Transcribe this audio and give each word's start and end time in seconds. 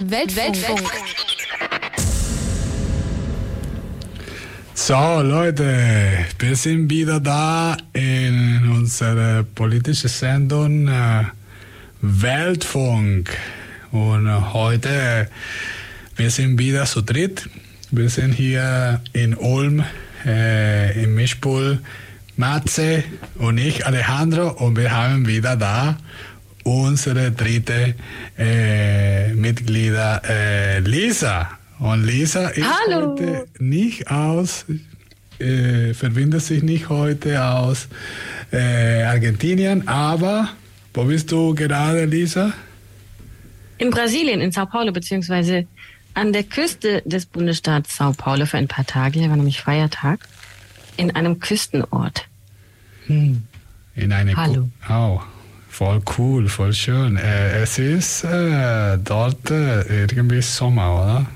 Weltfunk. 0.00 0.90
So, 4.74 5.20
Leute, 5.22 6.26
wir 6.38 6.56
sind 6.56 6.90
wieder 6.90 7.20
da 7.20 7.76
in 7.92 8.70
unserer 8.72 9.42
politischen 9.42 10.08
Sendung 10.08 10.88
äh, 10.88 11.24
Weltfunk. 12.00 13.30
Und 13.92 14.26
äh, 14.26 14.40
heute, 14.52 15.28
wir 16.16 16.30
sind 16.30 16.58
wieder 16.58 16.86
zu 16.86 17.02
dritt. 17.02 17.48
Wir 17.90 18.08
sind 18.08 18.32
hier 18.32 19.00
in 19.12 19.34
Ulm, 19.34 19.84
äh, 20.24 21.02
im 21.04 21.14
Mischpool, 21.14 21.80
Matze 22.36 23.04
und 23.36 23.58
ich, 23.58 23.84
Alejandro, 23.86 24.48
und 24.48 24.76
wir 24.76 24.92
haben 24.92 25.26
wieder 25.26 25.56
da 25.56 25.98
unsere 26.64 27.30
dritte 27.32 27.94
äh, 28.38 29.32
Mitglieder, 29.34 30.22
äh, 30.28 30.78
Lisa. 30.80 31.48
Und 31.78 32.04
Lisa 32.04 32.48
ist 32.48 32.66
Hallo. 32.86 33.12
heute 33.12 33.46
nicht 33.58 34.10
aus, 34.10 34.66
äh, 35.38 35.94
verbindet 35.94 36.42
sich 36.42 36.62
nicht 36.62 36.88
heute 36.88 37.42
aus 37.42 37.88
äh, 38.52 39.02
Argentinien, 39.04 39.88
aber 39.88 40.50
wo 40.92 41.04
bist 41.04 41.30
du 41.32 41.54
gerade, 41.54 42.04
Lisa? 42.04 42.52
In 43.78 43.90
Brasilien, 43.90 44.40
in 44.42 44.52
Sao 44.52 44.66
Paulo, 44.66 44.92
beziehungsweise 44.92 45.66
an 46.12 46.32
der 46.34 46.42
Küste 46.42 47.00
des 47.06 47.24
Bundesstaats 47.24 47.96
Sao 47.96 48.12
Paulo 48.12 48.44
für 48.44 48.58
ein 48.58 48.68
paar 48.68 48.84
Tage. 48.84 49.20
Hier 49.20 49.30
war 49.30 49.36
nämlich 49.36 49.60
Feiertag. 49.62 50.20
In 50.98 51.14
einem 51.14 51.38
Küstenort. 51.40 52.26
In 53.08 53.42
eine 54.12 54.36
Hallo. 54.36 54.68
Ku- 54.86 54.92
Oh, 54.92 55.20
voll 55.80 56.02
cool, 56.18 56.46
voll 56.46 56.74
schön. 56.74 57.16
Äh, 57.16 57.62
es 57.62 57.78
ist 57.78 58.22
äh, 58.24 58.98
dort 58.98 59.50
äh, 59.50 59.80
irgendwie 59.94 60.42
Sommer, 60.42 60.94
oder? 60.94 61.26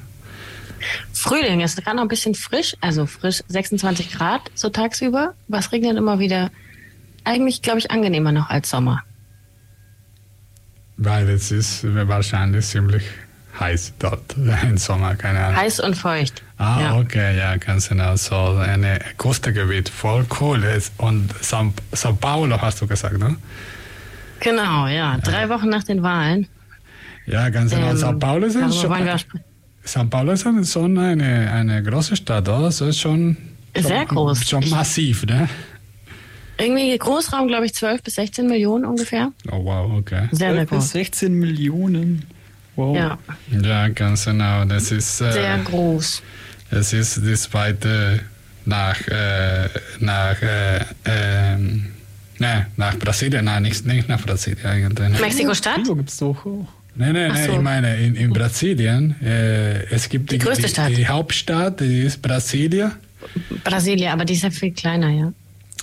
Frühling, 1.14 1.62
es 1.62 1.72
ist 1.72 1.82
gerade 1.82 1.96
noch 1.96 2.02
ein 2.02 2.08
bisschen 2.08 2.34
frisch, 2.34 2.76
also 2.82 3.06
frisch 3.06 3.42
26 3.48 4.12
Grad 4.12 4.42
so 4.54 4.68
tagsüber. 4.68 5.32
Aber 5.48 5.58
es 5.58 5.72
regnet 5.72 5.96
immer 5.96 6.18
wieder. 6.18 6.50
Eigentlich, 7.24 7.62
glaube 7.62 7.78
ich, 7.78 7.90
angenehmer 7.90 8.32
noch 8.32 8.50
als 8.50 8.68
Sommer. 8.68 9.02
Weil 10.98 11.30
es 11.30 11.50
ist 11.50 11.80
wahrscheinlich 11.82 12.66
ziemlich 12.66 13.04
heiß 13.58 13.94
dort 13.98 14.36
im 14.62 14.76
Sommer, 14.76 15.14
keine 15.14 15.42
Ahnung. 15.42 15.56
Heiß 15.56 15.80
und 15.80 15.94
feucht. 15.94 16.42
Ah, 16.58 16.80
ja. 16.82 16.98
okay, 16.98 17.38
ja, 17.38 17.56
ganz 17.56 17.88
genau. 17.88 18.14
So 18.16 18.36
eine 18.36 18.98
Küstengebiet, 19.16 19.88
voll 19.88 20.26
cool. 20.38 20.82
Und 20.98 21.30
Sao, 21.40 21.72
Sao 21.92 22.12
Paulo 22.12 22.60
hast 22.60 22.82
du 22.82 22.86
gesagt, 22.86 23.16
ne? 23.16 23.38
Genau, 24.44 24.86
ja. 24.86 25.16
Drei 25.18 25.48
Wochen 25.48 25.70
nach 25.70 25.84
den 25.84 26.02
Wahlen. 26.02 26.46
Ja, 27.26 27.48
ganz 27.48 27.72
genau. 27.74 27.90
Ähm, 27.90 27.96
Sao 27.96 28.12
Paulo 28.12 28.46
ist 28.46 28.54
schon. 28.54 28.70
Sao 29.84 30.04
Paulo 30.04 30.32
ist 30.32 30.44
schon 30.70 30.98
eine, 30.98 31.50
eine 31.50 31.82
große 31.82 32.16
Stadt, 32.16 32.48
oder? 32.48 32.70
So 32.70 32.86
ist 32.86 33.00
schon, 33.00 33.36
Sehr 33.74 34.00
schon, 34.00 34.08
groß. 34.08 34.48
Schon 34.48 34.68
massiv, 34.68 35.24
ne? 35.24 35.48
Irgendwie 36.58 36.96
Großraum, 36.96 37.48
glaube 37.48 37.66
ich, 37.66 37.74
12 37.74 38.02
bis 38.02 38.14
16 38.16 38.46
Millionen 38.46 38.84
ungefähr. 38.84 39.32
Oh, 39.50 39.64
wow, 39.64 39.90
okay. 39.98 40.28
Sehr, 40.30 40.54
sehr 40.54 40.66
12 40.66 40.70
bis 40.70 40.78
groß. 40.78 40.90
16 40.90 41.34
Millionen. 41.34 42.26
Wow. 42.76 42.96
Ja, 42.96 43.18
Ja, 43.50 43.88
ganz 43.88 44.26
genau. 44.26 44.64
Das 44.66 44.92
ist, 44.92 45.18
sehr 45.18 45.54
äh, 45.54 45.58
groß. 45.64 46.22
das 46.70 46.92
ist 46.92 47.16
die 47.24 47.34
zweite 47.34 48.20
nach, 48.66 49.00
äh, 49.08 49.68
nach, 50.00 50.40
äh, 50.42 50.80
ähm, 51.04 51.93
ne, 52.44 52.66
nach 52.76 52.98
Brasilien. 52.98 53.44
Nein, 53.44 53.62
nicht, 53.62 53.84
nicht 53.86 54.08
nach 54.08 54.22
Brasilien 54.24 54.66
eigentlich. 54.66 55.20
Mexiko-Stadt? 55.20 55.78
Rio 55.78 55.96
gibt's 55.96 56.18
doch. 56.18 56.44
Nein, 56.96 57.12
nein, 57.12 57.32
nein, 57.32 57.46
so. 57.46 57.52
ich 57.54 57.60
meine, 57.60 57.96
in, 57.96 58.14
in 58.14 58.32
Brasilien, 58.32 59.16
äh, 59.20 59.84
es 59.86 60.08
gibt 60.08 60.30
Die 60.30 60.38
größte 60.38 60.62
die, 60.62 60.68
Stadt. 60.68 60.96
die 60.96 61.08
Hauptstadt, 61.08 61.80
die 61.80 62.02
ist 62.02 62.22
Brasilia. 62.22 62.92
Brasilia, 63.64 64.12
aber 64.12 64.24
die 64.24 64.34
ist 64.34 64.44
ja 64.44 64.50
viel 64.50 64.72
kleiner, 64.72 65.10
ja. 65.10 65.32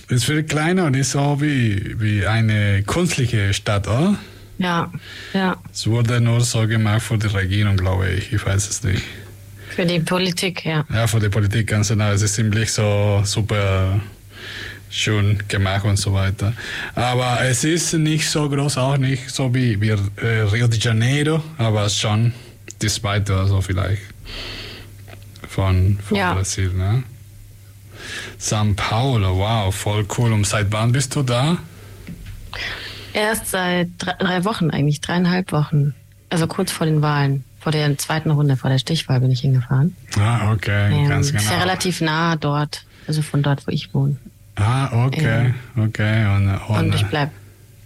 Ist 0.08 0.24
viel 0.24 0.42
kleiner 0.42 0.86
und 0.86 0.94
ist 0.94 1.12
so 1.12 1.38
wie, 1.40 2.00
wie 2.00 2.26
eine 2.26 2.82
künstliche 2.82 3.52
Stadt, 3.52 3.86
oder? 3.88 4.16
Ja, 4.58 4.90
ja. 5.34 5.56
Es 5.72 5.86
wurde 5.86 6.20
nur 6.20 6.40
so 6.40 6.66
gemacht 6.66 7.02
für 7.02 7.18
die 7.18 7.26
Regierung, 7.26 7.76
glaube 7.76 8.08
ich. 8.10 8.32
Ich 8.32 8.44
weiß 8.46 8.68
es 8.68 8.82
nicht. 8.82 9.02
Für 9.70 9.86
die 9.86 10.00
Politik, 10.00 10.64
ja. 10.64 10.84
Ja, 10.92 11.06
für 11.06 11.18
die 11.18 11.30
Politik 11.30 11.66
ganz 11.66 11.88
genau. 11.88 12.10
Es 12.12 12.22
ist 12.22 12.34
ziemlich 12.34 12.70
so 12.70 13.22
super 13.24 14.00
schön 14.92 15.42
gemacht 15.48 15.84
und 15.84 15.96
so 15.96 16.12
weiter. 16.12 16.52
Aber 16.94 17.40
es 17.42 17.64
ist 17.64 17.92
nicht 17.94 18.28
so 18.30 18.48
groß, 18.48 18.76
auch 18.78 18.96
nicht 18.98 19.30
so 19.30 19.52
wie, 19.54 19.80
wie 19.80 19.88
äh, 19.88 20.42
Rio 20.52 20.68
de 20.68 20.78
Janeiro, 20.78 21.42
aber 21.58 21.88
schon 21.88 22.32
die 22.80 22.88
zweite 22.88 23.32
oder 23.32 23.46
so 23.46 23.60
vielleicht 23.60 24.02
von, 25.48 25.98
von 26.06 26.16
Ja. 26.16 26.34
Brasil. 26.34 26.70
Ne? 26.72 27.02
São 28.38 28.74
Paulo, 28.74 29.38
wow, 29.38 29.74
voll 29.74 30.04
cool. 30.18 30.32
Und 30.32 30.46
seit 30.46 30.70
wann 30.72 30.92
bist 30.92 31.14
du 31.14 31.22
da? 31.22 31.56
Erst 33.12 33.48
seit 33.48 33.88
drei, 33.98 34.14
drei 34.18 34.44
Wochen 34.44 34.70
eigentlich, 34.70 35.00
dreieinhalb 35.00 35.52
Wochen. 35.52 35.94
Also 36.30 36.46
kurz 36.46 36.72
vor 36.72 36.86
den 36.86 37.02
Wahlen. 37.02 37.44
Vor 37.60 37.70
der 37.70 37.96
zweiten 37.98 38.30
Runde, 38.32 38.56
vor 38.56 38.70
der 38.70 38.78
Stichwahl 38.78 39.20
bin 39.20 39.30
ich 39.30 39.40
hingefahren. 39.40 39.94
Ah, 40.18 40.52
okay, 40.52 40.92
Ähm, 40.92 41.08
ganz 41.08 41.26
Ist 41.30 41.34
ja 41.44 41.50
genau. 41.50 41.60
relativ 41.62 42.00
nah 42.00 42.34
dort. 42.36 42.84
Also 43.06 43.22
von 43.22 43.42
dort, 43.42 43.66
wo 43.66 43.70
ich 43.70 43.94
wohne. 43.94 44.16
Ah, 44.56 45.06
okay, 45.06 45.54
okay. 45.76 46.26
Und, 46.36 46.48
und, 46.68 46.78
Und 46.86 46.94
ich 46.94 47.06
bleib 47.06 47.30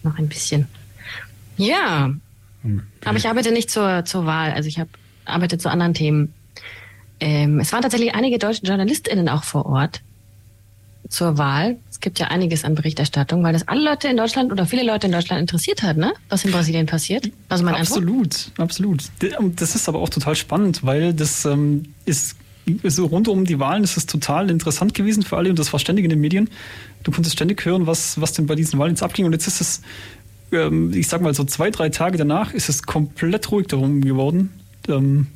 noch 0.02 0.18
ein 0.18 0.28
bisschen. 0.28 0.66
Ja, 1.56 2.10
aber 3.04 3.16
ich 3.16 3.28
arbeite 3.28 3.52
nicht 3.52 3.70
zur, 3.70 4.04
zur 4.04 4.26
Wahl. 4.26 4.52
Also 4.52 4.68
ich 4.68 4.78
hab, 4.78 4.88
arbeite 5.24 5.58
zu 5.58 5.70
anderen 5.70 5.94
Themen. 5.94 6.32
Ähm, 7.20 7.60
es 7.60 7.72
waren 7.72 7.82
tatsächlich 7.82 8.14
einige 8.14 8.38
deutsche 8.38 8.64
JournalistInnen 8.64 9.28
auch 9.28 9.44
vor 9.44 9.66
Ort 9.66 10.02
zur 11.08 11.38
Wahl. 11.38 11.76
Es 11.90 12.00
gibt 12.00 12.18
ja 12.18 12.26
einiges 12.26 12.64
an 12.64 12.74
Berichterstattung, 12.74 13.42
weil 13.42 13.52
das 13.52 13.68
alle 13.68 13.82
Leute 13.82 14.08
in 14.08 14.16
Deutschland 14.16 14.50
oder 14.52 14.66
viele 14.66 14.82
Leute 14.84 15.06
in 15.06 15.12
Deutschland 15.12 15.40
interessiert 15.40 15.82
hat, 15.82 15.96
ne? 15.96 16.12
Was 16.28 16.44
in 16.44 16.50
Brasilien 16.50 16.86
passiert. 16.86 17.30
Also 17.48 17.64
mein 17.64 17.74
Eindruck. 17.74 17.96
Absolut, 17.98 18.50
absolut. 18.58 19.04
D- 19.22 19.36
und 19.36 19.60
Das 19.60 19.74
ist 19.74 19.88
aber 19.88 20.00
auch 20.00 20.08
total 20.08 20.34
spannend, 20.34 20.84
weil 20.84 21.14
das 21.14 21.44
ähm, 21.44 21.94
ist 22.04 22.36
so 22.84 23.06
rund 23.06 23.28
um 23.28 23.44
die 23.44 23.58
Wahlen 23.58 23.84
ist 23.84 23.96
es 23.96 24.06
total 24.06 24.50
interessant 24.50 24.94
gewesen 24.94 25.22
für 25.22 25.36
alle 25.36 25.50
und 25.50 25.58
das 25.58 25.72
war 25.72 25.80
ständig 25.80 26.04
in 26.04 26.10
den 26.10 26.20
Medien. 26.20 26.50
Du 27.04 27.12
konntest 27.12 27.36
ständig 27.36 27.64
hören, 27.64 27.86
was, 27.86 28.20
was 28.20 28.32
denn 28.32 28.46
bei 28.46 28.54
diesen 28.54 28.78
Wahlen 28.78 28.92
jetzt 28.92 29.02
abging 29.02 29.24
und 29.24 29.32
jetzt 29.32 29.46
ist 29.46 29.60
es, 29.60 29.82
ähm, 30.52 30.92
ich 30.92 31.08
sag 31.08 31.20
mal 31.20 31.34
so 31.34 31.44
zwei, 31.44 31.70
drei 31.70 31.88
Tage 31.90 32.18
danach 32.18 32.52
ist 32.52 32.68
es 32.68 32.82
komplett 32.82 33.50
ruhig 33.50 33.68
darum 33.68 34.00
geworden. 34.00 34.50
Ähm, 34.88 35.28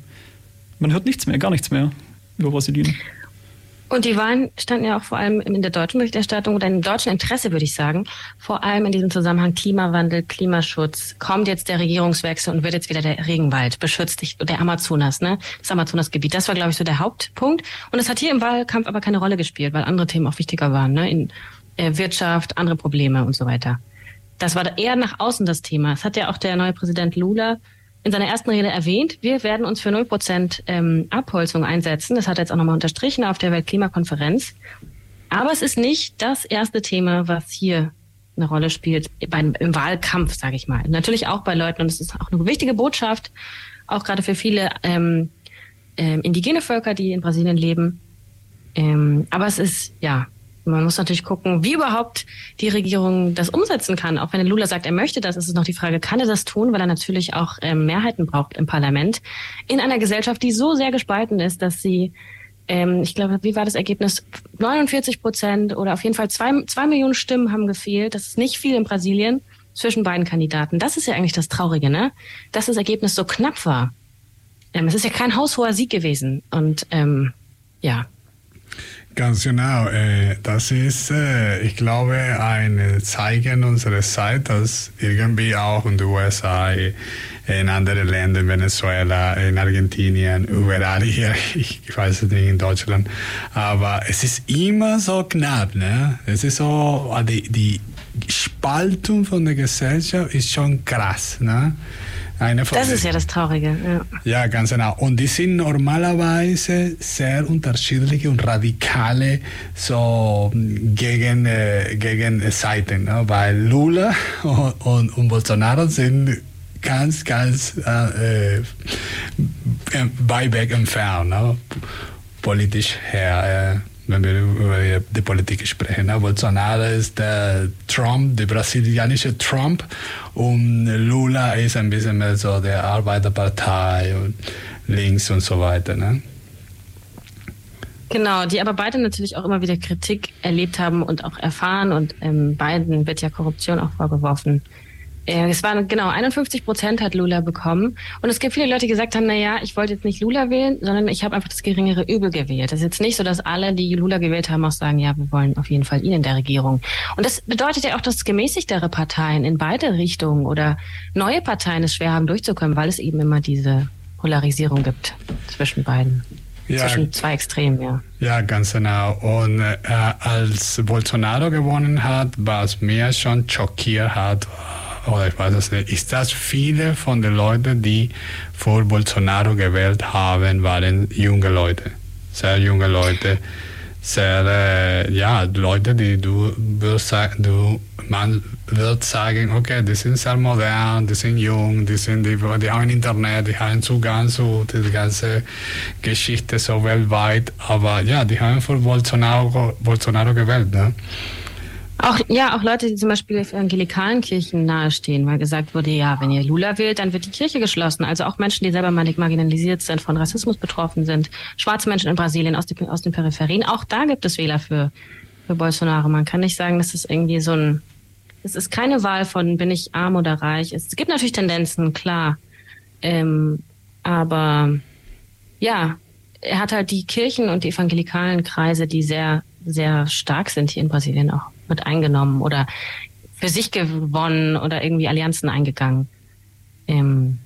man 0.79 0.91
hört 0.91 1.05
nichts 1.05 1.27
mehr, 1.27 1.37
gar 1.37 1.51
nichts 1.51 1.71
mehr 1.71 1.91
über 2.37 2.51
Brasilien. 2.51 2.95
Und 3.91 4.05
die 4.05 4.15
Wahlen 4.15 4.51
standen 4.57 4.85
ja 4.85 4.95
auch 4.95 5.03
vor 5.03 5.17
allem 5.17 5.41
in 5.41 5.61
der 5.61 5.69
deutschen 5.69 5.97
Berichterstattung 5.97 6.55
oder 6.55 6.65
im 6.65 6.81
deutschen 6.81 7.11
Interesse, 7.11 7.51
würde 7.51 7.65
ich 7.65 7.75
sagen. 7.75 8.05
Vor 8.37 8.63
allem 8.63 8.85
in 8.85 8.93
diesem 8.93 9.11
Zusammenhang 9.11 9.53
Klimawandel, 9.53 10.23
Klimaschutz. 10.23 11.17
Kommt 11.19 11.49
jetzt 11.49 11.67
der 11.67 11.79
Regierungswechsel 11.79 12.55
und 12.55 12.63
wird 12.63 12.73
jetzt 12.73 12.89
wieder 12.89 13.01
der 13.01 13.27
Regenwald 13.27 13.79
beschützt, 13.79 14.21
der 14.41 14.61
Amazonas, 14.61 15.19
ne? 15.19 15.39
Das 15.59 15.71
Amazonasgebiet. 15.71 16.33
Das 16.33 16.47
war, 16.47 16.55
glaube 16.55 16.69
ich, 16.69 16.77
so 16.77 16.85
der 16.85 16.99
Hauptpunkt. 16.99 17.67
Und 17.91 17.99
es 17.99 18.07
hat 18.07 18.17
hier 18.17 18.31
im 18.31 18.39
Wahlkampf 18.39 18.87
aber 18.87 19.01
keine 19.01 19.17
Rolle 19.17 19.35
gespielt, 19.35 19.73
weil 19.73 19.83
andere 19.83 20.07
Themen 20.07 20.25
auch 20.25 20.39
wichtiger 20.39 20.71
waren, 20.71 20.93
ne? 20.93 21.11
In 21.11 21.33
äh, 21.75 21.97
Wirtschaft, 21.97 22.57
andere 22.57 22.77
Probleme 22.77 23.25
und 23.25 23.35
so 23.35 23.45
weiter. 23.45 23.81
Das 24.37 24.55
war 24.55 24.77
eher 24.77 24.95
nach 24.95 25.19
außen 25.19 25.45
das 25.45 25.63
Thema. 25.63 25.91
Das 25.91 26.05
hat 26.05 26.15
ja 26.15 26.29
auch 26.29 26.37
der 26.37 26.55
neue 26.55 26.71
Präsident 26.71 27.17
Lula 27.17 27.57
in 28.03 28.11
seiner 28.11 28.25
ersten 28.25 28.49
Rede 28.49 28.67
erwähnt. 28.67 29.19
Wir 29.21 29.43
werden 29.43 29.65
uns 29.65 29.81
für 29.81 29.89
0% 29.89 30.63
ähm, 30.67 31.07
Abholzung 31.09 31.63
einsetzen. 31.63 32.15
Das 32.15 32.27
hat 32.27 32.37
er 32.37 32.43
jetzt 32.43 32.51
auch 32.51 32.55
nochmal 32.57 32.73
unterstrichen 32.73 33.23
auf 33.23 33.37
der 33.37 33.51
Weltklimakonferenz. 33.51 34.55
Aber 35.29 35.51
es 35.51 35.61
ist 35.61 35.77
nicht 35.77 36.21
das 36.21 36.45
erste 36.45 36.81
Thema, 36.81 37.27
was 37.27 37.51
hier 37.51 37.91
eine 38.35 38.47
Rolle 38.47 38.69
spielt 38.69 39.09
im 39.19 39.75
Wahlkampf, 39.75 40.33
sage 40.33 40.55
ich 40.55 40.67
mal. 40.67 40.83
Natürlich 40.87 41.27
auch 41.27 41.43
bei 41.43 41.53
Leuten, 41.53 41.81
und 41.83 41.87
es 41.87 42.01
ist 42.01 42.15
auch 42.15 42.31
eine 42.31 42.45
wichtige 42.45 42.73
Botschaft, 42.73 43.31
auch 43.87 44.03
gerade 44.03 44.23
für 44.23 44.35
viele 44.35 44.69
ähm, 44.83 45.29
ähm, 45.97 46.21
indigene 46.21 46.61
Völker, 46.61 46.93
die 46.93 47.11
in 47.11 47.21
Brasilien 47.21 47.57
leben. 47.57 47.99
Ähm, 48.73 49.27
aber 49.29 49.45
es 49.47 49.59
ist, 49.59 49.93
ja, 49.99 50.27
man 50.65 50.83
muss 50.83 50.97
natürlich 50.97 51.23
gucken, 51.23 51.63
wie 51.63 51.73
überhaupt 51.73 52.25
die 52.59 52.69
Regierung 52.69 53.33
das 53.33 53.49
umsetzen 53.49 53.95
kann. 53.95 54.17
Auch 54.17 54.31
wenn 54.33 54.45
Lula 54.45 54.67
sagt, 54.67 54.85
er 54.85 54.91
möchte 54.91 55.21
das, 55.21 55.35
ist 55.35 55.47
es 55.47 55.53
noch 55.53 55.63
die 55.63 55.73
Frage, 55.73 55.99
kann 55.99 56.19
er 56.19 56.27
das 56.27 56.45
tun, 56.45 56.71
weil 56.71 56.81
er 56.81 56.87
natürlich 56.87 57.33
auch 57.33 57.57
ähm, 57.61 57.85
Mehrheiten 57.85 58.27
braucht 58.27 58.55
im 58.57 58.67
Parlament. 58.67 59.21
In 59.67 59.79
einer 59.79 59.97
Gesellschaft, 59.97 60.43
die 60.43 60.51
so 60.51 60.75
sehr 60.75 60.91
gespalten 60.91 61.39
ist, 61.39 61.61
dass 61.61 61.81
sie, 61.81 62.13
ähm, 62.67 63.01
ich 63.01 63.15
glaube, 63.15 63.39
wie 63.41 63.55
war 63.55 63.65
das 63.65 63.75
Ergebnis? 63.75 64.23
49 64.59 65.21
Prozent 65.21 65.75
oder 65.75 65.93
auf 65.93 66.03
jeden 66.03 66.15
Fall 66.15 66.29
zwei, 66.29 66.51
zwei 66.65 66.85
Millionen 66.85 67.15
Stimmen 67.15 67.51
haben 67.51 67.65
gefehlt. 67.65 68.13
Das 68.13 68.27
ist 68.27 68.37
nicht 68.37 68.57
viel 68.57 68.75
in 68.75 68.83
Brasilien 68.83 69.41
zwischen 69.73 70.03
beiden 70.03 70.25
Kandidaten. 70.25 70.77
Das 70.77 70.97
ist 70.97 71.07
ja 71.07 71.15
eigentlich 71.15 71.31
das 71.31 71.47
Traurige, 71.47 71.89
ne? 71.89 72.11
Dass 72.51 72.67
das 72.67 72.77
Ergebnis 72.77 73.15
so 73.15 73.25
knapp 73.25 73.65
war. 73.65 73.93
Ähm, 74.73 74.87
es 74.87 74.93
ist 74.93 75.05
ja 75.05 75.09
kein 75.11 75.35
haushoher 75.35 75.73
Sieg 75.73 75.89
gewesen. 75.89 76.43
Und 76.51 76.85
ähm, 76.91 77.33
ja, 77.81 78.05
Ganz 79.13 79.43
genau. 79.43 79.87
Äh, 79.89 80.37
das 80.41 80.71
ist, 80.71 81.11
äh, 81.11 81.59
ich 81.61 81.75
glaube, 81.75 82.15
ein 82.15 83.01
Zeichen 83.03 83.63
unserer 83.65 84.01
Zeit, 84.01 84.47
dass 84.49 84.91
irgendwie 84.99 85.55
auch 85.55 85.85
in 85.85 85.97
den 85.97 86.07
USA, 86.07 86.71
in 86.71 87.67
anderen 87.67 88.07
Ländern, 88.07 88.47
Venezuela, 88.47 89.33
in 89.33 89.57
Argentinien, 89.57 90.45
überall 90.45 91.03
hier, 91.03 91.35
ich 91.55 91.81
weiß 91.93 92.23
es 92.23 92.31
nicht, 92.31 92.47
in 92.47 92.57
Deutschland, 92.57 93.09
aber 93.53 94.01
es 94.07 94.23
ist 94.23 94.49
immer 94.49 94.99
so 94.99 95.23
knapp. 95.23 95.75
Ne? 95.75 96.17
Es 96.25 96.45
ist 96.45 96.57
so, 96.57 97.13
die, 97.27 97.41
die 97.49 97.81
Spaltung 98.29 99.25
von 99.25 99.43
der 99.43 99.55
Gesellschaft 99.55 100.33
ist 100.33 100.51
schon 100.51 100.85
krass. 100.85 101.37
Ne? 101.41 101.75
Eine 102.41 102.65
von 102.65 102.75
das 102.75 102.89
ist 102.89 103.03
ja 103.03 103.11
das 103.11 103.27
Traurige. 103.27 103.77
Ja. 103.85 104.01
ja, 104.23 104.47
ganz 104.47 104.71
genau. 104.71 104.95
Und 104.97 105.17
die 105.17 105.27
sind 105.27 105.57
normalerweise 105.57 106.95
sehr 106.99 107.47
unterschiedliche 107.47 108.31
und 108.31 108.45
radikale 108.45 109.41
so 109.75 110.51
gegen, 110.53 111.45
äh, 111.45 111.95
gegen 111.97 112.41
Seiten. 112.51 113.03
Ne? 113.03 113.23
Weil 113.27 113.57
Lula 113.57 114.15
und, 114.41 114.73
und, 114.85 115.17
und 115.17 115.27
Bolsonaro 115.27 115.85
sind 115.85 116.41
ganz, 116.81 117.23
ganz 117.23 117.75
äh, 117.85 118.57
äh, 118.57 118.63
weit 120.27 120.51
weg 120.51 120.71
entfernt, 120.71 121.29
ne? 121.29 121.57
politisch 122.41 122.97
her. 123.11 123.83
Äh, 123.85 123.90
wenn 124.11 124.23
wir 124.23 124.41
über 124.41 124.99
die 125.09 125.21
Politik 125.21 125.65
sprechen. 125.67 126.11
Bolsonaro 126.19 126.83
ist 126.83 127.17
der 127.17 127.67
Trump, 127.87 128.37
der 128.37 128.45
brasilianische 128.45 129.37
Trump 129.37 129.83
und 130.33 130.85
Lula 130.85 131.53
ist 131.53 131.77
ein 131.77 131.89
bisschen 131.89 132.17
mehr 132.17 132.35
so 132.35 132.59
der 132.59 132.83
Arbeiterpartei 132.83 134.15
und 134.15 134.35
links 134.87 135.31
und 135.31 135.41
so 135.41 135.59
weiter. 135.59 135.95
Ne? 135.95 136.21
Genau, 138.09 138.45
die 138.45 138.59
aber 138.59 138.73
beide 138.73 138.97
natürlich 138.97 139.37
auch 139.37 139.45
immer 139.45 139.61
wieder 139.61 139.77
Kritik 139.77 140.33
erlebt 140.41 140.79
haben 140.79 141.01
und 141.01 141.23
auch 141.23 141.37
erfahren 141.37 141.93
und 141.93 142.13
ähm, 142.19 142.57
beiden 142.57 143.07
wird 143.07 143.21
ja 143.21 143.29
Korruption 143.29 143.79
auch 143.79 143.91
vorgeworfen. 143.91 144.61
Ja, 145.31 145.47
es 145.47 145.63
waren 145.63 145.87
genau 145.87 146.09
51 146.09 146.65
Prozent 146.65 147.01
hat 147.01 147.13
Lula 147.15 147.41
bekommen. 147.41 147.97
Und 148.21 148.29
es 148.29 148.39
gibt 148.39 148.53
viele 148.53 148.67
Leute, 148.67 148.81
die 148.81 148.87
gesagt 148.87 149.15
haben, 149.15 149.25
na 149.25 149.33
ja, 149.33 149.57
ich 149.61 149.75
wollte 149.77 149.93
jetzt 149.93 150.05
nicht 150.05 150.21
Lula 150.21 150.49
wählen, 150.49 150.77
sondern 150.81 151.07
ich 151.07 151.23
habe 151.23 151.35
einfach 151.35 151.49
das 151.49 151.63
geringere 151.63 152.03
Übel 152.03 152.29
gewählt. 152.29 152.71
Das 152.71 152.79
ist 152.79 152.83
jetzt 152.83 153.01
nicht 153.01 153.15
so, 153.15 153.23
dass 153.23 153.39
alle, 153.39 153.73
die 153.73 153.93
Lula 153.95 154.17
gewählt 154.17 154.49
haben, 154.49 154.65
auch 154.65 154.71
sagen, 154.71 154.99
ja, 154.99 155.15
wir 155.15 155.31
wollen 155.31 155.57
auf 155.57 155.69
jeden 155.69 155.83
Fall 155.83 156.03
ihn 156.03 156.13
in 156.13 156.23
der 156.23 156.35
Regierung. 156.35 156.81
Und 157.15 157.25
das 157.25 157.41
bedeutet 157.41 157.83
ja 157.83 157.95
auch, 157.95 158.01
dass 158.01 158.25
gemäßigtere 158.25 158.89
Parteien 158.89 159.45
in 159.45 159.57
beide 159.57 159.93
Richtungen 159.93 160.45
oder 160.45 160.77
neue 161.13 161.41
Parteien 161.41 161.83
es 161.83 161.95
schwer 161.95 162.11
haben 162.11 162.27
durchzukommen, 162.27 162.75
weil 162.75 162.89
es 162.89 162.99
eben 162.99 163.19
immer 163.19 163.41
diese 163.41 163.87
Polarisierung 164.17 164.83
gibt 164.83 165.15
zwischen 165.47 165.83
beiden. 165.83 166.23
Ja, 166.67 166.87
zwischen 166.87 167.11
zwei 167.11 167.33
Extremen, 167.33 167.81
ja. 167.81 168.01
Ja, 168.19 168.41
ganz 168.41 168.73
genau. 168.73 169.13
Und 169.13 169.59
äh, 169.59 169.77
als 170.19 170.81
Bolsonaro 170.85 171.49
gewonnen 171.49 172.03
hat, 172.03 172.29
was 172.37 172.81
mir 172.81 173.11
schon 173.13 173.49
schockiert 173.49 174.15
hat, 174.15 174.47
oder 175.07 175.27
ich 175.27 175.37
weiß 175.37 175.53
es 175.53 175.71
nicht, 175.71 175.89
ist 175.89 176.13
das 176.13 176.31
viele 176.31 176.95
von 176.95 177.21
den 177.21 177.35
Leuten, 177.35 177.81
die 177.81 178.09
vor 178.53 178.83
Bolsonaro 178.83 179.55
gewählt 179.55 180.13
haben, 180.13 180.63
waren 180.63 181.09
junge 181.11 181.49
Leute, 181.49 181.91
sehr 182.31 182.57
junge 182.57 182.87
Leute, 182.87 183.39
sehr, 184.01 184.45
äh, 184.47 185.11
ja, 185.11 185.43
Leute, 185.43 185.93
die 185.93 186.17
du 186.17 186.51
würdest 186.57 187.15
du, 187.37 187.79
man 188.09 188.43
wird 188.67 189.03
sagen, 189.03 189.51
okay, 189.51 189.83
die 189.83 189.93
sind 189.93 190.17
sehr 190.17 190.37
modern, 190.37 191.05
die 191.05 191.13
sind 191.13 191.37
jung, 191.37 191.85
die, 191.85 191.97
sind, 191.97 192.23
die, 192.23 192.35
die 192.35 192.71
haben 192.71 192.89
Internet, 192.89 193.47
die 193.47 193.57
haben 193.57 193.81
Zugang 193.81 194.27
zu 194.27 194.65
der 194.73 194.81
ganzen 194.89 195.43
Geschichte 196.01 196.57
so 196.57 196.83
weltweit, 196.83 197.53
aber 197.59 198.01
ja, 198.01 198.25
die 198.25 198.39
haben 198.39 198.59
vor 198.59 198.77
Bolsonaro, 198.77 199.77
Bolsonaro 199.79 200.33
gewählt, 200.33 200.71
ne? 200.71 200.93
Auch, 202.01 202.19
ja, 202.29 202.57
auch 202.57 202.63
Leute, 202.63 202.87
die 202.87 202.95
zum 202.95 203.09
Beispiel 203.09 203.37
evangelikalen 203.37 204.21
Kirchen 204.21 204.65
nahestehen, 204.65 205.25
weil 205.27 205.37
gesagt 205.37 205.75
wurde, 205.75 205.91
ja, 205.91 206.19
wenn 206.19 206.31
ihr 206.31 206.43
Lula 206.43 206.79
wählt, 206.79 206.97
dann 206.97 207.13
wird 207.13 207.27
die 207.27 207.29
Kirche 207.29 207.59
geschlossen. 207.59 208.03
Also 208.03 208.23
auch 208.23 208.39
Menschen, 208.39 208.65
die 208.65 208.71
selber 208.71 208.89
marginalisiert 208.89 209.83
sind, 209.83 210.01
von 210.01 210.17
Rassismus 210.17 210.57
betroffen 210.57 211.05
sind, 211.05 211.29
schwarze 211.57 211.89
Menschen 211.89 212.09
in 212.09 212.15
Brasilien 212.15 212.55
aus, 212.55 212.65
den, 212.65 212.89
aus 212.89 213.03
den 213.03 213.11
Peripherien. 213.11 213.63
Auch 213.63 213.83
da 213.83 214.05
gibt 214.05 214.25
es 214.25 214.39
Wähler 214.39 214.57
für, 214.57 214.91
für 215.45 215.53
Bolsonaro. 215.53 216.09
Man 216.09 216.25
kann 216.25 216.39
nicht 216.39 216.55
sagen, 216.55 216.79
das 216.79 216.95
ist 216.95 217.07
irgendwie 217.07 217.39
so 217.39 217.51
ein, 217.51 217.83
es 218.41 218.55
ist 218.55 218.71
keine 218.71 219.03
Wahl 219.03 219.25
von, 219.25 219.57
bin 219.57 219.69
ich 219.69 219.93
arm 219.93 220.15
oder 220.15 220.33
reich. 220.33 220.73
Es 220.73 220.95
gibt 220.95 221.09
natürlich 221.09 221.33
Tendenzen, 221.33 221.93
klar. 221.93 222.39
Ähm, 223.03 223.59
aber 224.01 224.79
ja, 225.59 225.97
er 226.41 226.59
hat 226.59 226.71
halt 226.71 226.89
die 226.89 227.05
Kirchen 227.05 227.49
und 227.49 227.63
die 227.63 227.69
evangelikalen 227.69 228.41
Kreise, 228.41 228.87
die 228.87 229.03
sehr, 229.03 229.43
sehr 229.67 230.07
stark 230.07 230.49
sind 230.49 230.71
hier 230.71 230.81
in 230.81 230.89
Brasilien 230.89 231.29
auch 231.29 231.51
mit 231.71 231.87
eingenommen 231.87 232.41
oder 232.41 232.67
für 233.33 233.49
sich 233.49 233.71
gewonnen 233.71 234.55
oder 234.55 234.83
irgendwie 234.83 235.07
Allianzen 235.07 235.49
eingegangen. 235.49 236.07
Ähm, 236.87 237.39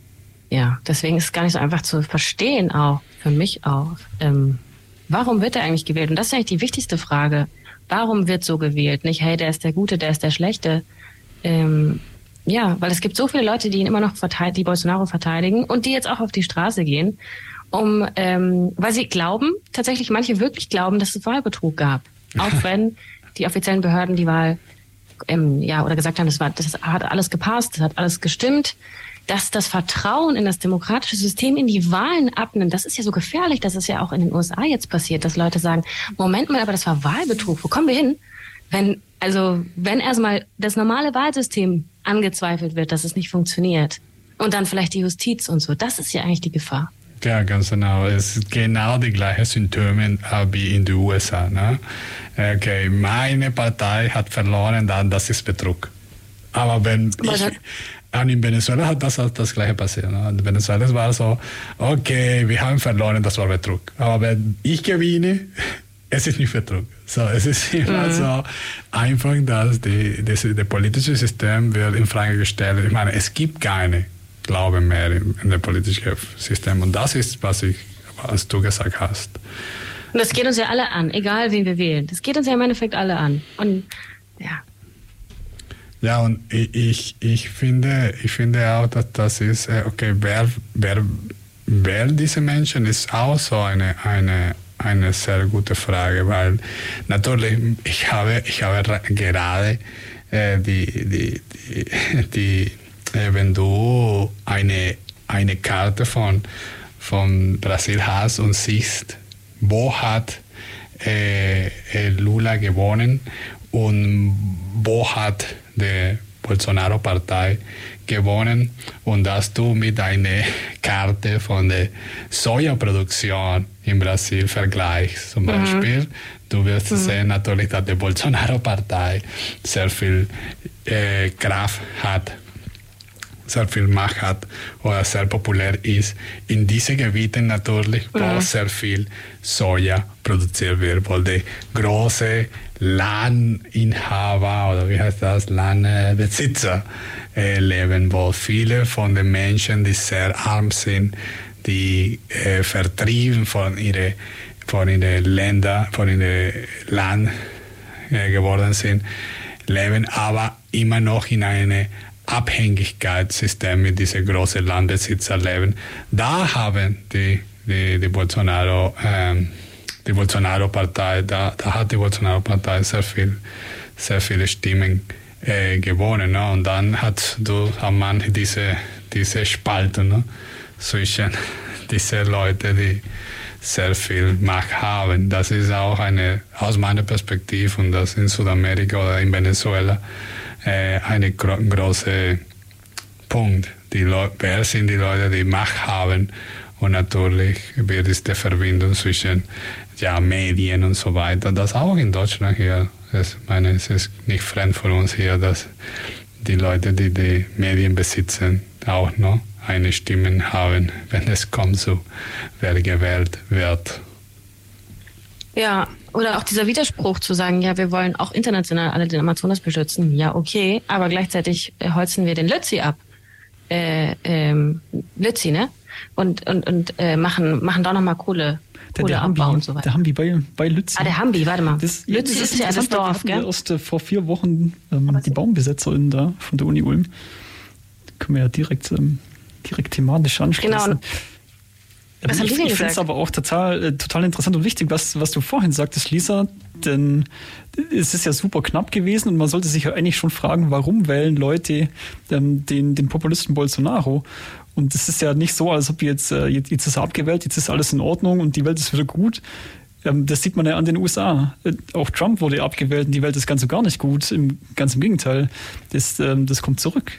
ja, 0.50 0.80
deswegen 0.86 1.18
ist 1.18 1.26
es 1.26 1.32
gar 1.32 1.44
nicht 1.44 1.54
so 1.54 1.60
einfach 1.60 1.82
zu 1.82 2.04
verstehen, 2.04 2.72
auch 2.72 3.02
für 3.20 3.32
mich 3.32 3.66
auch. 3.66 3.96
Ähm, 4.20 4.60
warum 5.08 5.42
wird 5.42 5.56
er 5.56 5.64
eigentlich 5.64 5.86
gewählt? 5.86 6.10
Und 6.10 6.18
das 6.18 6.28
ist 6.28 6.34
eigentlich 6.34 6.46
die 6.46 6.62
wichtigste 6.62 6.98
Frage. 6.98 7.48
Warum 7.88 8.28
wird 8.28 8.44
so 8.44 8.58
gewählt? 8.58 9.06
Nicht, 9.06 9.22
hey, 9.22 9.38
der 9.38 9.50
ist 9.50 9.64
der 9.64 9.74
Gute, 9.74 9.98
der 9.98 10.10
ist 10.10 10.24
der 10.24 10.32
Schlechte. 10.32 10.84
Ähm, 11.44 12.02
ja, 12.46 12.78
weil 12.80 12.92
es 12.92 13.02
gibt 13.02 13.16
so 13.16 13.28
viele 13.28 13.44
Leute, 13.44 13.70
die 13.70 13.80
ihn 13.80 13.88
immer 13.88 14.00
noch 14.00 14.16
verteidigen, 14.16 14.56
die 14.56 14.64
Bolsonaro 14.64 15.06
verteidigen 15.06 15.64
und 15.64 15.86
die 15.86 15.92
jetzt 15.92 16.10
auch 16.10 16.20
auf 16.20 16.32
die 16.32 16.44
Straße 16.44 16.84
gehen, 16.84 17.18
um, 17.72 18.06
ähm, 18.16 18.72
weil 18.76 18.94
sie 18.94 19.08
glauben, 19.08 19.54
tatsächlich 19.74 20.10
manche 20.10 20.40
wirklich 20.40 20.70
glauben, 20.70 21.00
dass 21.00 21.16
es 21.16 21.26
Wahlbetrug 21.26 21.76
gab. 21.76 22.02
Auch 22.38 22.52
wenn 22.64 22.98
die 23.38 23.46
offiziellen 23.46 23.82
Behörden 23.82 24.16
die 24.16 24.26
Wahl 24.26 24.58
ähm, 25.28 25.62
ja 25.62 25.84
oder 25.86 25.96
gesagt 25.96 26.20
haben, 26.20 26.26
das 26.26 26.40
war 26.40 26.50
das 26.50 26.74
hat 26.82 27.04
alles 27.04 27.30
gepasst, 27.30 27.74
das 27.76 27.82
hat 27.82 27.98
alles 27.98 28.22
gestimmt. 28.22 28.76
Dass 29.28 29.50
das 29.50 29.66
Vertrauen 29.66 30.36
in 30.36 30.46
das 30.46 30.60
demokratische 30.60 31.16
System 31.16 31.58
in 31.58 31.66
die 31.66 31.92
Wahlen 31.92 32.32
abnimmt, 32.36 32.72
das 32.72 32.86
ist 32.86 32.96
ja 32.96 33.04
so 33.04 33.10
gefährlich, 33.10 33.60
dass 33.60 33.74
es 33.74 33.88
ja 33.88 34.02
auch 34.02 34.12
in 34.12 34.22
den 34.22 34.32
USA 34.32 34.64
jetzt 34.64 34.88
passiert, 34.92 35.26
dass 35.26 35.36
Leute 35.36 35.58
sagen, 35.58 35.84
Moment 36.16 36.52
mal, 36.52 36.62
aber 36.62 36.72
das 36.72 36.86
war 36.86 37.04
Wahlbetrug, 37.04 37.64
wo 37.64 37.68
kommen 37.68 37.88
wir 37.88 37.96
hin? 37.96 38.18
Wenn, 38.70 39.02
also, 39.20 39.66
wenn 39.76 40.00
erstmal 40.00 40.46
das 40.60 40.76
normale 40.76 41.16
Wahlsystem 41.16 41.86
angezweifelt 42.04 42.76
wird, 42.76 42.92
dass 42.92 43.04
es 43.04 43.16
nicht 43.16 43.30
funktioniert 43.30 44.00
und 44.38 44.54
dann 44.54 44.68
vielleicht 44.68 44.94
die 44.94 45.00
Justiz 45.00 45.50
und 45.50 45.60
so, 45.60 45.74
das 45.74 45.98
ist 45.98 46.14
ja 46.14 46.22
eigentlich 46.22 46.42
die 46.42 46.52
Gefahr. 46.52 46.92
Ja, 47.24 47.44
ganz 47.44 47.72
genau. 47.72 48.06
Es 48.06 48.38
ist 48.38 48.52
genau 48.52 48.98
die 48.98 49.12
gleichen 49.12 49.46
Symptome 49.46 50.18
wie 50.52 50.76
in 50.76 50.86
den 50.86 50.96
USA. 50.96 51.50
Ne? 51.50 51.80
Okay, 52.38 52.90
meine 52.90 53.52
Partei 53.52 54.10
hat 54.10 54.30
verloren, 54.30 54.86
dann 54.88 55.10
das 55.10 55.30
ist 55.30 55.44
Betrug. 55.44 55.90
Aber 56.52 56.84
wenn 56.86 57.12
ich, 57.22 57.44
und 58.22 58.30
in 58.30 58.42
Venezuela 58.42 58.88
hat 58.88 59.04
das 59.04 59.20
das 59.34 59.54
gleiche 59.54 59.74
passiert. 59.74 60.12
Ne? 60.12 60.30
In 60.30 60.46
Venezuela 60.46 60.92
war 60.94 61.12
so, 61.12 61.38
okay, 61.78 62.48
wir 62.48 62.62
haben 62.62 62.80
verloren, 62.80 63.22
das 63.22 63.38
war 63.38 63.48
Betrug. 63.48 63.92
Aber 63.98 64.22
wenn 64.22 64.58
ich 64.64 64.84
gewinne, 64.84 65.42
es 66.10 66.28
ist 66.28 66.40
nicht 66.40 66.54
Betrug. 66.54 66.86
So, 67.06 67.22
es 67.28 67.46
ist 67.46 67.74
immer 67.74 68.08
mhm. 68.08 68.12
so 68.14 68.44
einfach, 68.92 69.36
dass 69.42 69.82
die, 69.82 70.24
das, 70.24 70.48
das 70.50 70.68
politische 70.68 71.16
System 71.16 71.76
wird 71.76 71.96
in 71.96 72.06
Frage 72.06 72.38
gestellt. 72.38 72.86
Ich 72.86 72.92
meine, 72.92 73.12
es 73.14 73.34
gibt 73.34 73.60
keine 73.60 74.06
Glaube 74.48 74.82
mehr 74.82 75.12
in, 75.12 75.36
in 75.44 75.50
das 75.50 75.62
politische 75.62 76.16
System. 76.38 76.82
Und 76.82 76.92
das 76.92 77.16
ist, 77.16 77.42
was 77.44 77.64
ich, 77.64 77.78
was 78.28 78.48
du 78.48 78.62
gesagt 78.62 79.00
hast. 79.00 79.32
Und 80.14 80.20
das 80.20 80.30
geht 80.30 80.46
uns 80.46 80.58
ja 80.58 80.68
alle 80.68 80.92
an, 80.92 81.12
egal 81.12 81.52
wen 81.52 81.66
wir 81.66 81.78
wählen. 81.78 82.08
Das 82.08 82.22
geht 82.22 82.38
uns 82.38 82.48
ja 82.48 82.54
im 82.54 82.62
Endeffekt 82.62 82.96
alle 82.96 83.18
an. 83.18 83.42
Und 83.58 83.84
ja. 84.40 84.62
Ja, 86.02 86.22
und 86.22 86.40
ich, 86.54 87.16
ich, 87.20 87.50
finde, 87.50 88.14
ich 88.24 88.32
finde 88.32 88.70
auch, 88.70 88.88
dass 88.88 89.12
das 89.12 89.42
ist, 89.42 89.68
äh, 89.68 89.84
okay, 89.86 90.14
wer, 90.20 90.48
wer 90.74 91.04
wählt 91.66 92.20
diese 92.20 92.42
Menschen, 92.42 92.86
ist 92.86 93.14
auch 93.14 93.40
so 93.40 93.58
eine, 93.58 93.96
eine, 94.04 94.56
eine 94.78 95.14
sehr 95.14 95.48
gute 95.48 95.76
Frage, 95.76 96.28
weil 96.28 96.60
natürlich, 97.08 97.58
ich 97.84 98.12
habe, 98.12 98.44
ich 98.46 98.64
habe 98.64 99.02
gerade 99.10 99.80
äh, 100.32 100.60
die, 100.60 100.86
die, 100.86 101.42
die, 101.70 102.26
die 102.28 102.72
wenn 103.32 103.54
du 103.54 104.32
eine, 104.46 104.98
eine 105.28 105.56
Karte 105.56 106.06
von, 106.06 106.44
von 107.00 107.60
Brasil 107.60 108.06
hast 108.06 108.40
und 108.40 108.54
siehst, 108.54 109.18
wo 109.62 109.94
hat 109.94 110.40
äh, 111.06 111.68
äh, 111.68 112.10
Lula 112.18 112.58
gewonnen 112.58 113.20
und 113.72 114.36
wo 114.84 115.08
hat 115.08 115.46
die 115.76 116.18
Bolsonaro-Partei 116.42 117.58
gewonnen 118.06 118.72
und 119.04 119.24
dass 119.24 119.52
du 119.52 119.74
mit 119.74 120.00
einer 120.00 120.44
Karte 120.82 121.40
von 121.40 121.70
der 121.70 121.90
Sojaproduktion 122.30 123.66
in 123.84 124.00
Brasil 124.00 124.48
vergleichst, 124.48 125.32
zum 125.32 125.44
mhm. 125.44 125.48
Beispiel, 125.48 126.08
du 126.50 126.64
wirst 126.66 126.92
mhm. 126.92 126.98
sehen 126.98 127.28
natürlich, 127.28 127.70
dass 127.70 127.86
die 127.86 127.96
Bolsonaro-Partei 127.96 129.22
sehr 129.64 129.90
viel 129.90 130.28
äh, 130.86 131.30
Kraft 131.32 131.82
hat 132.04 132.32
sehr 133.48 133.68
viel 133.68 133.88
Macht 133.88 134.22
hat 134.22 134.48
oder 134.84 135.04
sehr 135.04 135.26
populär 135.26 135.84
ist, 135.84 136.16
in 136.48 136.68
diesen 136.68 136.98
Gebieten 136.98 137.48
natürlich, 137.48 138.10
wo 138.14 138.20
mhm. 138.20 138.42
sehr 138.42 138.70
viel 138.70 139.08
Soja 139.42 140.04
produziert 140.24 140.80
wird, 140.80 141.08
wo 141.10 141.20
die 141.20 141.44
große 141.74 142.48
Landinhaber 142.80 144.72
oder 144.74 144.90
wie 144.90 145.00
heißt 145.00 145.22
das, 145.22 145.50
Landbesitzer 145.50 146.84
äh, 147.36 147.60
leben, 147.60 148.12
wo 148.12 148.32
viele 148.32 148.86
von 148.86 149.16
den 149.16 149.32
Menschen, 149.32 149.84
die 149.84 149.94
sehr 149.94 150.38
arm 150.46 150.72
sind, 150.72 151.16
die 151.66 152.20
äh, 152.30 152.64
vertrieben 152.64 153.46
von 153.46 153.78
ihren 153.78 154.14
von 154.68 154.90
ihren 154.90 155.24
Ländern, 155.24 155.88
von 155.92 156.10
ihrem 156.10 156.52
Land 156.88 157.30
äh, 158.10 158.32
geworden 158.32 158.74
sind, 158.74 159.04
leben 159.68 160.08
aber 160.10 160.58
immer 160.72 161.00
noch 161.00 161.28
in 161.28 161.44
einem 161.44 161.86
Abhängigkeitssystem 162.26 163.82
mit 163.82 164.00
diesen 164.00 164.26
großen 164.26 164.66
Landbesitzer 164.66 165.38
leben. 165.38 165.76
Da 166.12 166.54
haben 166.54 166.98
die, 167.14 167.42
die, 167.66 168.00
die 168.00 168.08
Bolsonaro, 168.08 168.96
ähm, 169.04 169.50
die 170.08 170.14
Bolsonaro-Partei, 170.14 171.24
da, 171.24 171.54
da 171.58 171.74
hat 171.74 171.92
die 171.92 171.98
Bolsonaro-Partei 171.98 172.84
sehr 172.84 173.04
viel, 173.04 173.38
sehr 173.96 174.22
viele 174.22 174.48
Stimmen 174.48 175.02
äh, 175.42 175.80
gewonnen. 175.80 176.32
Ne? 176.32 176.52
Und 176.52 176.64
dann 176.64 177.02
hat 177.02 177.38
du, 177.40 177.72
hat 177.80 177.94
man 177.94 178.24
diese, 178.28 178.78
diese 179.14 179.46
Spaltung 179.46 180.08
ne? 180.10 180.24
zwischen 180.80 181.32
diesen 181.92 182.28
Leuten, 182.28 182.76
die 182.78 183.02
sehr 183.66 183.96
viel 183.96 184.34
Macht 184.34 184.82
haben. 184.82 185.30
Das 185.30 185.52
ist 185.52 185.72
auch 185.72 186.00
eine, 186.00 186.42
aus 186.60 186.78
meiner 186.78 187.04
Perspektive, 187.04 187.82
und 187.82 187.92
das 187.92 188.14
in 188.14 188.28
Südamerika 188.28 188.98
oder 188.98 189.20
in 189.20 189.32
Venezuela, 189.32 190.00
äh, 190.66 191.00
ein 191.00 191.38
gro 191.38 191.58
großer 191.58 192.38
Punkt. 193.30 193.70
Die 193.94 194.06
wer 194.40 194.64
sind 194.64 194.88
die 194.88 194.96
Leute, 194.96 195.30
die 195.30 195.44
Macht 195.44 195.88
haben? 195.88 196.30
Und 196.80 196.92
natürlich 196.92 197.58
wird 197.76 198.08
es 198.08 198.24
die 198.24 198.36
Verbindung 198.36 198.94
zwischen 198.94 199.44
ja, 199.98 200.20
Medien 200.20 200.84
und 200.84 200.96
so 200.96 201.14
weiter. 201.14 201.52
Das 201.52 201.74
auch 201.74 201.96
in 201.96 202.12
Deutschland 202.12 202.58
hier. 202.58 202.90
Ich 203.14 203.38
meine, 203.48 203.70
es 203.72 203.90
ist 203.90 204.12
nicht 204.28 204.44
fremd 204.44 204.76
für 204.76 204.92
uns 204.92 205.14
hier, 205.14 205.38
dass 205.38 205.68
die 206.42 206.56
Leute, 206.56 206.92
die 206.92 207.12
die 207.12 207.46
Medien 207.58 207.96
besitzen, 207.96 208.62
auch 208.86 209.16
noch 209.18 209.40
eine 209.66 209.92
Stimme 209.92 210.54
haben, 210.54 210.92
wenn 211.10 211.28
es 211.28 211.50
kommt 211.50 211.80
zu, 211.80 212.04
wer 212.60 212.80
gewählt 212.82 213.40
wird. 213.50 214.02
Ja, 215.56 215.88
oder 216.16 216.38
auch 216.38 216.44
dieser 216.44 216.66
Widerspruch 216.66 217.20
zu 217.20 217.34
sagen, 217.34 217.62
ja, 217.62 217.78
wir 217.78 217.92
wollen 217.92 218.16
auch 218.16 218.32
international 218.32 218.90
alle 218.92 219.08
den 219.08 219.20
Amazonas 219.20 219.60
beschützen. 219.60 220.16
Ja, 220.16 220.34
okay, 220.36 220.82
aber 220.88 221.10
gleichzeitig 221.10 221.74
äh, 221.80 221.92
holzen 221.92 222.26
wir 222.26 222.36
den 222.36 222.48
Lützi 222.48 222.80
ab. 222.80 222.96
Äh, 223.70 224.16
ähm, 224.24 224.82
Lützi, 225.18 225.52
ne? 225.52 225.70
Und, 226.16 226.48
und, 226.50 226.68
und 226.68 226.94
äh, 226.98 227.18
machen, 227.18 227.64
machen 227.64 227.84
da 227.84 227.94
nochmal 227.94 228.16
Kohle, 228.16 228.60
der, 228.98 229.06
der 229.06 229.22
Hambi, 229.22 229.42
und 229.42 229.64
so 229.64 229.74
weiter. 229.74 229.84
Der 229.84 229.94
Hambi 229.94 230.14
bei, 230.14 230.40
bei 230.56 230.68
Lützi. 230.68 230.98
Ah, 231.00 231.04
der 231.04 231.18
Hambi, 231.18 231.46
warte 231.46 231.64
mal. 231.64 231.78
Das, 231.80 232.06
Lützi 232.08 232.34
das 232.34 232.44
ist, 232.44 232.54
ist 232.54 232.60
ja 232.60 232.72
das 232.72 232.90
Dorf, 232.90 233.24
gell? 233.24 233.44
Erst 233.46 233.72
äh, 233.72 233.80
vor 233.80 234.00
vier 234.00 234.28
Wochen 234.28 234.74
ähm, 234.92 235.20
die 235.26 235.32
BaumbesetzerInnen 235.32 236.10
da 236.10 236.34
von 236.40 236.58
der 236.58 236.68
Uni 236.68 236.82
Ulm. 236.82 237.06
Können 238.20 238.36
wir 238.36 238.44
ja 238.44 238.50
direkt 238.50 238.92
ähm, 238.92 239.20
direkt 239.70 239.96
thematisch 239.96 240.40
anschließen. 240.42 240.86
Genau. 240.86 241.00
Was 242.28 242.40
ich, 242.40 242.52
ich 242.52 242.74
finde 242.74 242.92
es 242.92 242.98
aber 242.98 243.16
auch 243.16 243.30
total, 243.30 243.84
äh, 243.84 243.98
total 243.98 244.24
interessant 244.24 244.56
und 244.56 244.64
wichtig, 244.64 244.90
was, 244.90 245.20
was 245.20 245.32
du 245.32 245.42
vorhin 245.42 245.72
sagtest, 245.72 246.12
Lisa, 246.12 246.48
denn 246.84 247.26
es 247.96 248.14
ist 248.14 248.26
ja 248.26 248.34
super 248.34 248.62
knapp 248.62 248.92
gewesen 248.92 249.30
und 249.30 249.38
man 249.38 249.48
sollte 249.48 249.68
sich 249.68 249.86
ja 249.86 249.94
eigentlich 249.94 250.18
schon 250.18 250.30
fragen, 250.30 250.72
warum 250.72 251.08
wählen 251.08 251.36
Leute 251.36 251.90
ähm, 252.32 252.66
den, 252.66 252.96
den 252.96 253.08
Populisten 253.10 253.54
Bolsonaro? 253.54 254.24
Und 254.76 254.94
es 254.94 255.08
ist 255.08 255.22
ja 255.22 255.34
nicht 255.34 255.54
so, 255.54 255.72
als 255.72 255.90
ob 255.90 256.02
jetzt, 256.02 256.32
äh, 256.32 256.48
jetzt, 256.48 256.72
jetzt 256.72 256.88
ist 256.88 256.98
er 256.98 257.04
abgewählt, 257.04 257.46
jetzt 257.46 257.58
ist 257.58 257.70
alles 257.70 257.94
in 257.94 258.02
Ordnung 258.02 258.40
und 258.40 258.56
die 258.56 258.66
Welt 258.66 258.80
ist 258.80 258.92
wieder 258.92 259.06
gut. 259.06 259.42
Ähm, 260.04 260.26
das 260.26 260.42
sieht 260.42 260.56
man 260.56 260.66
ja 260.66 260.78
an 260.78 260.86
den 260.86 260.98
USA. 260.98 261.56
Äh, 261.64 261.74
auch 261.94 262.10
Trump 262.10 262.42
wurde 262.42 262.62
abgewählt 262.62 263.08
und 263.08 263.12
die 263.12 263.22
Welt 263.22 263.36
ist 263.36 263.48
ganz 263.48 263.62
und 263.62 263.70
gar 263.70 263.82
nicht 263.82 264.00
gut. 264.00 264.32
Im, 264.32 264.60
ganz 264.76 264.96
im 264.96 265.02
Gegenteil. 265.02 265.50
Das, 265.92 266.20
ähm, 266.20 266.46
das 266.46 266.62
kommt 266.62 266.80
zurück. 266.80 267.12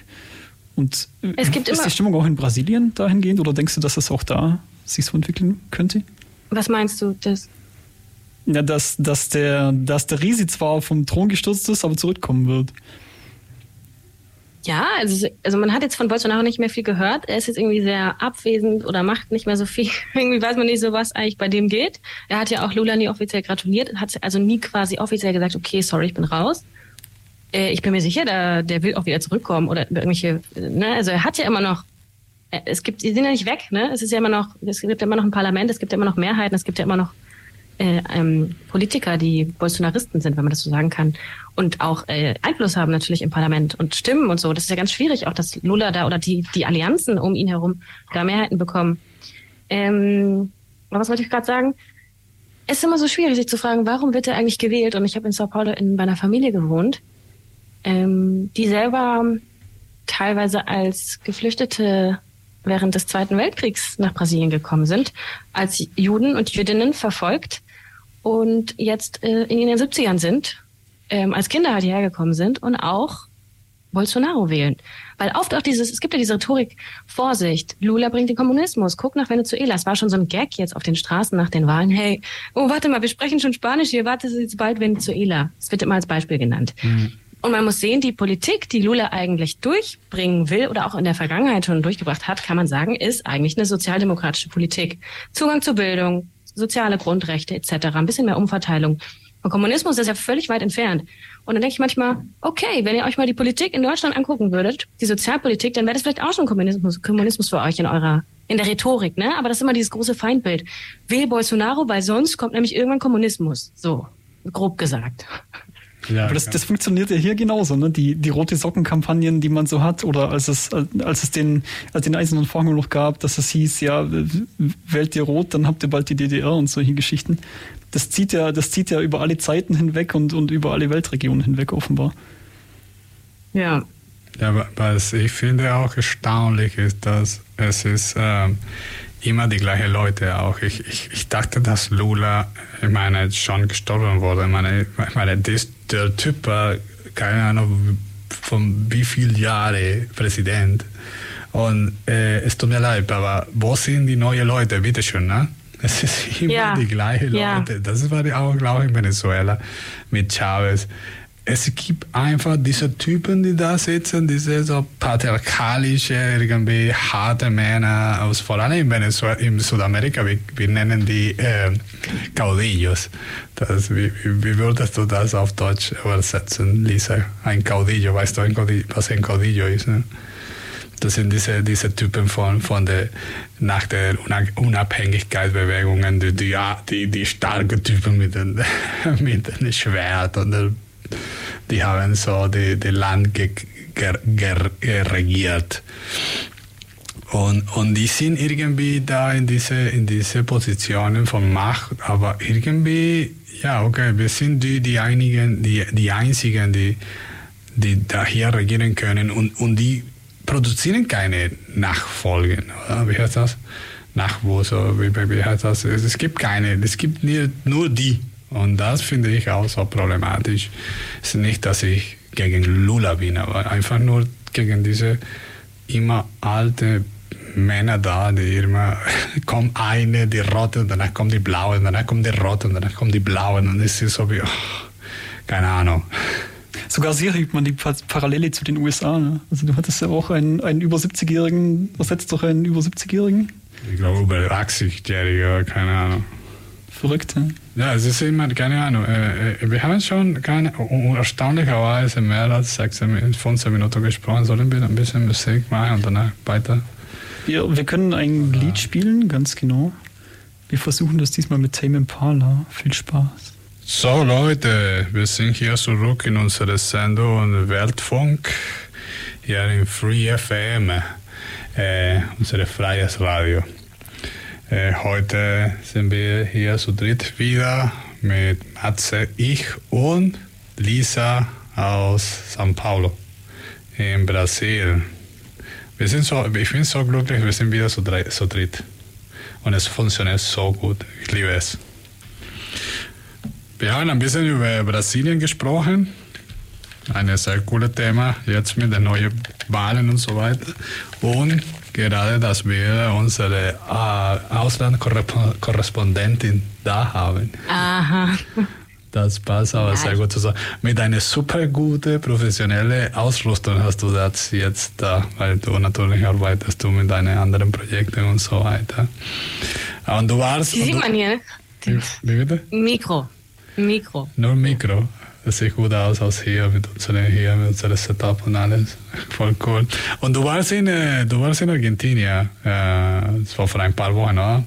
Und 0.74 1.08
äh, 1.22 1.32
es 1.36 1.50
gibt 1.50 1.68
ist 1.68 1.84
die 1.84 1.90
Stimmung 1.90 2.14
auch 2.14 2.26
in 2.26 2.36
Brasilien 2.36 2.92
dahingehend 2.94 3.40
oder 3.40 3.52
denkst 3.52 3.74
du, 3.74 3.80
dass 3.80 3.96
es 3.96 4.10
auch 4.10 4.22
da 4.22 4.60
sich 4.86 5.04
so 5.04 5.16
entwickeln 5.16 5.60
könnte? 5.70 6.02
Was 6.50 6.68
meinst 6.68 7.02
du? 7.02 7.16
Das? 7.20 7.48
Ja, 8.46 8.62
dass, 8.62 8.96
dass, 8.96 9.28
der, 9.28 9.72
dass 9.72 10.06
der 10.06 10.22
Risi 10.22 10.46
zwar 10.46 10.80
vom 10.80 11.04
Thron 11.04 11.28
gestürzt 11.28 11.68
ist, 11.68 11.84
aber 11.84 11.96
zurückkommen 11.96 12.46
wird. 12.46 12.72
Ja, 14.64 14.84
also, 14.98 15.28
also 15.44 15.58
man 15.58 15.72
hat 15.72 15.82
jetzt 15.82 15.94
von 15.94 16.08
Bolsonaro 16.08 16.42
nicht 16.42 16.58
mehr 16.58 16.68
viel 16.68 16.82
gehört. 16.82 17.28
Er 17.28 17.36
ist 17.36 17.46
jetzt 17.46 17.56
irgendwie 17.56 17.82
sehr 17.82 18.20
abwesend 18.20 18.84
oder 18.84 19.04
macht 19.04 19.30
nicht 19.30 19.46
mehr 19.46 19.56
so 19.56 19.64
viel. 19.64 19.90
irgendwie 20.14 20.42
weiß 20.42 20.56
man 20.56 20.66
nicht 20.66 20.80
so, 20.80 20.92
was 20.92 21.12
eigentlich 21.12 21.38
bei 21.38 21.48
dem 21.48 21.68
geht. 21.68 22.00
Er 22.28 22.40
hat 22.40 22.50
ja 22.50 22.66
auch 22.66 22.72
Lula 22.72 22.96
nie 22.96 23.08
offiziell 23.08 23.42
gratuliert, 23.42 23.94
hat 23.94 24.12
also 24.22 24.38
nie 24.38 24.58
quasi 24.58 24.98
offiziell 24.98 25.32
gesagt, 25.32 25.54
okay, 25.54 25.82
sorry, 25.82 26.06
ich 26.06 26.14
bin 26.14 26.24
raus. 26.24 26.64
Äh, 27.52 27.72
ich 27.72 27.82
bin 27.82 27.92
mir 27.92 28.00
sicher, 28.00 28.24
der, 28.24 28.62
der 28.64 28.82
will 28.82 28.96
auch 28.96 29.06
wieder 29.06 29.20
zurückkommen 29.20 29.68
oder 29.68 29.82
irgendwelche, 29.90 30.40
ne, 30.56 30.94
also 30.94 31.12
er 31.12 31.22
hat 31.22 31.38
ja 31.38 31.46
immer 31.46 31.60
noch, 31.60 31.84
es 32.64 32.82
gibt, 32.82 33.02
die 33.02 33.12
sind 33.12 33.24
ja 33.24 33.30
nicht 33.30 33.46
weg, 33.46 33.68
ne? 33.70 33.90
Es 33.92 34.02
ist 34.02 34.10
ja 34.10 34.18
immer 34.18 34.28
noch, 34.28 34.48
es 34.64 34.80
gibt 34.80 35.00
ja 35.00 35.06
immer 35.06 35.16
noch 35.16 35.24
ein 35.24 35.30
Parlament, 35.30 35.70
es 35.70 35.78
gibt 35.78 35.92
ja 35.92 35.96
immer 35.96 36.04
noch 36.04 36.16
Mehrheiten, 36.16 36.54
es 36.54 36.64
gibt 36.64 36.78
ja 36.78 36.84
immer 36.84 36.96
noch 36.96 37.12
äh, 37.78 38.02
ähm, 38.14 38.54
Politiker, 38.68 39.18
die 39.18 39.44
Bolsonaristen 39.44 40.20
sind, 40.20 40.36
wenn 40.36 40.44
man 40.44 40.50
das 40.50 40.62
so 40.62 40.70
sagen 40.70 40.90
kann, 40.90 41.14
und 41.54 41.80
auch 41.80 42.08
äh, 42.08 42.34
Einfluss 42.42 42.76
haben 42.76 42.92
natürlich 42.92 43.22
im 43.22 43.30
Parlament 43.30 43.74
und 43.78 43.94
Stimmen 43.94 44.30
und 44.30 44.40
so. 44.40 44.52
Das 44.52 44.64
ist 44.64 44.70
ja 44.70 44.76
ganz 44.76 44.92
schwierig, 44.92 45.26
auch 45.26 45.32
dass 45.32 45.62
Lula 45.62 45.90
da 45.90 46.06
oder 46.06 46.18
die, 46.18 46.44
die 46.54 46.66
Allianzen 46.66 47.18
um 47.18 47.34
ihn 47.34 47.48
herum 47.48 47.82
da 48.12 48.24
Mehrheiten 48.24 48.58
bekommen. 48.58 49.00
Ähm, 49.68 50.52
was 50.90 51.08
wollte 51.08 51.22
ich 51.22 51.30
gerade 51.30 51.46
sagen? 51.46 51.74
Es 52.66 52.78
ist 52.78 52.84
immer 52.84 52.98
so 52.98 53.08
schwierig, 53.08 53.36
sich 53.36 53.48
zu 53.48 53.58
fragen, 53.58 53.86
warum 53.86 54.14
wird 54.14 54.26
er 54.26 54.36
eigentlich 54.36 54.58
gewählt? 54.58 54.94
Und 54.94 55.04
ich 55.04 55.16
habe 55.16 55.26
in 55.26 55.32
Sao 55.32 55.46
Paulo 55.46 55.72
in 55.72 55.96
meiner 55.96 56.16
Familie 56.16 56.52
gewohnt 56.52 57.00
ähm, 57.86 58.50
die 58.56 58.66
selber 58.66 59.24
teilweise 60.06 60.68
als 60.68 61.20
Geflüchtete 61.22 62.18
während 62.66 62.94
des 62.94 63.06
Zweiten 63.06 63.38
Weltkriegs 63.38 63.98
nach 63.98 64.12
Brasilien 64.12 64.50
gekommen 64.50 64.86
sind, 64.86 65.12
als 65.52 65.86
Juden 65.96 66.36
und 66.36 66.50
Jüdinnen 66.50 66.92
verfolgt 66.92 67.62
und 68.22 68.74
jetzt 68.76 69.22
äh, 69.22 69.44
in 69.44 69.66
den 69.66 69.78
70ern 69.78 70.18
sind, 70.18 70.62
ähm, 71.08 71.32
als 71.32 71.48
Kinder 71.48 71.72
halt 71.72 71.84
hierher 71.84 72.02
gekommen 72.02 72.34
sind 72.34 72.62
und 72.62 72.76
auch 72.76 73.28
Bolsonaro 73.92 74.50
wählen. 74.50 74.76
Weil 75.16 75.32
oft 75.34 75.54
auch 75.54 75.62
dieses, 75.62 75.90
es 75.90 76.00
gibt 76.00 76.12
ja 76.12 76.18
diese 76.18 76.34
Rhetorik, 76.34 76.76
Vorsicht, 77.06 77.76
Lula 77.80 78.10
bringt 78.10 78.28
den 78.28 78.36
Kommunismus, 78.36 78.96
guck 78.96 79.16
nach 79.16 79.30
Venezuela. 79.30 79.74
Es 79.74 79.86
war 79.86 79.96
schon 79.96 80.10
so 80.10 80.16
ein 80.16 80.28
Gag 80.28 80.58
jetzt 80.58 80.76
auf 80.76 80.82
den 80.82 80.96
Straßen 80.96 81.36
nach 81.38 81.48
den 81.48 81.66
Wahlen. 81.66 81.88
Hey, 81.88 82.20
oh, 82.54 82.68
warte 82.68 82.88
mal, 82.88 83.00
wir 83.00 83.08
sprechen 83.08 83.40
schon 83.40 83.54
Spanisch 83.54 83.90
hier, 83.90 84.04
warte, 84.04 84.26
es 84.26 84.34
ist 84.34 84.40
jetzt 84.40 84.56
bald 84.58 84.80
Venezuela. 84.80 85.50
Es 85.58 85.70
wird 85.70 85.82
immer 85.82 85.94
als 85.94 86.06
Beispiel 86.06 86.38
genannt. 86.38 86.74
Mhm. 86.82 87.12
Und 87.46 87.52
man 87.52 87.64
muss 87.64 87.78
sehen, 87.78 88.00
die 88.00 88.10
Politik, 88.10 88.68
die 88.70 88.82
Lula 88.82 89.12
eigentlich 89.12 89.58
durchbringen 89.58 90.50
will 90.50 90.66
oder 90.66 90.84
auch 90.84 90.96
in 90.96 91.04
der 91.04 91.14
Vergangenheit 91.14 91.64
schon 91.64 91.80
durchgebracht 91.80 92.26
hat, 92.26 92.42
kann 92.42 92.56
man 92.56 92.66
sagen, 92.66 92.96
ist 92.96 93.24
eigentlich 93.24 93.56
eine 93.56 93.66
sozialdemokratische 93.66 94.48
Politik. 94.48 94.98
Zugang 95.30 95.62
zu 95.62 95.72
Bildung, 95.76 96.28
soziale 96.56 96.98
Grundrechte 96.98 97.54
etc., 97.54 97.94
ein 97.94 98.04
bisschen 98.04 98.26
mehr 98.26 98.36
Umverteilung. 98.36 98.98
Und 99.44 99.50
Kommunismus 99.50 99.96
ist 99.96 100.08
ja 100.08 100.16
völlig 100.16 100.48
weit 100.48 100.60
entfernt. 100.60 101.02
Und 101.44 101.54
dann 101.54 101.60
denke 101.60 101.74
ich 101.74 101.78
manchmal, 101.78 102.16
okay, 102.40 102.84
wenn 102.84 102.96
ihr 102.96 103.04
euch 103.04 103.16
mal 103.16 103.28
die 103.28 103.32
Politik 103.32 103.74
in 103.74 103.84
Deutschland 103.84 104.16
angucken 104.16 104.50
würdet, 104.50 104.88
die 105.00 105.06
Sozialpolitik, 105.06 105.74
dann 105.74 105.86
wäre 105.86 105.94
das 105.94 106.02
vielleicht 106.02 106.24
auch 106.24 106.32
schon 106.32 106.46
Kommunismus, 106.46 107.00
Kommunismus 107.00 107.48
für 107.48 107.60
euch 107.60 107.78
in 107.78 107.86
eurer 107.86 108.24
in 108.48 108.56
der 108.56 108.66
Rhetorik, 108.66 109.16
ne? 109.16 109.38
Aber 109.38 109.48
das 109.48 109.58
ist 109.58 109.62
immer 109.62 109.72
dieses 109.72 109.90
große 109.90 110.16
Feindbild. 110.16 110.64
Wähl 111.06 111.28
Bolsonaro, 111.28 111.88
weil 111.88 112.02
sonst 112.02 112.38
kommt 112.38 112.54
nämlich 112.54 112.74
irgendwann 112.74 112.98
Kommunismus. 112.98 113.70
So, 113.76 114.08
grob 114.52 114.78
gesagt. 114.78 115.26
Ja, 116.08 116.24
Aber 116.24 116.34
das, 116.34 116.48
das 116.50 116.64
funktioniert 116.64 117.10
ja 117.10 117.16
hier 117.16 117.34
genauso, 117.34 117.76
ne? 117.76 117.90
Die, 117.90 118.14
die 118.14 118.28
rote 118.28 118.56
Sockenkampagnen, 118.56 119.40
die 119.40 119.48
man 119.48 119.66
so 119.66 119.82
hat, 119.82 120.04
oder 120.04 120.30
als 120.30 120.48
es, 120.48 120.70
als 120.72 121.22
es 121.22 121.30
den, 121.30 121.62
als 121.92 122.04
den 122.04 122.16
eisernen 122.16 122.44
Vorhang 122.44 122.74
noch 122.74 122.88
gab, 122.88 123.20
dass 123.20 123.38
es 123.38 123.50
hieß, 123.50 123.80
ja, 123.80 124.06
wählt 124.86 125.16
ihr 125.16 125.22
rot, 125.22 125.54
dann 125.54 125.66
habt 125.66 125.82
ihr 125.82 125.90
bald 125.90 126.08
die 126.08 126.16
DDR 126.16 126.52
und 126.52 126.68
solche 126.68 126.94
Geschichten. 126.94 127.38
Das 127.90 128.10
zieht 128.10 128.32
ja, 128.32 128.52
das 128.52 128.70
zieht 128.70 128.90
ja 128.90 129.00
über 129.00 129.20
alle 129.20 129.38
Zeiten 129.38 129.76
hinweg 129.76 130.14
und, 130.14 130.32
und 130.32 130.50
über 130.50 130.72
alle 130.72 130.90
Weltregionen 130.90 131.44
hinweg 131.44 131.72
offenbar. 131.72 132.12
Ja. 133.52 133.84
Ja, 134.38 134.66
was 134.76 135.14
ich 135.14 135.32
finde 135.32 135.74
auch 135.74 135.96
erstaunlich 135.96 136.76
ist, 136.76 137.06
dass 137.06 137.40
es 137.56 137.86
ist, 137.86 138.14
ähm, 138.18 138.58
immer 139.26 139.48
die 139.48 139.56
gleichen 139.56 139.90
Leute 139.90 140.38
auch. 140.38 140.60
Ich, 140.62 140.86
ich, 140.86 141.10
ich 141.12 141.28
dachte, 141.28 141.60
dass 141.60 141.90
Lula, 141.90 142.50
ich 142.82 142.88
meine, 142.88 143.30
schon 143.32 143.68
gestorben 143.68 144.20
wurde. 144.20 144.42
Ich 144.44 144.48
meine, 144.48 144.86
ich 145.08 145.14
meine 145.14 145.36
das, 145.38 145.68
der 145.90 146.14
Typ 146.16 146.46
war, 146.46 146.76
keine 147.14 147.42
Ahnung, 147.42 147.98
von 148.28 148.86
wie 148.90 149.04
vielen 149.04 149.36
Jahren 149.36 150.08
Präsident. 150.14 150.84
Und 151.52 151.96
äh, 152.06 152.40
es 152.40 152.56
tut 152.56 152.68
mir 152.68 152.80
leid, 152.80 153.10
aber 153.10 153.46
wo 153.54 153.74
sind 153.76 154.06
die 154.06 154.16
neuen 154.16 154.46
Leute? 154.46 154.80
Bitte 154.80 155.02
schön, 155.02 155.26
ne? 155.26 155.48
Es 155.80 156.02
ist 156.02 156.40
immer 156.42 156.52
ja. 156.52 156.74
die 156.74 156.86
gleichen 156.86 157.30
Leute. 157.30 157.74
Ja. 157.74 157.78
Das 157.82 158.10
war 158.10 158.20
auch, 158.38 158.56
glaube 158.56 158.84
ich, 158.84 158.88
in 158.90 158.94
Venezuela 158.94 159.58
mit 160.10 160.32
Chavez. 160.32 160.86
Es 161.48 161.72
gibt 161.76 162.12
einfach 162.12 162.56
diese 162.58 162.98
Typen, 162.98 163.44
die 163.44 163.54
da 163.54 163.78
sitzen, 163.78 164.26
diese 164.26 164.64
so 164.64 164.84
patriarchalische, 164.98 166.14
irgendwie 166.14 166.92
harte 166.92 167.50
Männer 167.50 168.18
aus, 168.22 168.40
vor 168.40 168.58
allem 168.58 168.80
in 168.80 168.90
Venezuela, 168.90 169.34
in 169.34 169.60
Südamerika, 169.60 170.26
wir, 170.26 170.38
wir 170.56 170.68
nennen 170.68 171.06
die 171.06 171.38
äh, 171.38 171.70
Caudillos. 172.34 173.10
Das, 173.54 173.94
wie, 173.94 174.10
wie 174.24 174.58
würdest 174.58 174.96
du 174.96 175.04
das 175.04 175.36
auf 175.36 175.52
Deutsch 175.52 175.92
übersetzen, 176.04 176.84
Lisa? 176.84 177.24
Ein 177.44 177.62
Caudillo, 177.62 178.12
weißt 178.12 178.36
du, 178.36 178.40
ein 178.40 178.52
Caudillo, 178.52 178.82
was 178.88 179.12
ein 179.12 179.22
Caudillo 179.22 179.66
ist? 179.66 179.86
Ne? 179.86 180.02
Das 180.98 181.14
sind 181.14 181.32
diese, 181.32 181.62
diese 181.62 181.94
Typen 181.94 182.26
von, 182.26 182.60
von 182.60 182.86
der, 182.86 183.08
nach 183.60 183.86
der 183.86 184.16
Unabhängigkeitsbewegungen, 184.56 186.18
die, 186.18 186.32
die, 186.32 186.56
die, 186.90 187.06
die 187.06 187.24
starken 187.24 187.84
Typen 187.84 188.18
mit 188.18 188.34
dem, 188.34 188.58
mit 189.20 189.46
Schwert 189.72 190.38
und 190.38 190.74
die 191.70 191.82
haben 191.84 192.14
so 192.14 192.48
die 192.48 192.76
Land 192.88 193.34
ge, 193.34 193.50
ger, 193.94 194.18
ger, 194.24 194.70
regiert. 195.12 195.82
Und, 197.32 197.62
und 197.76 197.94
die 197.94 198.06
sind 198.06 198.40
irgendwie 198.40 199.02
da 199.04 199.32
in 199.32 199.46
diese, 199.46 199.74
in 199.74 200.06
diese 200.06 200.44
Positionen 200.44 201.26
von 201.26 201.52
Macht, 201.52 201.96
aber 202.02 202.38
irgendwie, 202.40 203.34
ja, 203.62 203.82
okay, 203.82 204.12
wir 204.16 204.28
sind 204.28 204.62
die, 204.62 204.80
die, 204.80 205.00
einigen, 205.00 205.62
die, 205.62 205.84
die 205.90 206.12
einzigen, 206.12 206.72
die, 206.72 206.96
die 207.74 208.06
da 208.06 208.24
hier 208.24 208.54
regieren 208.54 208.94
können 208.94 209.30
und, 209.30 209.58
und 209.60 209.76
die 209.76 210.04
produzieren 210.46 211.08
keine 211.08 211.50
Nachfolgen, 211.74 212.66
oder? 212.86 213.08
Wie 213.08 213.18
heißt 213.18 213.36
das? 213.36 213.56
Nachwuchs, 214.14 214.72
wie, 214.72 215.14
wie 215.14 215.44
heißt 215.44 215.64
das? 215.64 215.84
Es 215.84 216.16
gibt 216.16 216.38
keine, 216.38 216.74
es 216.82 216.96
gibt 216.96 217.22
nur 217.64 217.88
die. 217.88 218.20
Und 218.50 218.76
das 218.76 219.02
finde 219.02 219.30
ich 219.30 219.50
auch 219.50 219.68
so 219.68 219.84
problematisch. 219.84 220.70
Es 221.22 221.30
ist 221.30 221.34
nicht, 221.36 221.66
dass 221.66 221.82
ich 221.82 222.16
gegen 222.34 222.62
Lula 222.62 223.14
bin, 223.14 223.36
aber 223.36 223.70
einfach 223.70 223.98
nur 223.98 224.26
gegen 224.52 224.84
diese 224.84 225.18
immer 225.88 226.26
alte 226.40 227.04
Männer 227.54 227.98
da, 227.98 228.32
die 228.32 228.56
immer 228.56 228.98
kommt 229.46 229.72
eine, 229.74 230.26
die 230.26 230.40
rote, 230.40 230.80
und 230.80 230.88
danach 230.88 231.12
kommt 231.14 231.32
die 231.32 231.38
blaue, 231.38 231.78
und 231.78 231.84
danach 231.84 232.06
kommt 232.06 232.26
die 232.26 232.30
rote, 232.30 232.68
danach 232.68 232.94
kommt 232.94 233.14
die 233.14 233.20
blaue, 233.20 233.60
und 233.60 233.80
es 233.80 234.02
ist 234.02 234.14
so 234.14 234.30
wie, 234.30 234.40
oh, 234.40 234.48
keine 235.46 235.68
Ahnung. 235.68 236.02
Sogar 236.88 237.14
sehr 237.14 237.34
übt 237.34 237.52
man 237.52 237.64
die 237.64 237.72
Parallele 237.72 238.50
zu 238.50 238.64
den 238.64 238.76
USA. 238.76 239.18
Ne? 239.18 239.40
Also 239.50 239.66
du 239.66 239.74
hattest 239.76 240.00
ja 240.02 240.08
auch 240.08 240.30
einen, 240.30 240.60
einen 240.60 240.80
über 240.80 240.98
70-Jährigen, 240.98 241.90
ersetzt 241.98 242.30
doch 242.32 242.42
einen 242.42 242.64
über 242.64 242.80
70-Jährigen. 242.80 243.50
Ich 243.90 243.96
glaube 243.96 244.20
über 244.20 244.36
80-Jähriger, 244.36 245.64
keine 245.64 245.90
Ahnung. 245.90 246.24
Verrückt? 247.06 247.36
Ja, 247.76 247.94
es 247.94 248.04
ist 248.04 248.20
immer, 248.20 248.48
keine 248.48 248.82
Ahnung, 248.82 249.04
äh, 249.04 249.58
wir 249.60 249.80
haben 249.80 250.00
schon 250.00 250.42
keine, 250.42 250.72
erstaunlicherweise 251.16 252.20
mehr 252.20 252.50
als 252.50 252.74
16, 252.74 253.32
15 253.32 253.72
Minuten 253.72 254.02
gesprochen. 254.02 254.44
Sollen 254.44 254.72
wir 254.72 254.82
ein 254.82 254.94
bisschen 254.96 255.24
Musik 255.24 255.70
machen 255.70 255.96
und 255.96 256.06
danach 256.06 256.32
weiter? 256.44 256.82
Wir, 257.46 257.76
wir 257.76 257.84
können 257.84 258.12
ein 258.12 258.52
Lied 258.52 258.76
spielen, 258.80 259.28
ganz 259.28 259.54
genau. 259.54 259.92
Wir 260.68 260.78
versuchen 260.78 261.18
das 261.18 261.30
diesmal 261.30 261.60
mit 261.60 261.74
Tame 261.74 261.98
Impala. 261.98 262.66
Viel 262.70 262.92
Spaß. 262.92 263.54
So 263.84 264.24
Leute, 264.24 265.06
wir 265.12 265.28
sind 265.28 265.56
hier 265.56 265.76
zurück 265.76 266.26
in 266.26 266.36
unserer 266.36 266.76
Sendung 266.76 267.68
Weltfunk, 267.68 268.50
hier 269.42 269.64
in 269.66 269.86
Free 269.86 270.36
FM, 270.36 270.90
äh, 271.76 272.18
unser 272.40 272.66
freies 272.66 273.20
Radio. 273.20 273.62
Äh, 274.68 274.94
heute 274.94 275.76
sind 275.84 276.10
wir 276.10 276.44
hier 276.44 276.76
zu 276.76 276.90
dritt 276.90 277.38
wieder 277.38 277.92
mit 278.20 278.58
Matze, 278.74 279.28
ich 279.36 279.64
und 279.90 280.36
Lisa 280.76 281.46
aus 281.76 282.56
São 282.56 282.74
Paulo 282.74 283.16
in 283.96 284.26
Brasilien. 284.26 285.04
Wir 285.98 286.08
sind 286.08 286.24
so, 286.24 286.44
ich 286.52 286.72
bin 286.72 286.82
so 286.82 287.04
glücklich, 287.04 287.44
wir 287.44 287.52
sind 287.52 287.70
wieder 287.70 287.86
zu, 287.86 288.02
zu 288.02 288.46
dritt. 288.46 288.82
Und 289.62 289.72
es 289.72 289.86
funktioniert 289.86 290.40
so 290.40 290.72
gut. 290.72 290.96
Ich 291.22 291.30
liebe 291.30 291.50
es. 291.50 291.78
Wir 293.78 293.94
haben 293.94 294.10
ein 294.10 294.18
bisschen 294.18 294.48
über 294.48 294.82
Brasilien 294.82 295.38
gesprochen. 295.38 296.12
Ein 297.14 297.36
sehr 297.36 297.60
cooles 297.60 297.92
Thema, 297.92 298.34
jetzt 298.46 298.76
mit 298.76 298.92
den 298.92 299.04
neuen 299.04 299.32
Wahlen 299.68 300.10
und 300.10 300.18
so 300.18 300.34
weiter. 300.36 300.72
Und 301.20 301.62
gerade, 301.92 302.40
dass 302.40 302.64
wir 302.64 303.14
unsere 303.16 303.78
äh, 303.88 304.54
Auslandskorrespondentin 304.54 306.62
da 306.84 307.12
haben. 307.12 307.50
Aha. 307.68 308.30
Das 309.12 309.40
passt 309.40 309.74
aber 309.74 309.90
ja, 309.90 309.96
sehr 309.96 310.16
gut 310.16 310.30
zusammen. 310.30 310.58
Mit 310.82 311.00
einer 311.00 311.20
super 311.20 311.66
gute 311.68 312.18
professionelle 312.18 313.16
Ausrüstung 313.16 313.82
hast 313.82 314.02
du 314.02 314.12
das 314.12 314.50
jetzt 314.50 314.92
da, 314.98 315.26
weil 315.38 315.56
du 315.56 315.78
natürlich 315.78 316.26
arbeitest 316.26 316.84
du 316.84 316.90
mit 316.90 317.10
deinen 317.10 317.38
anderen 317.38 317.72
Projekten 317.72 318.26
und 318.26 318.40
so 318.40 318.62
weiter. 318.62 319.08
Und 320.06 320.28
du 320.28 320.38
warst. 320.38 320.74
Die 320.74 320.82
sieht 320.82 321.00
man 321.00 321.14
hier, 321.14 321.36
ne? 321.36 321.40
Wie, 321.82 321.98
wie 322.22 322.44
bitte? 322.44 322.62
Mikro. 322.70 323.26
Mikro. 323.76 324.28
Nur 324.36 324.54
Mikro. 324.54 325.08
Das 325.46 325.58
sieht 325.58 325.76
gut 325.76 325.94
aus, 325.94 326.20
aus 326.20 326.42
hier 326.42 326.68
mit 326.70 326.88
unserem, 326.88 327.24
hier 327.26 327.54
mit 327.54 327.68
unserem 327.68 327.96
Setup 327.96 328.44
und 328.44 328.56
alles. 328.56 328.96
Voll 329.30 329.54
cool. 329.64 329.86
Und 330.20 330.34
du 330.34 330.42
warst 330.42 330.72
in, 330.72 330.88
äh, 330.88 331.24
du 331.24 331.40
warst 331.40 331.62
in 331.62 331.70
Argentinien, 331.70 332.50
äh, 332.64 333.20
das 333.44 333.56
war 333.56 333.68
vor 333.68 333.80
ein 333.80 333.92
paar 333.92 334.12
Wochen, 334.16 334.36
oder? 334.36 334.64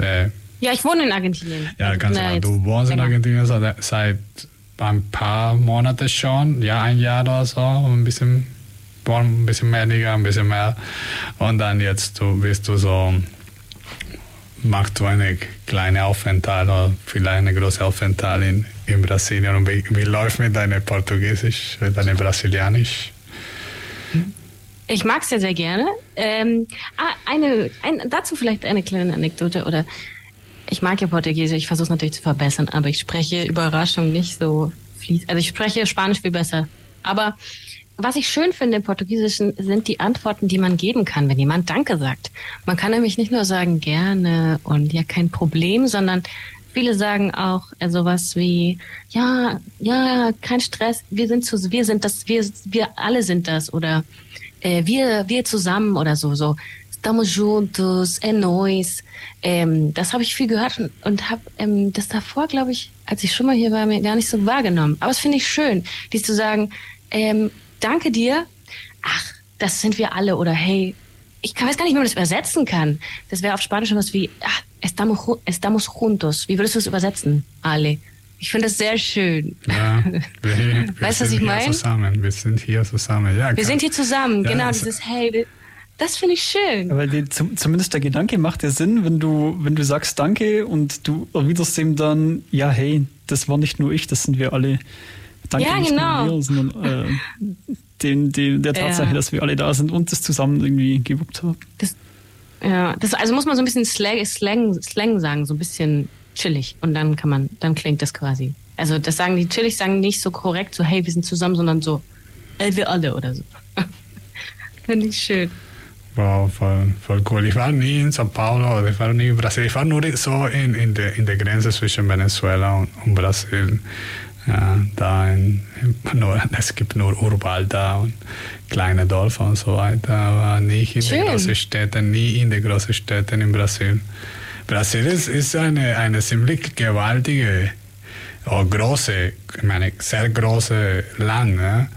Äh, 0.00 0.24
ja, 0.58 0.72
ich 0.72 0.84
wohne 0.84 1.04
in 1.04 1.12
Argentinien. 1.12 1.70
Ja, 1.78 1.94
ganz 1.94 2.18
genau. 2.18 2.36
Du 2.40 2.64
wohnst 2.64 2.90
in 2.90 2.98
Argentinien 2.98 3.46
seit, 3.46 3.80
seit 3.80 4.18
ein 4.78 5.08
paar 5.12 5.54
Monaten 5.54 6.08
schon, 6.08 6.60
ja, 6.62 6.82
ein 6.82 6.98
Jahr 6.98 7.22
oder 7.22 7.46
so, 7.46 7.60
ein 7.60 8.02
bisschen, 8.02 8.48
ein 9.06 9.46
bisschen 9.46 9.70
weniger, 9.70 10.14
ein 10.14 10.24
bisschen 10.24 10.48
mehr. 10.48 10.76
Und 11.38 11.58
dann 11.58 11.80
jetzt 11.80 12.18
du 12.18 12.40
bist 12.40 12.66
du 12.66 12.76
so 12.76 13.14
machst 14.64 15.00
du 15.00 15.06
eine 15.06 15.38
kleine 15.66 16.04
Aufenthalt 16.04 16.68
oder 16.68 16.92
vielleicht 17.06 17.38
eine 17.38 17.54
große 17.54 17.84
Aufenthalt 17.84 18.42
in, 18.42 18.66
in 18.86 19.02
Brasilien. 19.02 19.56
Und 19.56 19.68
wie, 19.68 19.84
wie 19.90 20.02
läuft 20.02 20.38
mit 20.38 20.54
deinem 20.54 20.84
Portugiesisch, 20.84 21.78
mit 21.80 21.96
deinem 21.96 22.16
Brasilianisch? 22.16 23.12
Ich 24.88 25.04
mag 25.04 25.22
es 25.22 25.30
ja 25.30 25.38
sehr 25.38 25.54
gerne. 25.54 25.86
Ähm, 26.16 26.66
ah, 26.96 27.14
eine, 27.24 27.70
ein, 27.82 28.02
dazu 28.10 28.36
vielleicht 28.36 28.64
eine 28.64 28.82
kleine 28.82 29.14
Anekdote 29.14 29.64
oder 29.64 29.84
ich 30.70 30.82
mag 30.82 31.00
ja 31.00 31.06
Portugiesisch, 31.06 31.58
ich 31.58 31.66
versuche 31.66 31.84
es 31.84 31.90
natürlich 31.90 32.14
zu 32.14 32.22
verbessern, 32.22 32.68
aber 32.68 32.88
ich 32.88 32.98
spreche 32.98 33.44
Überraschung 33.44 34.12
nicht 34.12 34.38
so 34.38 34.72
fließend. 34.98 35.28
Also 35.28 35.40
ich 35.40 35.48
spreche 35.48 35.86
Spanisch 35.86 36.20
viel 36.20 36.30
besser. 36.30 36.68
Aber 37.02 37.36
was 37.96 38.16
ich 38.16 38.28
schön 38.28 38.52
finde 38.52 38.78
im 38.78 38.82
Portugiesischen 38.82 39.54
sind 39.58 39.88
die 39.88 40.00
Antworten, 40.00 40.48
die 40.48 40.58
man 40.58 40.76
geben 40.76 41.04
kann, 41.04 41.28
wenn 41.28 41.38
jemand 41.38 41.70
Danke 41.70 41.98
sagt. 41.98 42.30
Man 42.66 42.76
kann 42.76 42.90
nämlich 42.90 43.18
nicht 43.18 43.30
nur 43.30 43.44
sagen 43.44 43.80
gerne 43.80 44.60
und 44.64 44.92
ja 44.92 45.02
kein 45.02 45.30
Problem, 45.30 45.86
sondern 45.86 46.22
viele 46.72 46.94
sagen 46.94 47.34
auch 47.34 47.72
äh, 47.78 47.88
sowas 47.88 48.34
wie 48.36 48.78
ja, 49.10 49.60
ja, 49.78 50.30
kein 50.40 50.60
Stress, 50.60 51.04
wir 51.10 51.28
sind 51.28 51.44
zu, 51.44 51.70
wir 51.70 51.84
sind 51.84 52.04
das, 52.04 52.28
wir, 52.28 52.44
wir 52.64 52.98
alle 52.98 53.22
sind 53.22 53.46
das 53.46 53.72
oder 53.72 54.04
äh, 54.60 54.84
wir, 54.86 55.28
wir 55.28 55.44
zusammen 55.44 55.96
oder 55.96 56.16
so, 56.16 56.34
so. 56.34 56.56
Estamos 56.90 57.34
juntos, 57.34 58.18
é 58.22 58.32
nós. 58.32 59.02
Ähm, 59.42 59.92
das 59.92 60.12
habe 60.12 60.22
ich 60.22 60.36
viel 60.36 60.46
gehört 60.46 60.78
und, 60.78 60.92
und 61.04 61.30
habe 61.30 61.42
ähm, 61.58 61.92
das 61.92 62.06
davor, 62.06 62.46
glaube 62.46 62.70
ich, 62.70 62.92
als 63.06 63.24
ich 63.24 63.34
schon 63.34 63.46
mal 63.46 63.56
hier 63.56 63.72
war, 63.72 63.86
mir 63.86 64.00
gar 64.00 64.14
nicht 64.14 64.28
so 64.28 64.46
wahrgenommen. 64.46 64.96
Aber 65.00 65.10
es 65.10 65.18
finde 65.18 65.38
ich 65.38 65.48
schön, 65.48 65.82
dies 66.12 66.22
zu 66.22 66.32
sagen, 66.32 66.70
ähm, 67.10 67.50
danke 67.82 68.10
dir. 68.10 68.46
Ach, 69.02 69.24
das 69.58 69.80
sind 69.80 69.98
wir 69.98 70.14
alle. 70.14 70.36
Oder 70.36 70.52
hey, 70.52 70.94
ich 71.42 71.54
weiß 71.54 71.76
gar 71.76 71.84
nicht, 71.84 71.92
wie 71.92 71.98
man 71.98 72.04
das 72.04 72.12
übersetzen 72.12 72.64
kann. 72.64 73.00
Das 73.30 73.42
wäre 73.42 73.54
auf 73.54 73.60
Spanisch 73.60 73.94
was 73.94 74.12
wie, 74.12 74.30
ach, 74.40 74.62
estamos, 74.80 75.38
estamos 75.44 75.88
juntos. 76.00 76.48
Wie 76.48 76.58
würdest 76.58 76.74
du 76.74 76.78
es 76.78 76.86
übersetzen, 76.86 77.44
Ale? 77.62 77.98
Ich 78.38 78.50
finde 78.50 78.66
das 78.66 78.78
sehr 78.78 78.98
schön. 78.98 79.56
Ja, 79.66 80.02
wir, 80.42 80.58
wir 80.58 81.00
weißt 81.00 81.20
du, 81.20 81.24
was 81.24 81.32
ich 81.32 81.40
meine? 81.40 81.72
Zusammen. 81.72 82.22
Wir 82.22 82.32
sind 82.32 82.60
hier 82.60 82.82
zusammen. 82.82 83.38
Ja, 83.38 83.56
wir 83.56 83.64
sind 83.64 83.80
hier 83.80 83.92
zusammen. 83.92 84.44
Ja, 84.44 84.50
genau, 84.50 84.68
dieses 84.70 85.06
Hey, 85.06 85.46
das 85.98 86.16
finde 86.16 86.34
ich 86.34 86.42
schön. 86.42 86.90
Aber 86.90 87.06
die, 87.06 87.24
zumindest 87.28 87.92
der 87.92 88.00
Gedanke 88.00 88.38
macht 88.38 88.64
ja 88.64 88.70
Sinn, 88.70 89.04
wenn 89.04 89.20
du, 89.20 89.56
wenn 89.60 89.76
du 89.76 89.84
sagst 89.84 90.18
Danke 90.18 90.66
und 90.66 91.06
du 91.06 91.28
erwiderst 91.32 91.78
ihm 91.78 91.94
dann, 91.94 92.44
ja, 92.50 92.70
hey, 92.70 93.06
das 93.28 93.48
war 93.48 93.58
nicht 93.58 93.78
nur 93.78 93.92
ich, 93.92 94.08
das 94.08 94.24
sind 94.24 94.38
wir 94.38 94.52
alle. 94.52 94.80
Danke 95.52 95.68
ja, 95.68 95.78
nicht 95.78 95.90
genau. 95.90 96.26
nur 96.26 96.36
mir, 96.36 96.42
sondern 96.42 96.84
äh, 96.84 97.46
den, 98.02 98.32
den, 98.32 98.62
der 98.62 98.74
Tatsache, 98.74 99.08
ja. 99.08 99.14
dass 99.14 99.32
wir 99.32 99.42
alle 99.42 99.56
da 99.56 99.72
sind 99.74 99.92
und 99.92 100.10
das 100.10 100.22
zusammen 100.22 100.62
irgendwie 100.62 101.00
gewuppt 101.00 101.42
haben. 101.42 101.56
Das, 101.78 101.96
ja, 102.62 102.96
das, 102.96 103.14
also 103.14 103.34
muss 103.34 103.44
man 103.44 103.56
so 103.56 103.62
ein 103.62 103.64
bisschen 103.64 103.84
Slang, 103.84 104.24
Slang, 104.24 104.80
Slang 104.82 105.20
sagen, 105.20 105.46
so 105.46 105.54
ein 105.54 105.58
bisschen 105.58 106.08
chillig. 106.34 106.76
Und 106.80 106.94
dann 106.94 107.16
kann 107.16 107.30
man, 107.30 107.50
dann 107.60 107.74
klingt 107.74 108.02
das 108.02 108.14
quasi. 108.14 108.54
Also 108.76 108.98
das 108.98 109.16
sagen 109.16 109.36
die 109.36 109.48
chillig 109.48 109.76
sagen 109.76 110.00
nicht 110.00 110.20
so 110.20 110.30
korrekt, 110.30 110.74
so 110.74 110.84
hey, 110.84 111.04
wir 111.04 111.12
sind 111.12 111.24
zusammen, 111.24 111.56
sondern 111.56 111.82
so, 111.82 112.02
ey, 112.58 112.74
wir 112.76 112.88
alle 112.88 113.14
oder 113.14 113.34
so. 113.34 113.42
Finde 114.86 115.06
ich 115.06 115.16
schön. 115.16 115.50
Wow, 116.14 116.52
voll, 116.52 116.92
voll 117.00 117.22
cool. 117.30 117.46
Ich 117.46 117.54
war 117.54 117.72
nie 117.72 118.00
in 118.00 118.10
São 118.10 118.26
Paulo, 118.26 118.86
ich 118.86 119.00
war 119.00 119.14
nie 119.14 119.28
in 119.28 119.36
Brasilien. 119.36 119.68
Ich 119.68 119.74
war 119.74 119.84
nur 119.84 120.02
so 120.16 120.46
in, 120.46 120.74
in, 120.74 120.92
der, 120.92 121.16
in 121.16 121.24
der 121.24 121.36
Grenze 121.36 121.70
zwischen 121.70 122.06
Venezuela 122.08 122.76
und, 122.76 122.88
und 123.06 123.14
Brasilien. 123.14 123.80
Ja, 124.46 124.80
da 124.96 125.32
in, 125.32 125.62
nur, 126.14 126.40
es 126.58 126.74
gibt 126.74 126.96
nur 126.96 127.20
Urwald 127.22 127.72
da 127.72 127.96
und 127.96 128.14
kleine 128.68 129.06
Dörfer 129.06 129.44
und 129.44 129.56
so 129.56 129.76
weiter, 129.76 130.14
aber 130.14 130.60
nicht 130.60 130.96
in 130.96 131.02
den 131.02 131.26
großen 131.26 131.54
Städten, 131.54 132.10
nie 132.10 132.38
in 132.40 132.50
den 132.50 132.62
großen 132.62 132.92
Städten 132.92 133.40
in 133.40 133.52
Brasilien. 133.52 134.02
Brasilien 134.66 135.14
ist 135.16 135.56
eine, 135.56 135.96
eine 135.96 136.20
ziemlich 136.20 136.74
gewaltige, 136.74 137.70
oh, 138.46 138.64
große, 138.64 139.32
ich 139.56 139.62
meine, 139.62 139.92
sehr 139.98 140.28
große 140.28 141.04
Land. 141.18 141.56
Ne? 141.56 141.88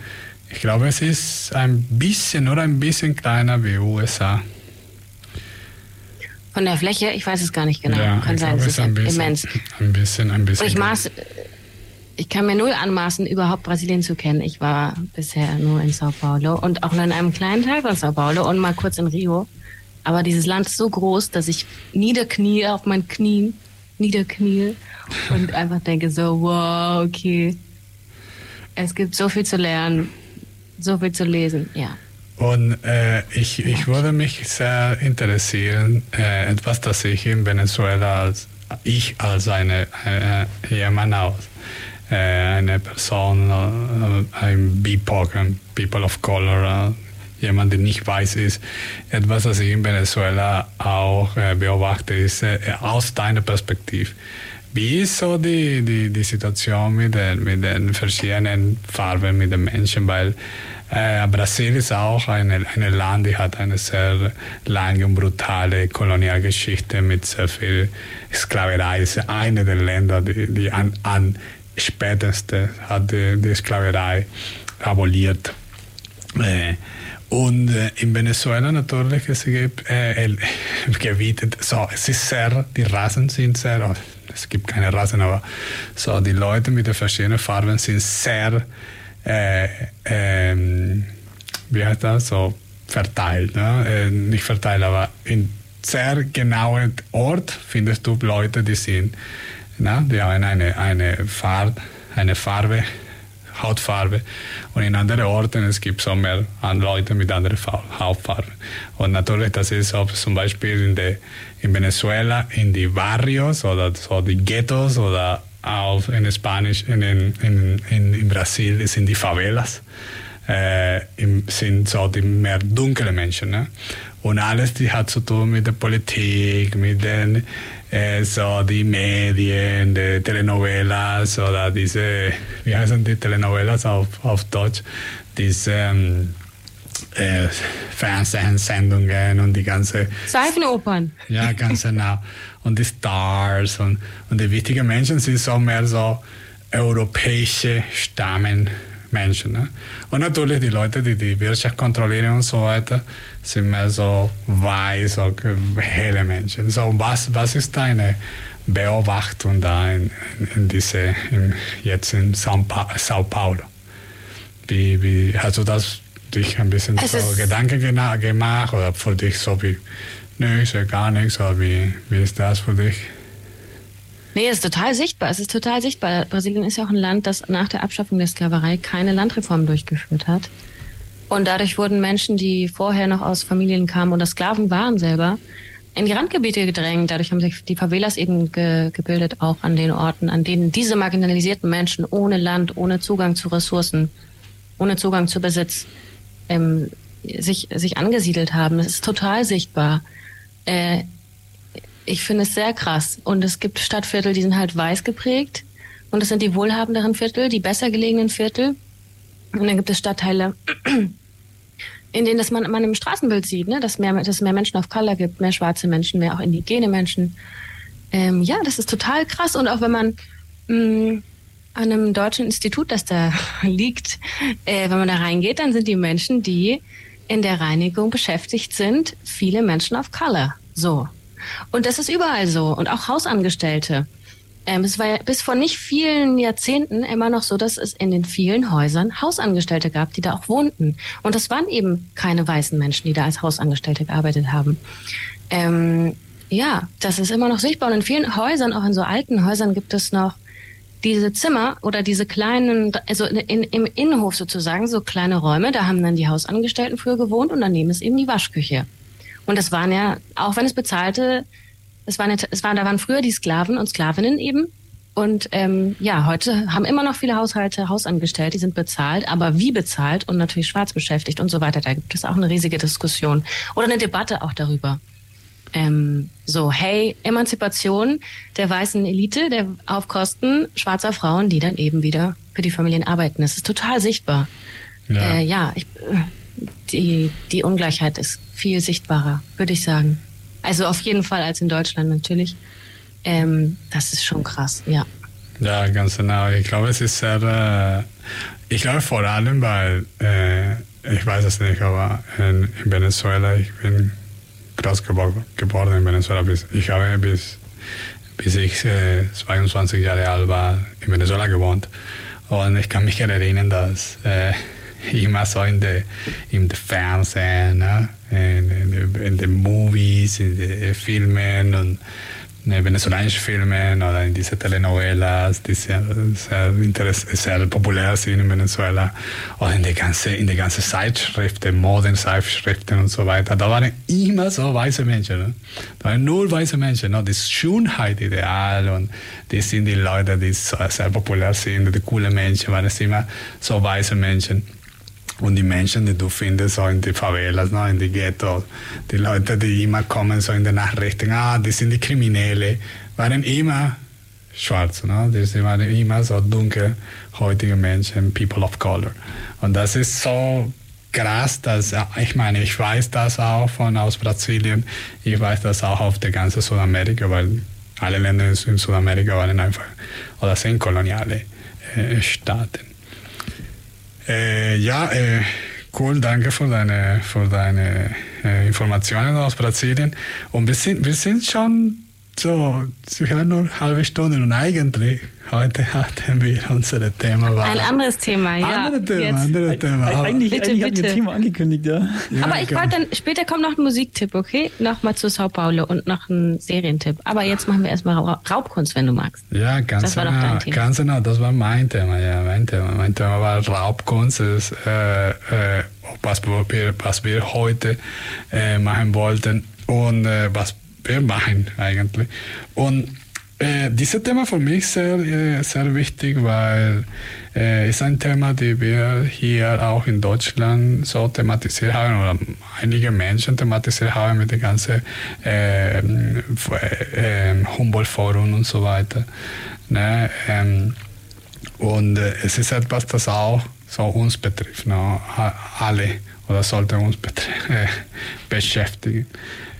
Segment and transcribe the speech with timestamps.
[0.50, 4.42] Ich glaube, es ist ein bisschen, nur ein bisschen kleiner wie USA.
[6.54, 7.98] Von der Fläche, ich weiß es gar nicht genau.
[7.98, 9.48] Ja, kann sein, es ist ein bisschen, immens.
[9.80, 10.68] ein bisschen, ein bisschen.
[10.68, 11.12] Ich maß,
[12.18, 14.42] ich kann mir null anmaßen, überhaupt Brasilien zu kennen.
[14.42, 17.96] Ich war bisher nur in Sao Paulo und auch nur in einem kleinen Teil von
[17.96, 19.48] Sao Paulo und mal kurz in Rio.
[20.04, 23.56] Aber dieses Land ist so groß, dass ich niederknie auf meinen Knien,
[23.98, 24.76] niederknie
[25.30, 27.58] und einfach denke so, wow, okay.
[28.76, 30.10] Es gibt so viel zu lernen,
[30.80, 31.98] so viel zu lesen, ja.
[32.38, 38.48] Und äh, ich, ich würde mich sehr interessieren, äh, etwas, das ich in Venezuela als
[38.84, 41.55] ich als eine äh, jemand aus äh,
[42.14, 46.94] eine Person, äh, ein BIPOC, ein People of Color,
[47.42, 48.62] äh, jemand, der nicht weiß ist,
[49.10, 52.46] etwas, das ich in Venezuela auch beobachte, ist
[52.80, 54.12] aus deiner Perspektive.
[54.74, 59.64] Wie ist so die, die, die Situation mit den, mit den verschiedenen Farben, mit den
[59.64, 60.06] Menschen?
[60.06, 60.34] Weil
[60.92, 64.34] äh, Brasilien ist auch ein eine Land, die hat eine sehr
[64.66, 67.90] lange und brutale Kolonialgeschichte mit sehr viel
[68.34, 69.00] Sklaverei.
[69.00, 71.38] Es ist eine der Länder, die, die an, an
[71.78, 74.26] späteste hat die, die Sklaverei
[74.80, 75.54] aboliert.
[76.40, 76.76] Äh,
[77.30, 80.30] und äh, in Venezuela natürlich, es gibt äh,
[81.00, 83.94] Gebiete, so, es ist sehr, die Rassen sind sehr, oh,
[84.34, 85.42] es gibt keine Rassen, aber
[85.96, 88.66] so, die Leute mit den verschiedenen Farben sind sehr,
[89.26, 89.68] äh,
[90.06, 91.06] ähm,
[91.70, 92.54] wie heißt das, so
[92.88, 93.86] verteilt, ne?
[93.88, 95.50] Äh, nicht verteilt, aber in
[95.82, 99.16] sehr genauen Ort findest du Leute, die sind,
[99.78, 101.82] na, die haben eine, eine, Farbe,
[102.16, 102.84] eine Farbe,
[103.62, 104.22] Hautfarbe
[104.74, 107.58] und in anderen Orten es gibt so mehr an Leute mit anderen
[108.00, 108.52] Hautfarbe.
[108.98, 111.18] Und natürlich, das ist auch zum Beispiel in, de,
[111.62, 117.82] in Venezuela, in die Barrios oder so die Ghettos oder auch in Spanisch, in, in,
[117.90, 119.82] in, in Brasil sind die Favelas.
[120.48, 121.02] Äh,
[121.48, 123.50] sind so die mehr dunkle Menschen.
[123.50, 123.68] Ne?
[124.22, 127.48] Und alles, die hat zu tun mit der Politik, mit den
[127.96, 132.34] äh, so die Medien, die Telenovelas oder diese,
[132.66, 134.84] wie heißen die Telenovelas auf, auf Deutsch?
[135.38, 136.36] Diese ähm,
[137.16, 137.48] äh,
[137.92, 141.12] Fernsehsendungen und die ganze Seifenopern.
[141.30, 142.22] Ja, ganz genau.
[142.64, 146.20] Und die Stars und, und die wichtigen Menschen sind so mehr so
[146.74, 148.70] europäische Stammen.
[149.16, 149.54] Menschen.
[149.54, 149.68] Ne?
[150.12, 153.02] Und natürlich die Leute, die die Wirtschaft kontrollieren und so weiter,
[153.42, 155.36] sind mehr so weiß, so
[155.78, 156.70] helle Menschen.
[156.70, 158.16] So, was, was ist deine
[158.68, 163.64] Beobachtung da in, in, in diese, in, jetzt in Sao, pa Sao Paulo?
[164.68, 166.02] Wie, wie hast du das
[166.34, 167.80] dich ein bisschen Es so Gedanken
[168.20, 169.78] gemacht oder für dich so wie,
[170.40, 172.98] nö, ist ja gar nichts, oder wie, wie ist das für dich?
[174.36, 175.30] Nee, es ist total sichtbar.
[175.30, 176.26] Es ist total sichtbar.
[176.26, 180.28] Brasilien ist ja auch ein Land, das nach der Abschaffung der Sklaverei keine Landreform durchgeführt
[180.28, 180.50] hat.
[181.30, 185.40] Und dadurch wurden Menschen, die vorher noch aus Familien kamen oder Sklaven waren selber,
[185.96, 187.10] in die Randgebiete gedrängt.
[187.10, 190.98] Dadurch haben sich die Favelas eben ge gebildet, auch an den Orten, an denen diese
[190.98, 194.10] marginalisierten Menschen ohne Land, ohne Zugang zu Ressourcen,
[194.78, 195.86] ohne Zugang zu Besitz
[196.50, 196.92] ähm,
[197.24, 198.80] sich, sich angesiedelt haben.
[198.80, 200.02] Das ist total sichtbar.
[200.66, 201.06] Äh,
[202.06, 203.20] ich finde es sehr krass.
[203.24, 205.64] Und es gibt Stadtviertel, die sind halt weiß geprägt.
[206.12, 208.76] Und das sind die wohlhabenderen Viertel, die besser gelegenen Viertel.
[209.54, 210.56] Und dann gibt es Stadtteile,
[212.12, 213.80] in denen das man, man im Straßenbild sieht, ne?
[213.80, 217.36] dass, mehr, dass mehr Menschen of Color gibt, mehr schwarze Menschen, mehr auch indigene Menschen.
[218.12, 219.56] Ähm, ja, das ist total krass.
[219.56, 220.16] Und auch wenn man
[220.68, 221.22] mh,
[221.74, 224.20] an einem deutschen Institut, das da liegt,
[224.66, 226.82] äh, wenn man da reingeht, dann sind die Menschen, die
[227.28, 230.56] in der Reinigung beschäftigt sind, viele Menschen of Color.
[230.74, 231.08] So.
[231.72, 232.76] Und das ist überall so.
[232.76, 234.08] Und auch Hausangestellte.
[234.66, 238.10] Ähm, es war ja bis vor nicht vielen Jahrzehnten immer noch so, dass es in
[238.12, 240.98] den vielen Häusern Hausangestellte gab, die da auch wohnten.
[241.22, 244.78] Und das waren eben keine weißen Menschen, die da als Hausangestellte gearbeitet haben.
[245.52, 246.16] Ähm,
[246.50, 247.90] ja, das ist immer noch sichtbar.
[247.90, 250.34] Und in vielen Häusern, auch in so alten Häusern, gibt es noch
[251.04, 256.02] diese Zimmer oder diese kleinen, also in, im Innenhof sozusagen, so kleine Räume, da haben
[256.02, 258.88] dann die Hausangestellten früher gewohnt und daneben ist eben die Waschküche.
[259.46, 261.46] Und das waren ja, auch wenn es bezahlte,
[262.06, 264.68] es waren, es waren, da waren früher die Sklaven und Sklavinnen eben.
[265.14, 269.72] Und ähm, ja, heute haben immer noch viele Haushalte Hausangestellte, die sind bezahlt, aber wie
[269.72, 271.80] bezahlt und natürlich schwarz beschäftigt und so weiter.
[271.80, 275.00] Da gibt es auch eine riesige Diskussion oder eine Debatte auch darüber.
[275.76, 278.20] ähm, so, hey, Emanzipation
[278.58, 283.04] der weißen Elite, der auf Kosten schwarzer Frauen, die dann eben wieder für die Familien
[283.04, 283.42] arbeiten.
[283.42, 284.48] Das ist total sichtbar.
[285.10, 285.86] Ja, äh, ja ich,
[286.92, 290.20] die, die Ungleichheit ist viel sichtbarer, würde ich sagen.
[290.62, 292.56] Also auf jeden Fall als in Deutschland natürlich.
[293.24, 295.06] Ähm, das ist schon krass, ja.
[295.60, 296.50] Ja, ganz genau.
[296.50, 298.06] Ich glaube, es ist sehr,
[298.70, 300.74] äh, ich glaube vor allem, weil, äh,
[301.14, 304.12] ich weiß es nicht, aber in, in Venezuela, ich bin
[304.78, 306.42] groß geworden in Venezuela.
[306.42, 307.58] Bis, ich habe bis,
[308.38, 311.88] bis ich äh, 22 Jahre alt war in Venezuela gewohnt.
[312.50, 314.54] Und ich kann mich erinnern, dass äh,
[315.14, 316.04] immer so in der
[316.52, 318.10] im Fernsehen, ne?
[318.32, 322.00] in, in, in den Movies, in den Filmen und
[322.66, 329.14] venezolanische Filme oder in diese Telenovelas, die sehr, sehr, sehr populär sind in Venezuela,
[329.60, 333.56] oder in die ganze, in die ganze Zeitschriften, Modenzeitschriften und so weiter.
[333.56, 335.40] Da waren immer so weiße Menschen.
[335.40, 335.54] Ne?
[336.00, 337.12] Da waren nur weiße Menschen.
[337.12, 337.24] Ne?
[337.24, 339.12] Das Schönheitideal und
[339.50, 343.28] das sind die Leute, die so, sehr populär sind, die coole Menschen, waren es immer
[343.60, 344.64] so weiße Menschen.
[345.40, 348.64] Und die Menschen, die du findest, so in die Favelas, ne, in die Ghettos,
[349.12, 352.78] die Leute, die immer kommen, so in den Nachrichten, ah, die sind die Kriminelle,
[353.18, 353.98] waren immer
[354.56, 355.30] schwarz, ne?
[355.32, 359.12] die waren immer so dunkelhäutige Menschen, people of color.
[359.62, 360.72] Und das ist so
[361.12, 364.86] krass, dass, ich meine, ich weiß das auch von aus Brasilien,
[365.24, 367.62] ich weiß das auch auf der ganzen Südamerika, weil
[368.00, 369.86] alle Länder in Südamerika waren einfach,
[370.42, 371.42] oder sind koloniale
[371.96, 372.95] äh, Staaten.
[374.28, 375.42] Äh, ja, äh,
[376.00, 378.12] cool, danke für deine, für deine
[378.44, 380.16] äh, Informationen aus Brasilien.
[380.52, 382.05] Und wir sind, wir sind schon
[382.40, 382.84] so,
[383.18, 385.22] wir haben nur eine halbe Stunde und eigentlich
[385.52, 387.56] heute hatten wir unser Thema.
[387.56, 388.86] War Ein anderes Thema, ja.
[388.86, 390.08] Andere Thema, andere Thema.
[390.08, 391.08] Eig eigentlich, bitte, eigentlich bitte.
[391.08, 392.08] ein Thema angekündigt, ja.
[392.32, 394.72] ja Aber ich wollte dann, später kommt noch ein Musiktipp, okay?
[394.80, 397.18] Nochmal zu Sao Paulo und noch ein Serientipp.
[397.24, 398.18] Aber jetzt machen wir erstmal
[398.50, 399.46] Raubkunst, wenn du magst.
[399.52, 400.26] Ja, ganz das genau.
[400.26, 400.76] War doch dein Thema.
[400.76, 402.92] Ganz genau, das war mein Thema, ja, mein Thema.
[402.92, 405.84] Mein Thema war Raubkunst, ist, äh, äh,
[406.22, 407.98] was, wir, was wir heute
[408.52, 412.28] äh, machen wollten und äh, was wir machen eigentlich.
[412.74, 413.10] Und
[413.58, 417.06] äh, dieses Thema für mich sehr, äh, sehr wichtig, weil
[417.56, 422.38] äh, ist ein Thema, das wir hier auch in Deutschland so thematisiert haben oder
[422.82, 425.02] einige Menschen thematisiert haben mit dem ganzen
[425.46, 426.04] äh, äh,
[427.78, 429.24] Humboldt-Forum und so weiter.
[429.88, 430.30] Ne?
[430.50, 430.94] Ähm,
[431.78, 435.22] und äh, es ist etwas, das auch so uns betrifft, ne?
[435.80, 436.10] alle
[436.50, 437.18] oder sollte uns
[438.50, 439.28] beschäftigen.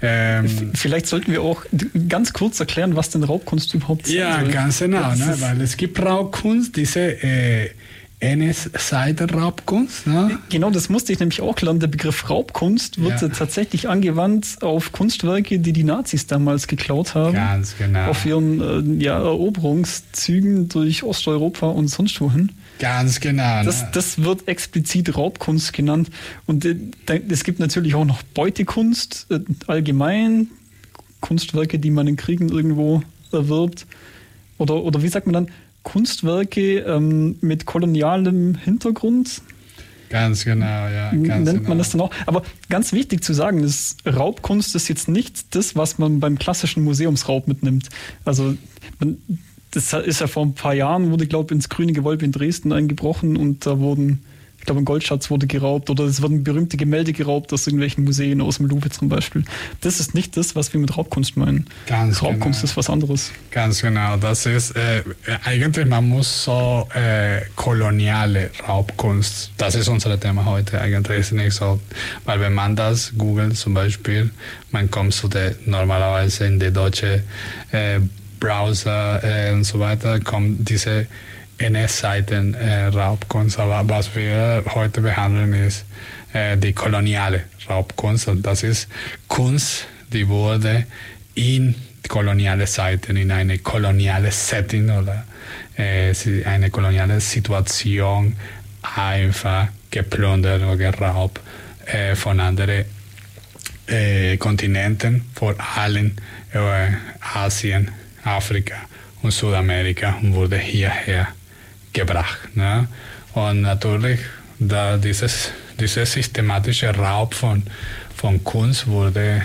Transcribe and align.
Ähm, 0.06 0.72
Vielleicht 0.74 1.08
sollten 1.08 1.32
wir 1.32 1.42
auch 1.42 1.66
ganz 2.08 2.34
kurz 2.34 2.60
erklären, 2.60 2.96
was 2.96 3.10
denn 3.10 3.24
Raubkunst 3.24 3.74
überhaupt 3.74 4.08
ist. 4.08 4.14
Ja, 4.14 4.40
soll. 4.40 4.52
ganz 4.52 4.80
genau, 4.80 5.14
ne? 5.16 5.36
weil 5.40 5.62
es 5.62 5.78
gibt 5.78 6.02
Raubkunst, 6.02 6.76
diese 6.76 7.00
äh, 7.24 7.70
NS-Seite-Raubkunst. 8.20 10.08
Ne? 10.08 10.40
Genau, 10.50 10.70
das 10.70 10.90
musste 10.90 11.12
ich 11.12 11.20
nämlich 11.20 11.42
auch 11.42 11.60
lernen. 11.62 11.80
Der 11.80 11.88
Begriff 11.88 12.30
Raubkunst 12.30 13.02
wird 13.02 13.22
ja. 13.22 13.28
tatsächlich 13.30 13.90
angewandt 13.90 14.58
auf 14.62 14.92
Kunstwerke, 14.92 15.60
die 15.60 15.74
die 15.74 15.84
Nazis 15.84 16.26
damals 16.28 16.68
geklaut 16.68 17.14
haben. 17.14 17.34
Ganz 17.34 17.76
genau. 17.78 18.10
Auf 18.10 18.26
ihren 18.26 19.00
äh, 19.00 19.04
ja, 19.04 19.18
Eroberungszügen 19.18 20.70
durch 20.70 21.04
Osteuropa 21.04 21.68
und 21.68 21.88
sonst 21.88 22.20
wohin. 22.22 22.52
Ganz 22.80 23.20
genau. 23.20 23.64
Das, 23.64 23.84
ne? 23.84 23.90
das 23.94 24.22
wird 24.22 24.48
explizit 24.48 25.16
Raubkunst 25.16 25.74
genannt. 25.74 26.10
Und 26.46 26.66
äh, 26.66 26.76
es 27.30 27.44
gibt 27.44 27.60
natürlich 27.60 27.96
auch 27.96 28.06
noch 28.06 28.22
Beutekunst, 28.24 29.28
äh, 29.30 29.40
allgemein 29.68 30.48
Kunstwerke, 31.22 31.80
die 31.80 31.90
man 31.90 32.08
in 32.08 32.18
Kriegen 32.18 32.50
irgendwo 32.50 33.02
erwirbt. 33.32 33.88
Oder, 34.58 34.84
oder 34.84 35.02
wie 35.02 35.08
sagt 35.08 35.28
man 35.28 35.34
dann, 35.34 35.52
Kunstwerke 35.84 36.80
ähm, 36.80 37.38
mit 37.42 37.66
kolonialem 37.66 38.56
Hintergrund. 38.56 39.42
Ganz 40.10 40.46
genau, 40.46 40.66
ja. 40.66 41.12
Ganz 41.12 41.24
nennt 41.24 41.46
genau. 41.46 41.70
man 41.70 41.78
das 41.78 41.92
dann 41.92 42.02
auch. 42.02 42.12
Aber 42.26 42.44
ganz 42.70 42.94
wichtig 42.94 43.24
zu 43.24 43.34
sagen 43.34 43.64
ist, 43.64 44.06
Raubkunst 44.06 44.76
ist 44.76 44.88
jetzt 44.88 45.08
nicht 45.08 45.56
das, 45.56 45.76
was 45.76 45.98
man 45.98 46.20
beim 46.20 46.38
klassischen 46.38 46.84
Museumsraub 46.84 47.48
mitnimmt. 47.48 47.90
Also 48.24 48.56
man, 49.00 49.18
das 49.76 49.94
ist 49.94 50.22
ja 50.22 50.28
vor 50.28 50.46
ein 50.46 50.54
paar 50.54 50.74
Jahren, 50.74 51.12
wurde, 51.12 51.28
glaube 51.28 51.48
ich, 51.48 51.52
ins 51.52 51.70
Grüne 51.70 51.94
Gewölbe 51.94 52.26
in 52.26 52.32
Dresden 52.32 52.72
eingebrochen 52.72 53.36
und 53.36 53.66
da 53.66 53.78
wurden, 53.80 54.24
ich 54.58 54.66
glaube, 54.66 54.82
ein 54.82 54.86
Goldschatz 54.86 55.30
wurde 55.30 55.48
geraubt 55.48 55.90
oder 55.90 56.06
es 56.06 56.22
wurden 56.22 56.44
berühmte 56.44 56.78
Gemälde 56.78 57.12
geraubt 57.12 57.52
aus 57.52 57.68
irgendwelchen 57.68 58.06
Museen, 58.06 58.42
aus 58.42 58.58
dem 58.58 58.68
Louvre 58.68 58.90
zum 58.90 59.10
Beispiel. 59.10 59.44
Das 59.82 60.00
ist 60.00 60.16
nicht 60.16 60.38
das, 60.38 60.56
was 60.56 60.72
wir 60.74 60.80
mit 60.80 60.98
Raubkunst 60.98 61.36
meinen. 61.36 61.68
Ganz 61.88 62.24
Raubkunst 62.24 62.62
genau. 62.62 62.72
ist 62.72 62.78
was 62.78 62.90
anderes. 62.90 63.32
Ganz 63.52 63.82
genau. 63.82 64.16
Das 64.18 64.46
ist 64.46 64.72
äh, 64.72 65.04
eigentlich, 65.44 65.86
man 65.86 66.08
muss 66.08 66.46
so 66.46 66.88
äh, 66.96 67.42
koloniale 67.56 68.52
Raubkunst, 68.68 69.52
das 69.58 69.76
ist 69.76 69.90
unser 69.90 70.18
Thema 70.20 70.46
heute 70.46 70.80
eigentlich, 70.80 71.20
ist 71.20 71.34
nicht 71.34 71.54
so, 71.54 71.80
weil 72.24 72.40
wenn 72.40 72.54
man 72.54 72.76
das 72.76 73.14
googelt 73.18 73.58
zum 73.58 73.74
Beispiel, 73.74 74.32
man 74.72 74.90
kommt 74.90 75.14
zu 75.14 75.28
der 75.28 75.56
normalerweise 75.66 76.46
in 76.46 76.60
die 76.60 76.72
deutsche 76.72 77.24
äh, 77.72 78.00
Browser 78.46 79.24
äh, 79.24 79.52
und 79.54 79.64
so 79.64 79.80
weiter 79.80 80.20
kommen 80.20 80.64
diese 80.64 81.08
NS-Seiten 81.58 82.54
äh, 82.54 82.86
Raubkunst. 82.86 83.58
Aber 83.58 83.82
was 83.90 84.16
wir 84.16 84.64
heute 84.76 85.02
behandeln 85.02 85.54
ist 85.54 85.84
äh, 86.34 86.56
die 86.56 86.74
koloniale 86.74 87.46
Raubkunst 87.68 88.28
und 88.28 88.46
das 88.46 88.62
ist 88.62 88.88
Kunst, 89.28 89.88
die 90.14 90.28
wurde 90.28 90.86
in 91.34 91.74
koloniale 92.08 92.68
Seiten, 92.68 93.18
in 93.18 93.32
eine 93.32 93.58
koloniale 93.58 94.30
Setting 94.32 94.92
oder 94.92 95.26
äh, 95.76 96.14
eine 96.46 96.70
koloniale 96.70 97.20
Situation 97.22 98.36
einfach 98.84 99.70
geplündert 99.90 100.62
oder 100.62 100.78
geraubt 100.78 101.42
äh, 101.88 102.16
von 102.16 102.40
anderen 102.40 102.86
äh, 103.88 104.38
Kontinenten, 104.38 105.26
vor 105.34 105.56
allem 105.76 106.16
äh, 106.54 106.90
Asien 107.34 107.90
Afrika 108.26 108.76
und 109.22 109.32
Südamerika 109.32 110.18
und 110.22 110.34
wurde 110.34 110.58
hierher 110.58 111.28
gebracht. 111.94 112.56
Ne? 112.56 112.88
Und 113.34 113.62
natürlich, 113.62 114.20
da 114.60 114.98
dieses, 114.98 115.52
dieser 115.80 116.06
systematische 116.06 116.94
Raub 116.96 117.34
von, 117.34 117.64
von 118.16 118.44
Kunst 118.44 118.88
wurde 118.88 119.44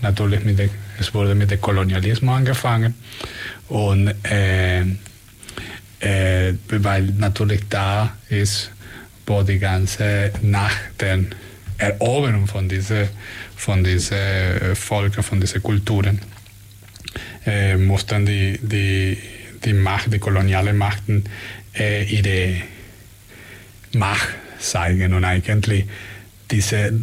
natürlich 0.00 0.44
mit 0.44 0.58
der, 0.58 0.68
es 0.98 1.12
wurde 1.14 1.34
mit 1.34 1.50
dem 1.50 1.60
Kolonialismus 1.60 2.36
angefangen 2.36 2.94
und 3.68 4.14
äh, 4.24 4.80
äh, 6.00 6.54
weil 6.68 7.02
natürlich 7.18 7.62
da 7.68 8.16
ist, 8.28 8.70
wo 9.26 9.42
die 9.42 9.58
ganze 9.58 10.32
nach 10.42 10.74
der 10.98 11.20
Eroberung 11.78 12.46
von 12.46 12.68
dieser 12.68 13.08
von 13.56 13.82
diesen 13.82 14.74
Völkern, 14.74 15.22
von 15.24 15.40
diesen 15.40 15.62
Kulturen, 15.62 16.20
äh, 17.48 17.76
mussten 17.76 18.26
die, 18.26 18.58
die, 18.62 19.16
die 19.64 19.72
Macht, 19.72 20.12
die 20.12 20.18
koloniale 20.18 20.72
Machten 20.72 21.24
äh, 21.74 22.04
ihre 22.04 22.62
Macht 23.94 24.28
zeigen 24.58 25.14
und 25.14 25.24
eigentlich 25.24 25.86
diese 26.50 27.00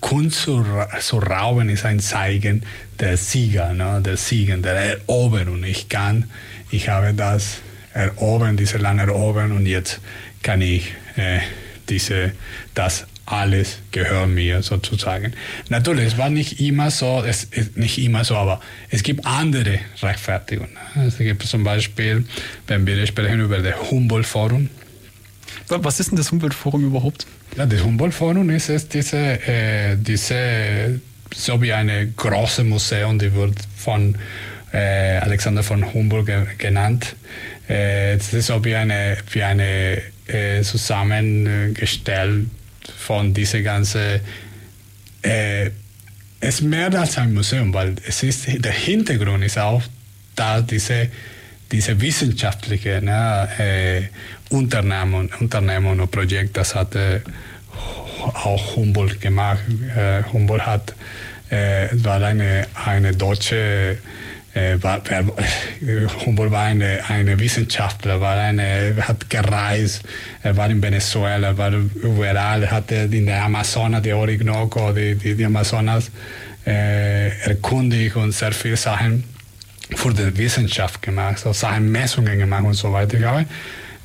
Kunst 0.00 0.42
zu, 0.42 0.64
zu 1.00 1.18
rauben 1.18 1.68
ist 1.68 1.84
ein 1.84 2.00
Zeichen 2.00 2.64
der 3.00 3.16
Sieger, 3.16 3.72
ne? 3.72 4.00
der 4.04 4.16
Sieger, 4.16 4.56
der 4.58 4.74
Eroberung. 4.74 5.64
Ich 5.64 5.88
kann, 5.88 6.30
ich 6.70 6.88
habe 6.88 7.14
das 7.14 7.60
erobern, 7.92 8.56
diese 8.56 8.78
Land 8.78 9.00
erobern 9.00 9.52
und 9.52 9.66
jetzt 9.66 10.00
kann 10.42 10.60
ich 10.60 10.92
äh, 11.16 11.40
diese, 11.88 12.32
das 12.74 13.06
alles 13.30 13.78
gehört 13.90 14.28
mir 14.28 14.62
sozusagen. 14.62 15.34
Natürlich, 15.68 16.06
es 16.06 16.18
war 16.18 16.30
nicht 16.30 16.60
immer 16.60 16.90
so, 16.90 17.22
es 17.26 17.44
ist 17.44 17.76
nicht 17.76 17.98
immer 17.98 18.24
so, 18.24 18.36
aber 18.36 18.60
es 18.90 19.02
gibt 19.02 19.26
andere 19.26 19.78
Rechtfertigungen. 20.00 20.76
Es 21.06 21.18
gibt 21.18 21.42
zum 21.42 21.64
Beispiel, 21.64 22.24
wenn 22.66 22.86
wir 22.86 23.06
sprechen 23.06 23.40
über 23.40 23.58
das 23.58 23.90
Humboldt-Forum. 23.90 24.70
Was 25.68 26.00
ist 26.00 26.10
denn 26.10 26.16
das 26.16 26.32
Humboldt-Forum 26.32 26.84
überhaupt? 26.84 27.26
Ja, 27.56 27.66
das 27.66 27.84
Humboldt-Forum 27.84 28.48
ist, 28.50 28.70
ist 28.70 28.94
diese, 28.94 29.16
äh, 29.16 29.96
diese, 29.96 31.00
so 31.34 31.60
wie 31.60 31.72
eine 31.72 32.06
große 32.08 32.64
Museum, 32.64 33.18
die 33.18 33.34
wird 33.34 33.56
von 33.76 34.16
äh, 34.72 35.18
Alexander 35.18 35.62
von 35.62 35.92
Humboldt 35.92 36.26
ge 36.26 36.46
genannt. 36.56 37.16
Äh, 37.68 38.16
das 38.16 38.32
ist 38.32 38.46
so 38.46 38.64
wie 38.64 38.74
eine, 38.74 39.18
wie 39.32 39.42
eine 39.42 40.02
äh, 40.26 40.62
zusammengestellt 40.62 42.46
von 42.96 43.34
dieser 43.34 43.62
ganzen 43.62 44.20
äh, 45.22 45.70
es 46.40 46.56
ist 46.56 46.60
mehr 46.62 46.92
als 46.94 47.18
ein 47.18 47.34
Museum, 47.34 47.74
weil 47.74 47.96
es 48.06 48.22
ist, 48.22 48.46
der 48.46 48.72
Hintergrund 48.72 49.44
ist 49.44 49.58
auch 49.58 49.82
da 50.36 50.60
diese, 50.60 51.08
diese 51.72 52.00
wissenschaftliche 52.00 53.02
ne, 53.02 53.48
äh, 53.58 54.02
Unternehmen, 54.54 55.30
Unternehmen 55.40 56.00
und 56.00 56.10
Projekt, 56.10 56.56
das 56.56 56.74
hat 56.74 56.94
äh, 56.94 57.20
auch 58.20 58.76
Humboldt 58.76 59.20
gemacht. 59.20 59.60
Äh, 59.96 60.22
Humboldt 60.32 60.64
hat, 60.64 60.94
äh, 61.50 61.88
war 61.92 62.22
eine, 62.22 62.66
eine 62.84 63.12
deutsche 63.12 63.98
Humboldt 66.24 66.52
war 66.52 66.64
eine, 66.64 67.00
eine 67.08 67.38
Wissenschaftler, 67.38 68.20
war 68.20 68.36
eine, 68.36 68.94
hat 69.00 69.28
gereist, 69.30 70.02
er 70.42 70.56
war 70.56 70.68
in 70.70 70.82
Venezuela, 70.82 71.56
war 71.56 71.72
überall, 71.72 72.70
hat 72.70 72.90
in 72.90 73.26
der 73.26 73.44
Amazonas, 73.44 74.02
die 74.02 74.12
Orinoco, 74.12 74.92
die, 74.92 75.14
die, 75.14 75.34
die 75.34 75.44
Amazonas 75.44 76.10
äh, 76.66 77.28
erkundigt 77.48 78.16
und 78.16 78.32
sehr 78.32 78.52
viele 78.52 78.76
Sachen 78.76 79.24
für 79.94 80.12
die 80.12 80.36
Wissenschaft 80.36 81.00
gemacht, 81.02 81.38
so 81.38 81.52
Sachen 81.52 81.90
Messungen 81.90 82.38
gemacht 82.38 82.64
und 82.64 82.74
so 82.74 82.92
weiter. 82.92 83.14
Ich 83.14 83.20
glaube, 83.20 83.46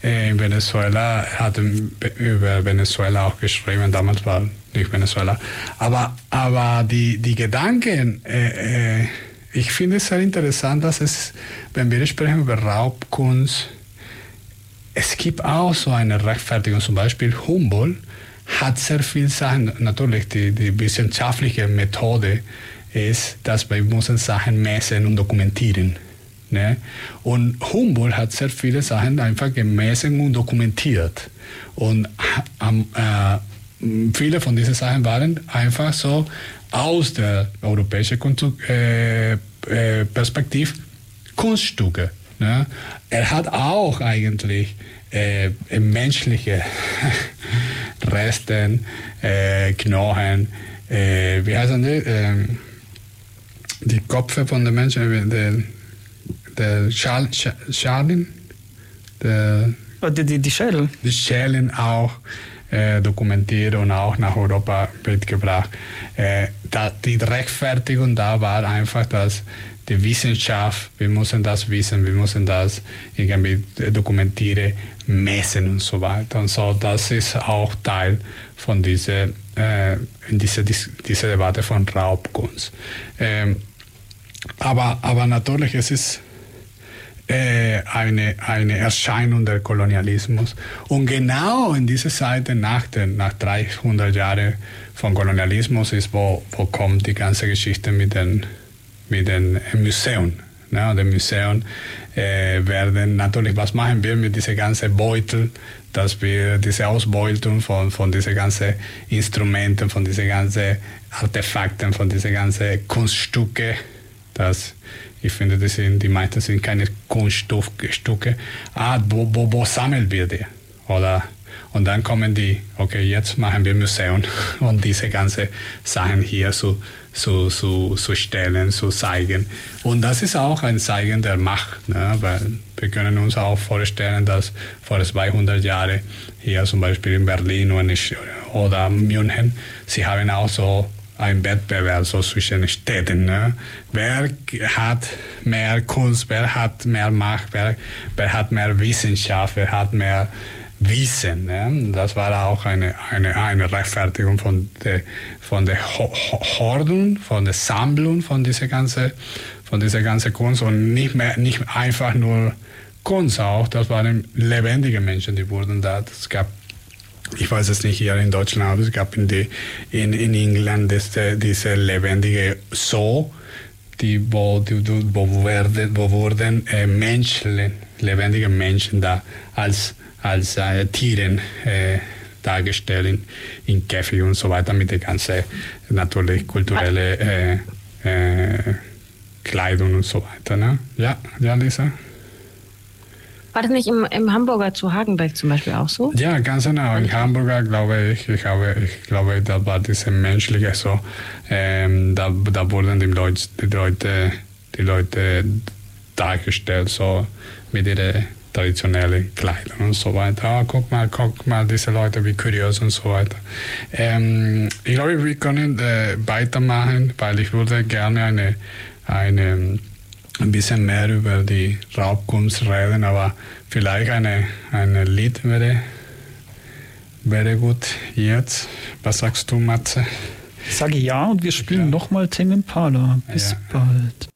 äh, 0.04 0.30
in 0.30 0.40
Venezuela, 0.40 1.26
hat 1.26 1.58
über 1.58 2.64
Venezuela 2.64 3.28
auch 3.28 3.40
geschrieben, 3.40 3.92
damals 3.92 4.26
war 4.26 4.42
nicht 4.74 4.92
Venezuela. 4.92 5.40
Aber, 5.80 6.16
aber 6.30 6.84
die, 6.84 7.18
die 7.18 7.36
Gedanken, 7.36 8.22
äh, 8.26 9.02
äh 9.02 9.08
ich 9.54 9.72
finde 9.72 9.98
es 9.98 10.08
sehr 10.08 10.20
interessant, 10.20 10.84
dass 10.84 11.00
es, 11.00 11.34
wenn 11.74 11.92
wir 11.92 12.06
sprechen 12.06 12.42
über 12.42 12.56
Raubkunst, 12.56 13.70
es 14.96 15.18
gibt 15.18 15.44
auch 15.44 15.74
so 15.74 15.92
eine 15.92 16.24
Rechtfertigung. 16.24 16.82
Zum 16.82 16.96
Beispiel 16.96 17.34
Humboldt 17.48 17.98
hat 18.60 18.78
sehr 18.78 19.02
viel 19.02 19.30
Sachen, 19.30 19.72
natürlich 19.80 20.28
die, 20.28 20.52
die 20.52 20.78
wissenschaftliche 20.80 21.68
Methode 21.68 22.42
ist, 22.94 23.38
dass 23.44 23.70
wir 23.70 23.84
müssen 23.84 24.18
Sachen 24.18 24.62
messen 24.62 25.06
und 25.06 25.16
dokumentieren. 25.16 25.96
Ne? 26.50 26.78
Und 27.24 27.58
Humboldt 27.62 28.16
hat 28.16 28.32
sehr 28.32 28.50
viele 28.50 28.82
Sachen 28.82 29.20
einfach 29.20 29.52
gemessen 29.54 30.20
und 30.20 30.34
dokumentiert. 30.34 31.30
Und 31.76 32.08
äh, 32.60 33.38
viele 34.14 34.40
von 34.40 34.56
diesen 34.56 34.76
Sachen 34.76 35.04
waren 35.04 35.40
einfach 35.48 35.94
so 35.94 36.26
aus 36.74 37.14
der 37.14 37.52
europäischen 37.62 38.20
äh, 38.68 39.34
äh, 39.34 40.06
Perspektive 40.06 40.74
Kunststücke. 41.36 42.10
Ne? 42.40 42.66
Er 43.10 43.32
hat 43.32 43.48
auch 43.48 44.02
eigentlich 44.02 44.76
äh, 45.12 45.52
menschliche 45.80 46.64
Resten, 48.08 48.86
äh, 49.22 49.74
Knochen, 49.74 50.48
äh, 50.90 51.46
wie 51.46 51.58
heißen 51.58 51.82
die? 51.82 52.04
Ähm, 52.06 52.58
die 53.82 54.00
Köpfe 54.00 54.48
von 54.48 54.66
den 54.66 54.74
Menschen, 54.74 55.30
der, 55.30 55.54
der 56.58 56.92
Schal, 56.92 57.28
Schalen, 57.70 58.28
der, 59.22 59.74
oh, 60.02 60.10
die, 60.10 60.26
die, 60.26 60.40
die 60.40 60.52
Schädel. 60.52 60.90
Die 61.04 61.12
Schälen 61.12 61.72
auch 61.72 62.14
äh, 62.74 63.02
dokumentiert 63.02 63.76
und 63.76 63.92
auch 63.92 64.18
nach 64.18 64.36
Europa 64.36 64.90
mitgebracht. 65.06 65.70
Äh, 66.16 66.48
da, 66.72 66.90
die 66.90 67.16
Rechtfertigung 67.16 68.16
da 68.16 68.42
war 68.42 68.68
einfach, 68.68 69.06
dass 69.06 69.44
die 69.88 70.02
Wissenschaft, 70.04 70.90
wir 70.98 71.10
müssen 71.10 71.44
das 71.44 71.70
wissen, 71.70 72.04
wir 72.06 72.14
müssen 72.14 72.46
das 72.46 72.82
irgendwie 73.16 73.64
dokumentieren, 73.92 74.74
messen 75.06 75.70
und 75.70 75.82
so 75.82 76.02
weiter. 76.02 76.40
Und 76.40 76.48
so, 76.48 76.74
das 76.74 77.12
ist 77.12 77.36
auch 77.36 77.76
Teil 77.84 78.20
von 78.56 78.82
dieser, 78.82 79.26
äh, 79.56 79.98
dieser, 80.32 80.64
dieser 80.64 81.28
Debatte 81.28 81.62
von 81.62 81.88
Raubkunst. 81.88 82.72
Ähm, 83.20 83.58
aber, 84.60 84.98
aber 85.02 85.28
natürlich, 85.28 85.76
es 85.76 85.92
ist 85.92 86.18
äh, 86.18 86.23
eine, 87.28 88.36
eine 88.46 88.78
Erscheinung 88.78 89.46
der 89.46 89.62
Kolonialismus. 89.62 90.56
Und 90.90 91.06
genau 91.06 91.74
in 91.74 91.88
dieser 91.88 92.10
Zeit 92.10 92.50
nach, 92.54 92.88
den, 92.88 93.16
nach 93.16 93.34
300 93.34 94.14
Jahren 94.16 94.56
von 94.94 95.14
Kolonialismus 95.14 95.94
ist, 95.94 96.12
wo, 96.14 96.44
wo 96.52 96.66
kommt 96.66 97.08
die 97.08 97.14
ganze 97.14 97.48
Geschichte 97.48 97.92
mit 97.92 98.14
den, 98.14 98.46
mit 99.10 99.28
den 99.28 99.60
Museum. 99.76 100.34
Ne? 100.74 100.90
Und 100.90 100.98
die 100.98 101.04
Museen 101.04 101.64
äh, 102.16 102.66
werden 102.66 103.16
natürlich, 103.16 103.56
was 103.56 103.74
machen 103.74 104.04
wir 104.04 104.16
mit 104.16 104.36
diesen 104.36 104.56
ganzen 104.56 104.98
Beutel, 104.98 105.52
dass 105.94 106.22
wir 106.22 106.58
diese 106.58 106.88
Ausbeutung 106.88 107.62
von, 107.62 107.92
von 107.92 108.12
diesen 108.12 108.34
ganzen 108.34 108.74
Instrumenten, 109.10 109.90
von 109.90 110.04
diesen 110.04 110.28
ganzen 110.28 110.78
Artefakten, 111.12 111.94
von 111.94 112.10
diesen 112.10 112.34
ganzen 112.34 112.88
Kunststücke, 112.88 113.76
dass 114.34 114.74
ich 115.24 115.32
finde, 115.32 115.58
das 115.58 115.76
sind, 115.76 116.04
die 116.04 116.10
meisten 116.10 116.42
sind 116.42 116.62
keine 116.62 116.86
Kunststücke. 117.08 118.36
Ah, 118.76 119.00
wo, 119.08 119.28
wo, 119.34 119.52
wo 119.52 119.66
sammeln 119.66 120.12
wir 120.12 120.28
die? 120.28 120.46
Oder, 120.90 121.24
und 121.72 121.86
dann 121.86 122.04
kommen 122.04 122.36
die, 122.36 122.60
okay, 122.78 123.02
jetzt 123.02 123.38
machen 123.38 123.64
wir 123.64 123.74
Museum 123.74 124.22
und 124.60 124.84
diese 124.84 125.10
ganzen 125.10 125.48
Sachen 125.86 126.22
hier 126.22 126.52
zu, 126.52 126.84
zu, 127.14 127.48
zu, 127.48 127.96
zu 127.96 128.16
stellen, 128.16 128.70
zu 128.72 128.90
zeigen. 128.90 129.46
Und 129.84 130.02
das 130.02 130.24
ist 130.24 130.36
auch 130.36 130.62
ein 130.62 130.78
Zeigen 130.78 131.22
der 131.22 131.38
Macht, 131.38 131.88
ne? 131.88 132.18
weil 132.20 132.42
wir 132.76 132.90
können 132.90 133.18
uns 133.18 133.38
auch 133.38 133.58
vorstellen, 133.58 134.26
dass 134.26 134.52
vor 134.82 135.02
200 135.02 135.64
Jahren 135.64 136.02
hier 136.42 136.66
zum 136.66 136.82
Beispiel 136.82 137.14
in 137.14 137.26
Berlin 137.26 137.72
oder 137.72 138.90
München, 138.90 139.54
sie 139.86 140.06
haben 140.06 140.30
auch 140.30 140.50
so 140.50 140.90
ein 141.24 141.44
Wettbewerb 141.44 142.06
so 142.06 142.22
zwischen 142.22 142.68
Städten. 142.68 143.26
Ne? 143.26 143.54
Wer 143.92 144.30
hat 144.76 145.08
mehr 145.44 145.82
Kunst, 145.82 146.30
wer 146.30 146.54
hat 146.54 146.86
mehr 146.86 147.12
Macht, 147.12 147.48
wer, 147.52 147.76
wer 148.16 148.34
hat 148.34 148.52
mehr 148.52 148.80
Wissenschaft, 148.80 149.56
wer 149.56 149.72
hat 149.72 149.94
mehr 149.94 150.28
Wissen. 150.80 151.46
Ne? 151.46 151.92
Das 151.94 152.16
war 152.16 152.46
auch 152.48 152.66
eine, 152.66 152.96
eine, 153.10 153.36
eine 153.36 153.72
Rechtfertigung 153.72 154.38
von 154.38 154.70
der, 154.84 155.02
von 155.40 155.66
der 155.66 155.78
Horden, 156.00 157.18
von 157.18 157.46
der 157.46 157.54
Sammlung 157.54 158.22
von 158.22 158.44
dieser 158.44 158.68
ganzen, 158.68 159.12
von 159.64 159.80
dieser 159.80 160.02
ganzen 160.02 160.34
Kunst 160.34 160.62
und 160.62 160.94
nicht, 160.94 161.16
mehr, 161.16 161.38
nicht 161.38 161.62
einfach 161.74 162.14
nur 162.14 162.54
Kunst 163.04 163.40
auch, 163.40 163.68
das 163.68 163.90
waren 163.90 164.28
lebendige 164.34 165.02
Menschen, 165.02 165.36
die 165.36 165.50
wurden 165.50 165.82
da. 165.82 166.00
Es 166.00 166.30
gab 166.30 166.48
ich 167.38 167.50
weiß 167.50 167.70
es 167.70 167.84
nicht 167.84 167.98
hier 167.98 168.16
in 168.16 168.32
Deutschland, 168.32 168.72
aber 168.72 168.82
es 168.82 168.92
gab 168.92 169.16
in, 169.18 169.28
die, 169.28 169.50
in, 169.92 170.14
in 170.14 170.34
England 170.34 170.92
das, 170.92 171.16
äh, 171.18 171.38
diese 171.38 171.76
lebendige 171.76 172.58
Zoo, 172.72 173.32
die, 174.02 174.32
wo, 174.32 174.64
wo, 175.14 175.44
werden, 175.46 175.96
wo 175.96 176.10
wurden 176.12 176.68
äh, 176.68 176.88
Menschen, 176.88 177.74
lebendige 178.00 178.50
Menschen 178.50 179.02
da 179.02 179.22
als, 179.56 179.96
als 180.22 180.58
äh, 180.58 180.86
Tieren 180.88 181.40
äh, 181.66 182.00
dargestellt 182.42 183.08
in, 183.08 183.24
in 183.66 183.88
Käfig 183.88 184.22
und 184.22 184.36
so 184.36 184.50
weiter 184.50 184.74
mit 184.74 184.92
der 184.92 185.00
ganzen 185.00 185.44
natürlich 185.90 186.46
kulturelle 186.46 187.18
äh, 187.20 187.58
äh, 188.04 188.76
Kleidung 189.44 189.96
und 189.96 190.06
so 190.06 190.24
weiter. 190.24 190.58
Ne? 190.58 190.78
Ja, 190.98 191.18
ja, 191.40 191.54
Lisa? 191.56 191.92
War 193.54 193.62
das 193.62 193.72
nicht 193.72 193.88
im, 193.88 194.06
im 194.10 194.34
Hamburger 194.34 194.74
zu 194.74 194.94
Hagenbeck 194.94 195.38
zum 195.38 195.50
Beispiel 195.50 195.74
auch 195.74 195.88
so? 195.88 196.12
Ja, 196.16 196.40
ganz 196.40 196.64
genau. 196.64 196.98
In 196.98 197.12
Hamburger 197.12 197.62
glaube 197.62 198.12
ich, 198.14 198.28
ich, 198.28 198.46
habe, 198.46 198.76
ich 198.84 199.04
glaube, 199.04 199.42
da 199.42 199.64
war 199.64 199.80
diese 199.80 200.10
menschliche 200.10 200.74
so, 200.74 201.00
ähm, 201.50 202.16
da, 202.16 202.32
da 202.52 202.70
wurden 202.72 203.00
die 203.00 203.06
Leute, 203.06 203.48
die 203.62 203.68
Leute, 203.68 204.32
die 204.76 204.82
Leute 204.82 205.46
dargestellt, 206.16 206.90
so 206.90 207.28
mit 207.72 207.86
ihren 207.86 208.26
traditionellen 208.54 209.34
Kleidern 209.36 209.80
und 209.80 209.94
so 209.94 210.14
weiter. 210.14 210.62
Oh, 210.62 210.66
guck 210.66 210.92
mal, 210.92 211.08
guck 211.10 211.46
mal, 211.46 211.66
diese 211.66 211.92
Leute, 211.92 212.26
wie 212.26 212.34
kurios 212.34 212.80
und 212.80 212.92
so 212.92 213.06
weiter. 213.06 213.38
Ähm, 213.92 214.70
ich 214.84 214.96
glaube, 214.96 215.24
wir 215.24 215.36
können 215.36 215.78
äh, 215.80 216.16
weitermachen, 216.26 217.14
weil 217.18 217.40
ich 217.40 217.54
würde 217.54 217.84
gerne 217.84 218.24
eine, 218.24 218.56
eine 219.06 219.80
ein 220.40 220.52
bisschen 220.52 220.86
mehr 220.86 221.10
über 221.10 221.44
die 221.44 221.78
Raubkunst 221.98 222.64
reden, 222.64 223.04
aber 223.04 223.34
vielleicht 223.70 224.12
eine, 224.12 224.46
ein 224.72 225.06
Lied 225.06 225.44
wäre, 225.44 225.82
wäre 227.24 227.56
gut 227.58 227.88
jetzt. 228.16 228.68
Was 229.04 229.20
sagst 229.20 229.52
du, 229.52 229.60
Matze? 229.60 230.06
Ich 230.68 230.76
sage 230.76 230.98
ja 230.98 231.26
und 231.26 231.44
wir 231.44 231.52
spielen 231.52 231.82
ja. 231.82 231.88
nochmal 231.88 232.28
Tame 232.28 232.56
Impala. 232.56 233.20
Bis 233.32 233.52
ja. 233.52 233.58
bald. 233.72 234.28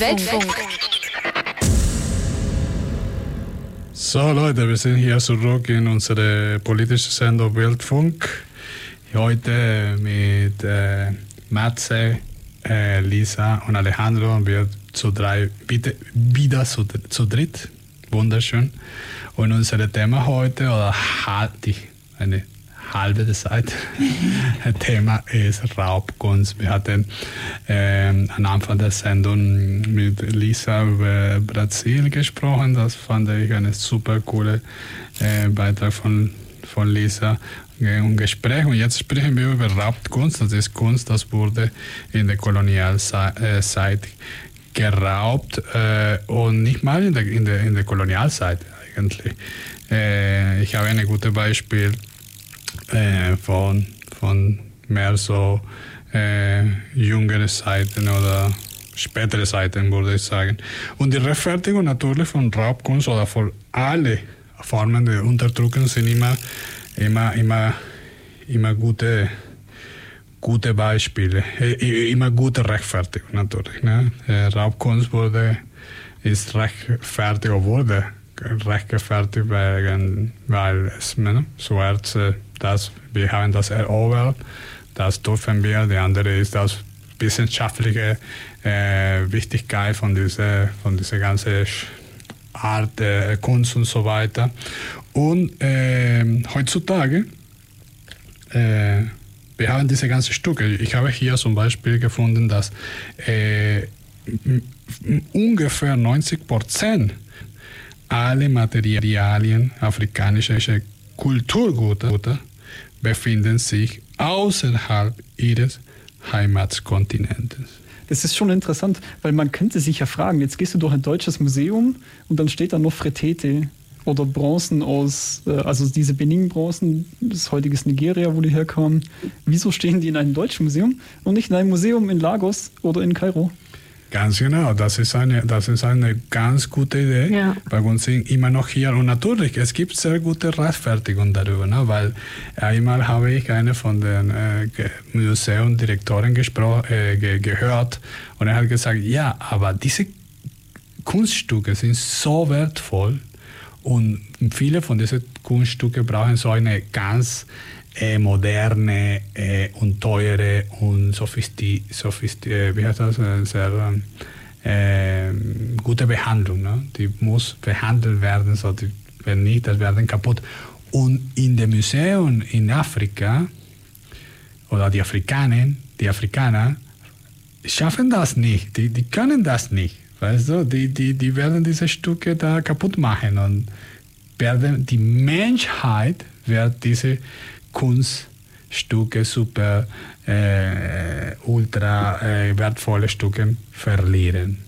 Weltfunk. 0.00 0.54
So 3.92 4.32
Leute, 4.32 4.68
wir 4.68 4.76
sind 4.76 4.96
hier 4.96 5.18
zurück 5.18 5.68
in 5.68 5.86
unsere 5.86 6.58
politische 6.60 7.10
Sendung 7.10 7.54
Weltfunk. 7.54 8.44
Heute 9.12 9.96
mit 10.00 10.62
äh, 10.64 11.12
Matze 11.50 12.18
äh, 12.68 13.00
Lisa 13.00 13.62
und 13.66 13.76
Alejandro 13.76 14.36
und 14.36 14.46
wir 14.46 14.68
zu 14.92 15.10
drei, 15.10 15.50
bitte, 15.66 15.96
wieder 16.14 16.64
zu, 16.64 16.84
zu 16.84 17.26
dritt. 17.26 17.68
Wunderschön. 18.10 18.70
Und 19.36 19.52
unser 19.52 19.90
Thema 19.90 20.26
heute, 20.26 20.64
oder 20.64 20.94
die, 21.64 21.74
eine 22.18 22.44
halbe 22.92 23.30
Zeit, 23.32 23.72
Thema 24.78 25.22
ist 25.32 25.76
Raubkunst. 25.76 26.58
Wir 26.58 26.70
hatten 26.70 27.06
ähm, 27.68 28.30
am 28.36 28.46
Anfang 28.46 28.78
der 28.78 28.90
Sendung 28.90 29.80
mit 29.82 30.20
Lisa 30.32 30.84
über 30.84 31.40
Brasil 31.40 32.10
gesprochen. 32.10 32.74
Das 32.74 32.94
fand 32.94 33.28
ich 33.30 33.52
eine 33.52 33.72
super 33.72 34.20
coole 34.20 34.60
äh, 35.20 35.48
Beitrag 35.48 35.92
von, 35.92 36.30
von 36.62 36.88
Lisa 36.88 37.38
ein 37.80 38.16
Gespräch 38.16 38.66
und 38.66 38.74
jetzt 38.74 38.98
sprechen 38.98 39.36
wir 39.36 39.52
über 39.52 39.66
Raubkunst. 39.66 40.40
Das 40.40 40.52
ist 40.52 40.72
Kunst, 40.72 41.10
das 41.10 41.30
wurde 41.32 41.70
in 42.12 42.26
der 42.26 42.36
Kolonialzeit 42.36 43.40
äh, 43.40 44.08
geraubt 44.74 45.62
äh, 45.74 46.18
und 46.26 46.62
nicht 46.62 46.82
mal 46.82 47.02
in 47.02 47.14
der, 47.14 47.26
in 47.26 47.44
der, 47.44 47.60
in 47.60 47.74
der 47.74 47.84
Kolonialzeit 47.84 48.58
eigentlich. 48.96 49.34
Äh, 49.90 50.62
ich 50.62 50.74
habe 50.74 50.88
ein 50.88 51.04
gutes 51.06 51.32
Beispiel 51.32 51.92
äh, 52.92 53.36
von, 53.36 53.86
von 54.18 54.60
mehr 54.88 55.16
so 55.16 55.60
äh, 56.12 56.64
jüngere 56.94 57.48
Seiten 57.48 58.08
oder 58.08 58.52
spätere 58.94 59.46
Seiten, 59.46 59.90
würde 59.90 60.14
ich 60.14 60.22
sagen. 60.22 60.58
Und 60.98 61.12
die 61.12 61.18
Rechtfertigung 61.18 61.84
natürlich 61.84 62.28
von 62.28 62.52
Raubkunst 62.52 63.08
oder 63.08 63.26
von 63.26 63.52
alle 63.72 64.18
Formen 64.60 65.04
der 65.04 65.24
Unterdrückung 65.24 65.86
sind 65.86 66.06
immer 66.06 66.36
immer, 66.96 67.34
immer, 67.34 67.74
immer 68.46 68.74
gute, 68.74 69.30
gute 70.40 70.74
Beispiele, 70.74 71.42
immer 71.60 72.30
gute 72.30 72.68
Rechtfertigung 72.68 73.30
natürlich. 73.32 73.82
Ne? 73.82 74.12
Raubkunst 74.28 75.12
wurde, 75.12 75.58
ist 76.22 76.54
rechtfertigt 76.54 77.54
wurde 77.54 78.04
rechtfertigt 78.66 79.48
wegen, 79.48 80.32
weil 80.46 80.92
es 80.98 81.16
ne, 81.16 81.44
Schwarze, 81.58 82.36
das, 82.58 82.90
wir 83.12 83.30
haben 83.30 83.52
das 83.52 83.70
erobert, 83.70 84.36
das 84.94 85.22
dürfen 85.22 85.62
wir, 85.62 85.86
die 85.86 85.96
andere 85.96 86.36
ist 86.36 86.54
das 86.54 86.78
wissenschaftliche 87.18 88.18
äh, 88.64 89.30
Wichtigkeit 89.30 89.96
von 89.96 90.14
dieser, 90.14 90.68
von 90.82 90.96
dieser 90.96 91.18
ganzen 91.18 91.66
Art 92.52 93.00
äh, 93.00 93.36
Kunst 93.40 93.76
und 93.76 93.84
so 93.84 94.04
weiter. 94.04 94.50
Und 95.14 95.62
äh, 95.62 96.42
heutzutage, 96.54 97.24
äh, 98.50 99.02
wir 99.56 99.68
haben 99.68 99.88
diese 99.88 100.08
ganzen 100.08 100.32
Stücke. 100.32 100.66
Ich 100.66 100.96
habe 100.96 101.08
hier 101.08 101.36
zum 101.36 101.54
Beispiel 101.54 101.98
gefunden, 101.98 102.48
dass 102.48 102.72
äh, 103.26 103.86
ungefähr 105.32 105.96
90 105.96 106.46
Prozent 106.46 107.14
alle 108.08 108.48
Materialien 108.48 109.70
afrikanischer 109.80 110.80
Kulturgüter 111.16 112.38
befinden 113.00 113.58
sich 113.58 114.02
außerhalb 114.18 115.14
ihres 115.36 115.78
Heimatkontinentes. 116.32 117.68
Das 118.08 118.24
ist 118.24 118.36
schon 118.36 118.50
interessant, 118.50 119.00
weil 119.22 119.32
man 119.32 119.52
könnte 119.52 119.80
sich 119.80 120.00
ja 120.00 120.06
fragen, 120.06 120.40
jetzt 120.40 120.58
gehst 120.58 120.74
du 120.74 120.78
durch 120.78 120.92
ein 120.92 121.02
deutsches 121.02 121.40
Museum 121.40 121.96
und 122.28 122.40
dann 122.40 122.48
steht 122.48 122.72
da 122.72 122.78
noch 122.78 122.92
Fretete 122.92 123.68
oder 124.04 124.24
Bronzen 124.24 124.82
aus, 124.82 125.42
äh, 125.46 125.50
also 125.50 125.88
diese 125.88 126.14
Benin-Bronzen, 126.14 127.06
das 127.20 127.52
heutiges 127.52 127.86
Nigeria, 127.86 128.34
wo 128.34 128.40
die 128.40 128.50
herkamen. 128.50 129.04
Wieso 129.46 129.72
stehen 129.72 130.00
die 130.00 130.08
in 130.08 130.16
einem 130.16 130.34
deutschen 130.34 130.64
Museum 130.64 131.00
und 131.24 131.34
nicht 131.34 131.50
in 131.50 131.56
einem 131.56 131.70
Museum 131.70 132.10
in 132.10 132.20
Lagos 132.20 132.70
oder 132.82 133.02
in 133.02 133.14
Kairo? 133.14 133.50
Ganz 134.14 134.38
genau, 134.38 134.74
das 134.74 135.00
ist 135.00 135.16
eine, 135.16 135.44
das 135.44 135.66
ist 135.66 135.82
eine 135.82 136.14
ganz 136.30 136.70
gute 136.70 137.00
Idee. 137.00 137.34
Ja. 137.34 137.56
Bei 137.68 137.80
uns 137.80 138.04
sind 138.04 138.30
immer 138.30 138.48
noch 138.48 138.68
hier 138.68 138.90
und 138.94 139.06
natürlich, 139.06 139.56
es 139.56 139.74
gibt 139.74 139.96
sehr 139.96 140.20
gute 140.20 140.56
Rechtfertigung 140.56 141.32
darüber, 141.32 141.66
ne? 141.66 141.88
weil 141.88 142.14
einmal 142.54 143.08
habe 143.08 143.32
ich 143.32 143.50
eine 143.50 143.74
von 143.74 144.00
den 144.00 144.30
äh, 144.30 144.68
Museumdirektoren 145.14 146.36
äh, 146.36 147.16
ge 147.16 147.40
gehört 147.40 148.00
und 148.38 148.46
er 148.46 148.54
hat 148.54 148.68
gesagt, 148.68 149.00
ja, 149.02 149.34
aber 149.40 149.72
diese 149.72 150.06
Kunststücke 151.02 151.74
sind 151.74 151.96
so 151.96 152.48
wertvoll, 152.48 153.18
und 153.84 154.20
viele 154.50 154.82
von 154.82 154.98
diesen 154.98 155.22
Kunststücken 155.42 156.04
brauchen 156.04 156.36
so 156.36 156.50
eine 156.50 156.80
ganz 156.80 157.46
äh, 158.00 158.18
moderne 158.18 159.20
äh, 159.34 159.68
und 159.74 160.00
teure 160.00 160.64
und 160.80 161.12
sophisti, 161.12 161.84
sophisti 161.90 162.50
äh, 162.50 162.76
wie 162.76 162.84
heißt 162.84 163.00
das, 163.00 163.18
äh, 163.18 163.44
sehr 163.44 163.94
ähm, 164.64 165.76
gute 165.82 166.06
Behandlung. 166.06 166.62
Ne? 166.62 166.86
Die 166.96 167.10
muss 167.20 167.56
behandelt 167.60 168.20
werden, 168.22 168.56
so 168.56 168.72
die, 168.72 168.90
wenn 169.24 169.42
nicht, 169.42 169.66
das 169.66 169.78
werden 169.78 170.06
kaputt. 170.06 170.40
Und 170.90 171.32
in 171.34 171.56
dem 171.56 171.70
Museum 171.70 172.40
in 172.40 172.70
Afrika, 172.70 173.46
oder 174.70 174.88
die 174.88 175.00
Afrikaner, 175.02 175.68
die 176.00 176.08
Afrikaner 176.08 176.76
schaffen 177.64 178.08
das 178.08 178.36
nicht, 178.36 178.76
die, 178.76 178.88
die 178.88 179.04
können 179.04 179.44
das 179.44 179.70
nicht. 179.70 179.96
Weißt 180.20 180.48
du, 180.48 180.64
die, 180.64 180.88
die, 180.88 181.14
die 181.14 181.36
werden 181.36 181.64
diese 181.64 181.88
Stücke 181.88 182.36
da 182.36 182.60
kaputt 182.60 182.96
machen 182.98 183.38
und 183.38 183.66
werden, 184.38 184.86
die 184.86 184.98
Menschheit 184.98 186.24
wird 186.46 186.82
diese 186.84 187.18
Kunststücke, 187.72 189.24
super, 189.24 189.86
äh, 190.26 191.36
ultra 191.44 192.20
äh, 192.22 192.56
wertvolle 192.56 193.08
Stücke 193.08 193.56
verlieren. 193.72 194.58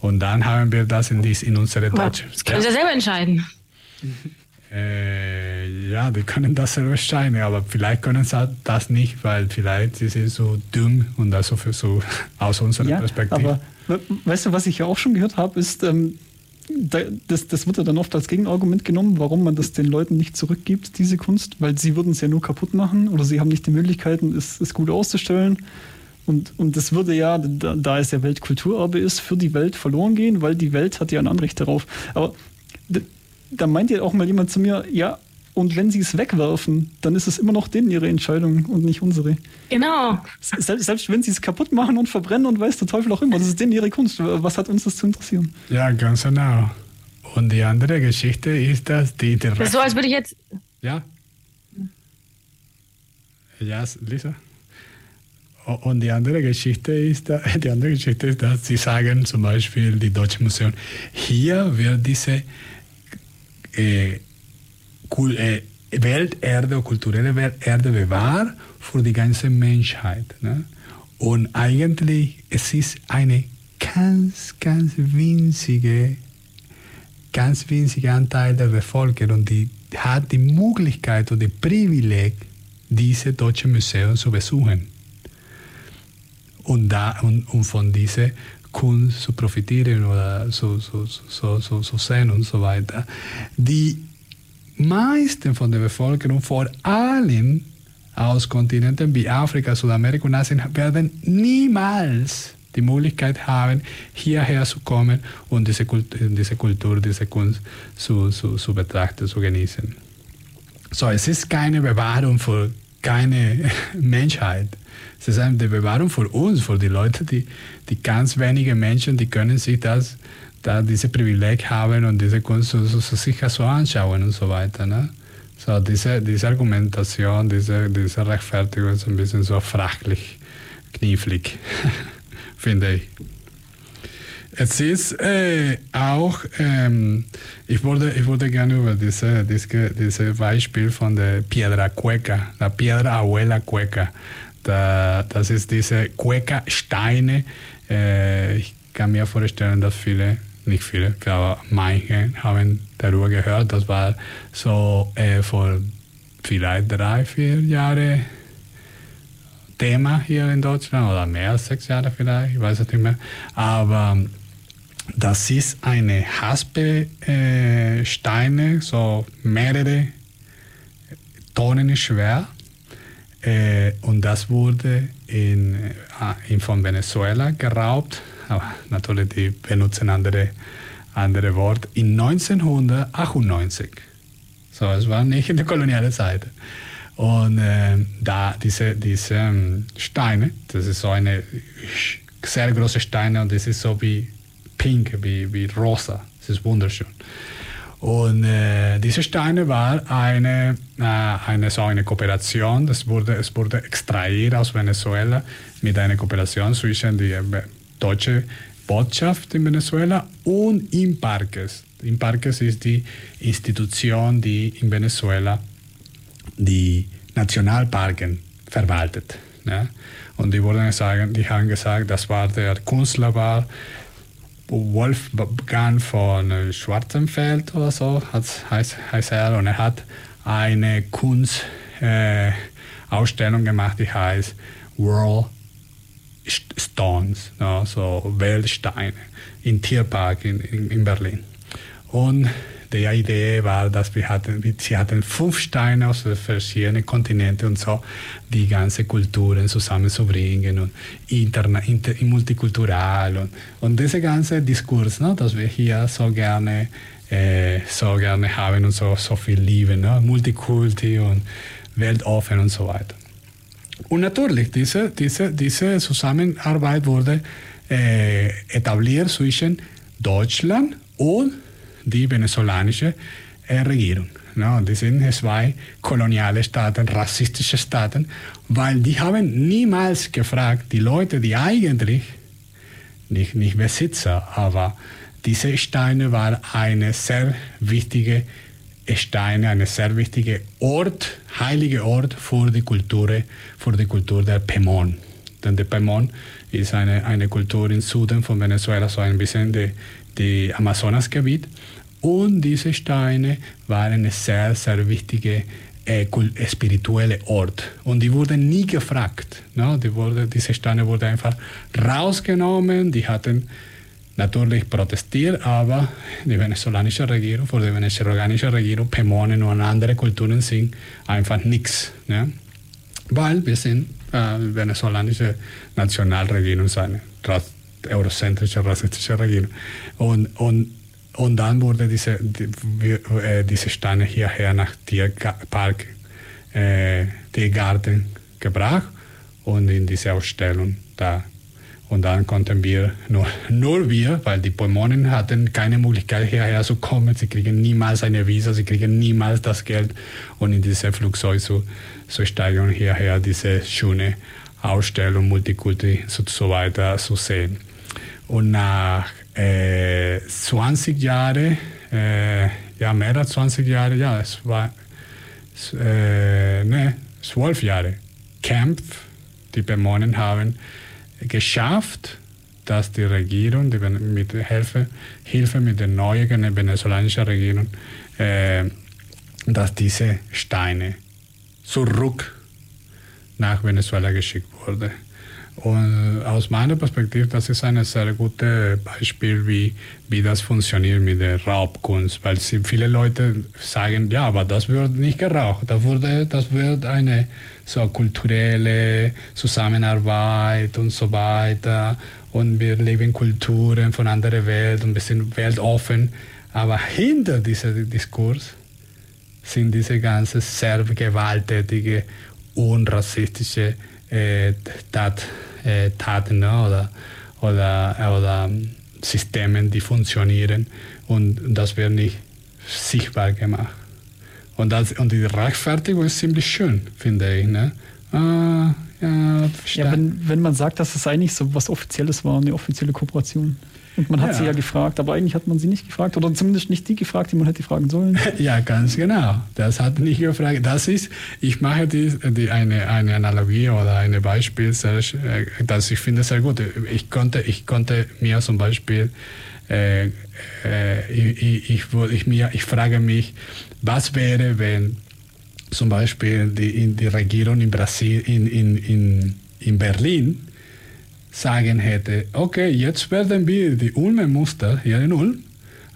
Und 0.00 0.20
dann 0.20 0.44
haben 0.44 0.72
wir 0.72 0.84
das 0.84 1.10
in, 1.10 1.22
dies, 1.22 1.42
in 1.42 1.56
unsere 1.56 1.90
Deutsche. 1.90 2.24
Das 2.32 2.44
können 2.44 2.62
Sie 2.62 2.72
selber 2.72 2.92
entscheiden. 2.92 3.46
Äh, 4.72 5.90
ja, 5.90 6.10
die 6.10 6.22
können 6.22 6.54
das 6.54 6.74
selber 6.74 6.92
entscheiden, 6.92 7.40
aber 7.40 7.62
vielleicht 7.62 8.00
können 8.00 8.24
sie 8.24 8.48
das 8.64 8.88
nicht, 8.88 9.22
weil 9.22 9.48
vielleicht 9.50 9.96
sie 9.96 10.08
sind 10.08 10.30
so 10.30 10.60
dumm 10.72 11.08
und 11.18 11.30
das 11.30 11.48
so, 11.48 11.56
für 11.56 11.74
so 11.74 12.02
aus 12.38 12.62
unserer 12.62 12.88
ja, 12.88 12.98
Perspektive. 12.98 13.50
Aber 13.50 13.60
weißt 13.88 14.46
du, 14.46 14.52
was 14.52 14.66
ich 14.66 14.78
ja 14.78 14.86
auch 14.86 14.98
schon 14.98 15.14
gehört 15.14 15.36
habe, 15.36 15.58
ist, 15.58 15.82
ähm, 15.82 16.18
das, 16.68 17.48
das 17.48 17.66
wird 17.66 17.76
ja 17.76 17.84
dann 17.84 17.98
oft 17.98 18.14
als 18.14 18.28
Gegenargument 18.28 18.84
genommen, 18.84 19.18
warum 19.18 19.42
man 19.42 19.56
das 19.56 19.72
den 19.72 19.86
Leuten 19.86 20.16
nicht 20.16 20.36
zurückgibt, 20.36 20.98
diese 20.98 21.16
Kunst, 21.16 21.60
weil 21.60 21.76
sie 21.76 21.96
würden 21.96 22.12
es 22.12 22.20
ja 22.20 22.28
nur 22.28 22.40
kaputt 22.40 22.72
machen 22.74 23.08
oder 23.08 23.24
sie 23.24 23.40
haben 23.40 23.48
nicht 23.48 23.66
die 23.66 23.72
Möglichkeiten, 23.72 24.36
es, 24.36 24.60
es 24.60 24.72
gut 24.72 24.90
auszustellen. 24.90 25.58
Und, 26.24 26.52
und 26.56 26.76
das 26.76 26.92
würde 26.92 27.14
ja, 27.14 27.36
da, 27.38 27.74
da 27.74 27.98
es 27.98 28.12
ja 28.12 28.22
Weltkulturerbe 28.22 28.98
ist, 28.98 29.18
für 29.18 29.36
die 29.36 29.54
Welt 29.54 29.74
verloren 29.74 30.14
gehen, 30.14 30.40
weil 30.40 30.54
die 30.54 30.72
Welt 30.72 31.00
hat 31.00 31.10
ja 31.10 31.18
ein 31.18 31.26
Anrecht 31.26 31.60
darauf. 31.60 31.86
Aber 32.14 32.32
da 33.50 33.66
meint 33.66 33.90
ja 33.90 34.02
auch 34.02 34.12
mal 34.12 34.26
jemand 34.26 34.50
zu 34.50 34.60
mir, 34.60 34.84
ja, 34.90 35.18
und 35.54 35.76
wenn 35.76 35.90
sie 35.90 36.00
es 36.00 36.16
wegwerfen, 36.16 36.90
dann 37.02 37.14
ist 37.14 37.26
es 37.26 37.38
immer 37.38 37.52
noch 37.52 37.68
denen 37.68 37.90
ihre 37.90 38.08
Entscheidung 38.08 38.64
und 38.66 38.84
nicht 38.84 39.02
unsere. 39.02 39.36
Genau. 39.68 40.18
Selbst, 40.40 40.84
selbst 40.84 41.08
wenn 41.10 41.22
sie 41.22 41.30
es 41.30 41.40
kaputt 41.40 41.72
machen 41.72 41.98
und 41.98 42.08
verbrennen 42.08 42.46
und 42.46 42.58
weiß 42.58 42.78
der 42.78 42.88
Teufel 42.88 43.12
auch 43.12 43.20
immer, 43.20 43.38
das 43.38 43.48
ist 43.48 43.60
denen 43.60 43.72
ihre 43.72 43.90
Kunst. 43.90 44.18
Was 44.18 44.56
hat 44.56 44.68
uns 44.68 44.84
das 44.84 44.96
zu 44.96 45.06
interessieren? 45.06 45.52
Ja, 45.68 45.90
ganz 45.90 46.22
genau. 46.22 46.70
Und 47.34 47.52
die 47.52 47.62
andere 47.62 48.00
Geschichte 48.00 48.50
ist, 48.50 48.88
dass 48.88 49.16
die... 49.16 49.36
die 49.36 49.50
so, 49.66 49.78
als 49.78 49.94
würde 49.94 50.08
ich 50.08 50.14
jetzt... 50.14 50.36
Ja? 50.80 51.02
Ja, 53.60 53.84
Lisa? 54.00 54.34
und 55.64 56.00
die 56.00 56.10
andere 56.10 56.42
Geschichte 56.42 56.92
ist, 56.92 57.28
die 57.56 57.70
andere 57.70 57.90
Geschichte 57.90 58.28
ist, 58.28 58.42
dass 58.42 58.66
sie 58.66 58.76
sagen 58.76 59.24
zum 59.24 59.42
Beispiel 59.42 59.92
die 59.92 60.10
Deutsche 60.10 60.42
Museum, 60.42 60.72
hier 61.12 61.76
wird 61.76 62.04
diese 62.06 62.42
äh, 63.76 64.18
äh, 65.18 65.62
Welterde, 65.90 66.80
kulturelle 66.82 67.34
Welterde 67.36 67.90
bewahrt 67.90 68.54
für 68.80 69.02
die 69.02 69.12
ganze 69.12 69.50
Menschheit. 69.50 70.34
Ne? 70.40 70.64
Und 71.18 71.54
eigentlich 71.54 72.42
es 72.48 72.74
ist 72.74 72.98
eine 73.08 73.44
ganz, 73.78 74.54
ganz 74.58 74.92
winzige, 74.96 76.16
ganz 77.32 77.68
winzige 77.68 78.12
Anteil 78.12 78.56
der 78.56 78.68
Bevölkerung, 78.68 79.44
die 79.44 79.68
hat 79.94 80.32
die 80.32 80.38
Möglichkeit 80.38 81.30
oder 81.30 81.40
die 81.40 81.48
Privileg, 81.48 82.34
diese 82.88 83.32
deutsche 83.32 83.68
Museum 83.68 84.16
zu 84.16 84.30
besuchen 84.30 84.88
und, 86.64 86.88
da, 86.88 87.18
und, 87.20 87.44
und 87.48 87.64
von 87.64 87.92
dieser 87.92 88.30
Kunst 88.70 89.22
zu 89.22 89.32
profitieren 89.32 90.04
oder 90.04 90.50
zu, 90.50 90.78
zu, 90.78 91.04
zu, 91.04 91.58
zu, 91.58 91.80
zu 91.80 91.98
sehen 91.98 92.30
und 92.30 92.44
so 92.44 92.60
weiter. 92.60 93.06
Die 93.56 93.98
meisten 94.86 95.54
von 95.54 95.70
der 95.70 95.80
Bevölkerung, 95.80 96.40
vor 96.40 96.70
allem 96.82 97.64
aus 98.14 98.48
Kontinenten 98.48 99.14
wie 99.14 99.28
Afrika, 99.28 99.74
Südamerika 99.74 100.24
und 100.24 100.34
Asien, 100.34 100.62
werden 100.74 101.10
niemals 101.22 102.54
die 102.74 102.82
Möglichkeit 102.82 103.46
haben, 103.46 103.82
hierher 104.12 104.64
zu 104.64 104.80
kommen 104.80 105.20
und 105.48 105.68
diese 105.68 105.84
Kultur, 105.84 106.28
diese, 106.28 106.56
Kultur, 106.56 107.00
diese 107.00 107.26
Kunst 107.26 107.60
zu, 107.96 108.30
zu, 108.30 108.56
zu 108.56 108.74
betrachten, 108.74 109.26
zu 109.26 109.40
genießen. 109.40 109.94
So, 110.90 111.08
es 111.08 111.28
ist 111.28 111.48
keine 111.48 111.80
Bewahrung 111.80 112.38
für 112.38 112.70
keine 113.00 113.70
Menschheit. 113.94 114.68
Es 115.20 115.28
ist 115.28 115.38
eine 115.38 115.56
Bewahrung 115.56 116.10
für 116.10 116.28
uns, 116.28 116.62
für 116.62 116.78
die 116.78 116.88
Leute, 116.88 117.24
die, 117.24 117.46
die 117.88 118.02
ganz 118.02 118.38
wenige 118.38 118.74
Menschen, 118.74 119.16
die 119.16 119.26
können 119.26 119.58
sich 119.58 119.80
das, 119.80 120.16
da 120.62 120.82
diese 120.82 121.08
Privileg 121.08 121.68
haben 121.68 122.04
und 122.04 122.18
diese 122.18 122.40
Kunst 122.40 122.70
so, 122.70 122.84
so, 122.84 123.00
so 123.00 123.16
sicher 123.16 123.48
so 123.48 123.64
anschauen 123.64 124.22
und 124.22 124.32
so 124.32 124.48
weiter. 124.48 124.86
Ne? 124.86 125.10
So, 125.58 125.78
diese, 125.80 126.20
diese 126.22 126.48
Argumentation, 126.48 127.48
diese, 127.48 127.90
diese 127.90 128.26
Rechtfertigung 128.26 128.92
ist 128.92 129.06
ein 129.06 129.16
bisschen 129.16 129.42
so 129.42 129.60
fraglich, 129.60 130.38
knifflig, 130.92 131.58
finde 132.56 132.94
ich. 132.94 133.08
Es 134.54 134.80
ist 134.80 135.18
äh, 135.18 135.78
auch, 135.92 136.44
ähm, 136.58 137.24
ich, 137.66 137.82
würde, 137.82 138.12
ich 138.12 138.26
würde 138.26 138.50
gerne 138.50 138.74
über 138.74 138.94
diese, 138.94 139.44
diese, 139.44 139.90
diese 139.90 140.34
Beispiel 140.34 140.90
von 140.90 141.16
der 141.16 141.40
Piedra 141.40 141.88
Cueca, 141.88 142.52
la 142.60 142.68
Piedra 142.68 143.20
Abuela 143.20 143.60
Cueca, 143.60 144.10
da, 144.62 145.22
das 145.22 145.50
ist 145.50 145.70
diese 145.70 146.10
Cueca-Steine. 146.10 147.44
Äh, 147.88 148.56
ich 148.58 148.74
kann 148.92 149.12
mir 149.12 149.26
vorstellen, 149.26 149.80
dass 149.80 149.94
viele, 149.94 150.36
nicht 150.64 150.82
viele, 150.82 151.14
aber 151.26 151.60
manche 151.70 152.32
haben 152.42 152.80
darüber 152.98 153.28
gehört. 153.28 153.72
Das 153.72 153.86
war 153.88 154.16
so 154.52 155.12
äh, 155.14 155.42
vor 155.42 155.78
vielleicht 156.42 156.90
drei, 156.90 157.24
vier 157.24 157.60
Jahren 157.60 158.24
Thema 159.78 160.20
hier 160.20 160.52
in 160.52 160.60
Deutschland 160.62 161.10
oder 161.10 161.26
mehr 161.26 161.52
als 161.52 161.66
sechs 161.66 161.86
Jahre 161.88 162.10
vielleicht, 162.10 162.54
ich 162.54 162.60
weiß 162.60 162.80
es 162.80 162.88
nicht 162.88 163.02
mehr. 163.02 163.18
Aber 163.54 164.16
das 165.16 165.50
ist 165.50 165.78
eine 165.82 166.24
Haspe-Steine, 166.40 168.74
äh, 168.74 168.80
so 168.80 169.26
mehrere 169.42 170.08
Tonnen 171.54 171.96
schwer 171.96 172.48
äh, 173.42 173.92
und 174.02 174.20
das 174.20 174.48
wurde 174.48 175.08
in, 175.26 175.74
äh, 175.74 175.90
in, 176.48 176.60
von 176.60 176.84
Venezuela 176.84 177.50
geraubt, 177.50 178.22
aber 178.52 178.74
natürlich 178.90 179.28
die 179.30 179.50
benutzen 179.50 180.08
andere, 180.08 180.50
andere 181.14 181.54
Worte, 181.54 181.88
in 181.94 182.18
1998. 182.18 183.90
So, 184.70 184.86
es 184.90 185.08
war 185.08 185.24
nicht 185.24 185.50
in 185.50 185.56
der 185.56 185.66
kolonialen 185.66 186.12
Zeit. 186.12 186.46
Und 187.16 187.58
äh, 187.58 187.98
da 188.20 188.54
diese, 188.62 188.94
diese 188.94 189.34
ähm, 189.34 189.86
Steine, 189.96 190.50
das 190.68 190.86
ist 190.86 191.00
so 191.00 191.10
eine 191.10 191.42
sehr 192.44 192.72
große 192.72 193.00
Steine 193.00 193.42
und 193.42 193.52
das 193.52 193.66
ist 193.66 193.80
so 193.80 194.00
wie 194.00 194.28
pink, 194.78 195.18
wie, 195.22 195.52
wie 195.52 195.66
rosa. 195.66 196.24
Das 196.40 196.48
ist 196.48 196.64
wunderschön. 196.64 197.06
Und 198.00 198.42
äh, 198.42 198.98
diese 198.98 199.22
Steine 199.22 199.68
war 199.68 200.02
eine, 200.10 200.76
äh, 200.98 201.02
eine, 201.04 201.70
so 201.70 201.82
eine 201.82 202.02
Kooperation, 202.02 202.84
das 202.84 203.06
wurde, 203.06 203.34
es 203.34 203.54
wurde 203.54 203.84
extrahiert 203.84 204.56
aus 204.56 204.74
Venezuela 204.74 205.44
mit 205.82 205.96
einer 205.96 206.16
Kooperation 206.16 206.74
zwischen 206.74 207.16
der 207.16 207.44
deutschen 208.02 208.44
Botschaft 208.86 209.54
in 209.54 209.64
Venezuela 209.64 210.28
und 210.44 210.92
Imparques. 210.92 211.84
Imparques 212.02 212.60
ist 212.60 212.84
die 212.84 213.04
Institution, 213.40 214.40
die 214.40 214.68
in 214.80 214.90
Venezuela 214.90 215.60
die 216.56 217.08
Nationalparken 217.34 218.40
verwaltet. 218.68 219.38
Ja? 219.64 219.88
Und 220.36 220.52
die, 220.52 220.62
wurden 220.62 220.90
sagen, 220.92 221.32
die 221.32 221.48
haben 221.48 221.68
gesagt, 221.68 222.10
das 222.10 222.28
war 222.28 222.48
der 222.48 222.74
Künstler 222.76 223.34
war 223.34 223.66
Wolfgang 224.68 226.00
von 226.00 226.72
Schwarzenfeld 226.72 227.74
oder 227.74 227.90
so 227.90 228.22
heißt, 228.32 228.96
heißt 229.12 229.32
er 229.32 229.58
und 229.58 229.66
er 229.66 229.76
hat 229.76 230.02
eine 230.44 231.02
Kunstausstellung 231.02 233.60
äh, 233.60 233.64
gemacht, 233.64 233.98
die 233.98 234.10
heißt 234.10 234.54
World 234.96 235.46
Stones, 236.46 237.52
no, 237.58 237.84
so 237.84 238.34
Weltsteine, 238.38 239.12
im 239.62 239.80
Tierpark 239.80 240.44
in, 240.44 240.60
in, 240.60 240.90
in 240.90 241.04
Berlin. 241.04 241.44
Und 242.08 242.48
die 242.92 243.06
Idee 243.06 243.64
war, 243.64 243.88
dass 243.88 244.14
wir 244.14 244.28
hatten, 244.28 244.62
sie 244.78 244.96
hatten 244.96 245.22
fünf 245.22 245.58
Steine 245.58 246.08
aus 246.08 246.24
verschiedenen 246.34 247.06
Kontinenten 247.06 247.68
und 247.68 247.78
so 247.78 248.02
die 248.52 248.68
ganze 248.68 249.04
Kulturen 249.04 249.66
zusammenzubringen 249.66 250.78
und 250.78 250.92
interna, 251.28 251.78
inter, 251.78 252.12
multikultural 252.20 253.38
und, 253.38 253.50
und 253.80 253.98
dieser 253.98 254.20
ganze 254.20 254.60
Diskurs, 254.60 255.20
ne, 255.20 255.34
dass 255.34 255.56
wir 255.56 255.66
hier 255.66 256.06
so 256.06 256.30
gerne, 256.30 256.88
äh, 257.30 257.80
so 257.88 258.14
gerne 258.16 258.54
haben 258.54 258.84
und 258.84 258.92
so, 258.92 259.16
so 259.16 259.36
viel 259.36 259.60
lieben, 259.60 260.02
ne, 260.02 260.20
Multikulti 260.22 261.18
und 261.18 261.42
weltoffen 261.96 262.58
und 262.58 262.68
so 262.68 262.86
weiter. 262.88 263.14
Und 264.08 264.20
natürlich, 264.20 264.70
diese, 264.70 265.10
diese, 265.10 265.52
diese 265.52 265.98
Zusammenarbeit 265.98 267.06
wurde 267.06 267.40
äh, 267.90 268.48
etabliert 268.68 269.28
zwischen 269.30 269.80
Deutschland 270.18 270.96
und 271.16 271.52
die 272.04 272.30
venezolanische 272.30 273.14
äh, 273.66 273.80
Regierung. 273.80 274.28
No, 274.54 274.80
die 274.80 274.94
sind 274.94 275.32
zwei 275.32 275.74
koloniale 276.02 276.62
Staaten, 276.62 277.08
rassistische 277.08 277.78
Staaten, 277.78 278.28
weil 278.68 279.00
die 279.00 279.18
haben 279.18 279.66
niemals 279.68 280.30
gefragt, 280.30 280.92
die 280.92 280.98
Leute, 280.98 281.40
die 281.40 281.56
eigentlich, 281.56 282.22
nicht, 283.30 283.54
nicht 283.54 283.78
Besitzer, 283.78 284.46
aber 284.56 284.96
diese 285.46 285.76
Steine 285.78 286.32
waren 286.32 286.58
eine 286.72 287.12
sehr 287.14 287.54
wichtige 287.80 288.42
Steine, 289.14 289.70
eine 289.70 289.86
sehr 289.86 290.16
wichtige 290.16 290.60
Ort, 290.78 291.38
heilige 291.58 292.04
Ort 292.04 292.34
für 292.34 292.70
die 292.70 292.82
Kultur, 292.82 293.28
für 293.76 293.92
die 293.92 294.06
Kultur 294.06 294.42
der 294.42 294.60
Pemon. 294.60 295.16
Denn 295.64 295.76
der 295.76 295.84
Pemon 295.84 296.30
ist 296.70 296.94
eine, 296.94 297.24
eine 297.24 297.48
Kultur 297.48 297.90
im 297.90 298.00
Süden 298.00 298.42
von 298.42 298.60
Venezuela, 298.60 299.08
so 299.08 299.20
ein 299.20 299.38
bisschen 299.38 299.72
die, 299.72 299.90
die 300.38 300.74
Amazonasgebiet. 300.74 301.68
Und 302.20 302.60
diese 302.60 302.92
Steine 302.92 303.58
waren 303.88 304.24
ein 304.24 304.30
sehr, 304.30 304.74
sehr 304.74 305.08
wichtiger 305.08 305.62
äh, 306.04 306.26
spirituelle 306.66 307.40
Ort. 307.46 307.90
Und 308.04 308.20
die 308.20 308.32
wurden 308.32 308.68
nie 308.68 308.86
gefragt. 308.86 309.62
No? 309.74 309.96
Die 309.96 310.14
wurde, 310.14 310.46
diese 310.46 310.74
Steine 310.74 311.06
wurden 311.06 311.28
einfach 311.28 311.56
rausgenommen. 311.96 313.12
Die 313.12 313.26
hatten 313.26 313.68
natürlich 314.36 314.88
protestiert, 314.88 315.64
aber 315.66 316.08
die 316.44 316.58
venezolanische 316.58 317.28
Regierung, 317.28 317.66
für 317.66 317.80
die 317.80 317.94
venezolanische 317.94 318.72
Regierung, 318.72 319.08
Pemonen 319.08 319.62
und 319.62 319.80
andere 319.80 320.14
Kulturen 320.14 320.60
sind 320.60 320.94
einfach 321.26 321.62
nichts. 321.64 322.12
Ne? 322.26 322.52
Weil 323.30 323.64
wir 323.64 323.76
sind 323.76 324.08
äh, 324.32 324.56
venezolanische 324.58 325.54
Nationalregierung, 325.96 326.88
eine 326.96 327.20
eurozentrische, 328.10 328.84
rassistische 328.84 329.38
Regierung. 329.38 329.70
Und, 330.18 330.46
und 330.58 331.02
und 331.36 331.56
dann 331.56 331.80
wurde 331.80 332.08
diese, 332.08 332.38
die, 332.40 333.10
äh, 333.10 333.64
diese 333.64 333.88
Steine 333.88 334.24
hierher 334.24 334.74
nach 334.74 334.94
Tierpark, 335.06 336.06
äh, 336.74 337.26
Tiergarten 337.52 338.26
gebracht 338.60 339.08
und 339.64 339.88
in 339.88 340.06
diese 340.06 340.32
Ausstellung 340.32 340.96
da. 341.16 341.44
Und 342.12 342.20
dann 342.26 342.46
konnten 342.46 342.84
wir, 342.84 343.12
nur, 343.30 343.46
nur 343.70 344.10
wir, 344.10 344.38
weil 344.44 344.60
die 344.60 344.68
Pulmonen 344.68 345.30
hatten 345.30 345.72
keine 345.72 345.96
Möglichkeit 345.96 346.46
hierher 346.46 346.82
zu 346.82 346.96
kommen, 346.96 347.34
sie 347.34 347.46
kriegen 347.46 347.80
niemals 347.80 348.22
eine 348.22 348.46
Visa, 348.46 348.74
sie 348.74 348.84
kriegen 348.84 349.18
niemals 349.18 349.62
das 349.62 349.82
Geld 349.86 350.14
und 350.58 350.74
in 350.74 350.82
diese 350.82 351.10
Flugzeug 351.10 351.62
zu, 351.62 351.84
zu 352.28 352.44
steigen 352.44 352.80
und 352.80 352.90
hierher 352.90 353.40
diese 353.40 353.82
schöne 353.82 354.34
Ausstellung, 354.82 355.48
Multikulti 355.48 356.22
und 356.38 356.50
so 356.50 356.68
weiter 356.68 357.16
zu 357.16 357.34
sehen. 357.34 357.78
Und 358.46 358.72
nach 358.72 359.30
äh, 359.54 360.38
20 360.46 361.18
Jahren, 361.18 361.78
äh, 362.12 362.64
ja, 362.98 363.14
mehr 363.14 363.34
als 363.38 363.52
20 363.52 363.88
Jahre, 363.88 364.16
ja, 364.16 364.38
es 364.38 364.58
war 364.64 364.92
äh, 365.98 366.84
ne, 366.84 367.16
12 367.40 367.82
Jahre 367.82 368.16
Kampf, 368.62 369.00
die 369.74 369.80
Bemonen 369.80 370.36
haben 370.36 370.76
geschafft, 371.48 372.38
dass 372.84 373.12
die 373.12 373.22
Regierung 373.24 373.90
die 373.90 373.98
mit 373.98 374.52
Hilfe, 374.52 375.06
Hilfe 375.44 375.80
mit 375.80 376.00
der 376.00 376.08
neuen 376.08 376.76
venezolanischen 376.76 377.44
Regierung, 377.44 377.86
äh, 378.38 378.84
dass 379.66 379.94
diese 379.94 380.40
Steine 380.50 381.14
zurück 381.84 382.54
nach 383.58 383.84
Venezuela 383.84 384.32
geschickt 384.32 384.68
wurden. 384.86 385.10
Und 385.76 386.42
aus 386.44 386.68
meiner 386.68 386.96
Perspektive, 386.96 387.46
das 387.46 387.68
ist 387.70 387.82
ein 387.82 388.04
sehr 388.04 388.34
gutes 388.34 389.02
Beispiel, 389.02 389.66
wie, 389.66 389.94
wie 390.28 390.42
das 390.42 390.60
funktioniert 390.60 391.22
mit 391.22 391.40
der 391.40 391.64
Raubkunst. 391.64 392.44
Weil 392.44 392.56
viele 392.58 393.06
Leute 393.06 393.64
sagen, 393.80 394.30
ja, 394.30 394.46
aber 394.46 394.64
das 394.64 394.88
wird 394.88 395.12
nicht 395.12 395.38
geraucht. 395.38 395.84
Das, 395.86 396.02
wurde, 396.02 396.46
das 396.46 396.70
wird 396.72 397.06
eine 397.06 397.48
so 397.86 398.06
kulturelle 398.08 399.32
Zusammenarbeit 399.54 400.98
und 400.98 401.10
so 401.10 401.32
weiter. 401.32 402.18
Und 402.52 402.78
wir 402.78 402.96
leben 402.96 403.32
Kulturen 403.32 404.12
von 404.12 404.26
anderer 404.26 404.66
Welt 404.66 405.02
und 405.04 405.14
wir 405.14 405.22
sind 405.22 405.56
weltoffen. 405.56 406.32
Aber 406.74 406.98
hinter 406.98 407.60
diesem 407.60 408.08
Diskurs 408.10 408.74
sind 409.62 409.92
diese 409.92 410.20
ganzen 410.20 410.60
sehr 410.60 411.02
gewalttätige 411.02 412.24
und 412.74 413.10
rassistische 413.10 413.94
äh, 414.32 414.72
Tat, 415.12 415.46
äh, 415.84 416.10
Taten 416.16 416.60
ne? 416.60 416.86
oder, 416.86 417.10
oder, 417.60 418.16
oder 418.36 418.70
Systeme, 419.22 419.84
die 419.84 420.00
funktionieren 420.00 420.86
und 421.28 421.60
das 421.68 421.96
wird 421.96 422.12
nicht 422.12 422.38
sichtbar 422.86 423.52
gemacht. 423.52 423.94
Und, 424.76 424.90
das, 424.90 425.12
und 425.12 425.30
die 425.30 425.44
Rechtfertigung 425.44 426.24
ist 426.24 426.38
ziemlich 426.38 426.66
schön, 426.66 427.02
finde 427.16 427.58
ich. 427.58 427.66
Ne? 427.66 427.92
Ah, 428.32 428.94
ja, 429.20 429.68
ja 429.94 430.10
wenn, 430.10 430.48
wenn 430.48 430.60
man 430.60 430.74
sagt, 430.74 430.98
dass 430.98 431.14
es 431.14 431.26
eigentlich 431.26 431.54
so 431.54 431.72
was 431.74 431.90
Offizielles 431.90 432.44
war, 432.44 432.56
eine 432.60 432.72
offizielle 432.74 433.12
Kooperation. 433.12 433.76
Und 434.16 434.28
man 434.28 434.40
hat 434.40 434.50
ja. 434.50 434.54
sie 434.54 434.64
ja 434.64 434.72
gefragt, 434.72 435.18
aber 435.20 435.34
eigentlich 435.34 435.54
hat 435.54 435.66
man 435.66 435.78
sie 435.78 435.86
nicht 435.86 436.06
gefragt 436.06 436.36
oder 436.36 436.52
zumindest 436.52 436.90
nicht 436.90 437.08
die 437.08 437.14
gefragt, 437.14 437.52
die 437.52 437.56
man 437.56 437.66
hätte 437.66 437.82
fragen 437.82 438.10
sollen. 438.10 438.38
Ja, 438.58 438.80
ganz 438.80 439.16
genau. 439.16 439.60
Das 439.74 439.98
hat 440.00 440.18
nicht 440.18 440.40
gefragt. 440.40 440.84
Das 440.84 441.08
ist, 441.08 441.30
ich 441.60 441.80
mache 441.80 442.06
die, 442.06 442.32
die 442.50 442.70
eine, 442.70 443.08
eine 443.08 443.34
Analogie 443.34 443.88
oder 443.88 444.18
ein 444.18 444.40
Beispiel, 444.42 444.90
äh, 444.90 445.66
das 445.84 446.10
ich 446.10 446.18
finde 446.18 446.42
sehr 446.42 446.60
gut. 446.60 446.82
Ich 447.12 447.30
konnte, 447.30 447.62
ich 447.62 447.86
konnte 447.86 448.26
mir 448.40 448.60
zum 448.60 448.78
Beispiel, 448.78 449.30
äh, 449.88 450.26
äh, 450.26 450.30
ich, 451.32 451.62
ich, 451.62 451.90
ich, 451.90 452.04
ich, 452.30 452.46
mir, 452.46 452.70
ich 452.72 452.84
frage 452.84 453.20
mich, 453.20 453.54
was 454.02 454.34
wäre, 454.34 454.78
wenn 454.78 455.16
zum 455.90 456.08
Beispiel 456.08 456.68
die, 456.68 457.08
die 457.08 457.26
Regierung 457.26 457.80
in, 457.80 457.90
Brasil, 457.90 458.40
in, 458.40 458.66
in, 458.66 458.96
in, 458.96 459.54
in 459.80 459.98
Berlin 459.98 460.68
sagen 461.52 461.98
hätte, 462.00 462.46
okay, 462.54 462.88
jetzt 462.88 463.30
werden 463.30 463.66
wir 463.66 463.96
die 463.96 464.12
Ulmer 464.12 464.48
Muster 464.48 464.98
hier 465.04 465.20
in 465.20 465.32
Ulm 465.32 465.62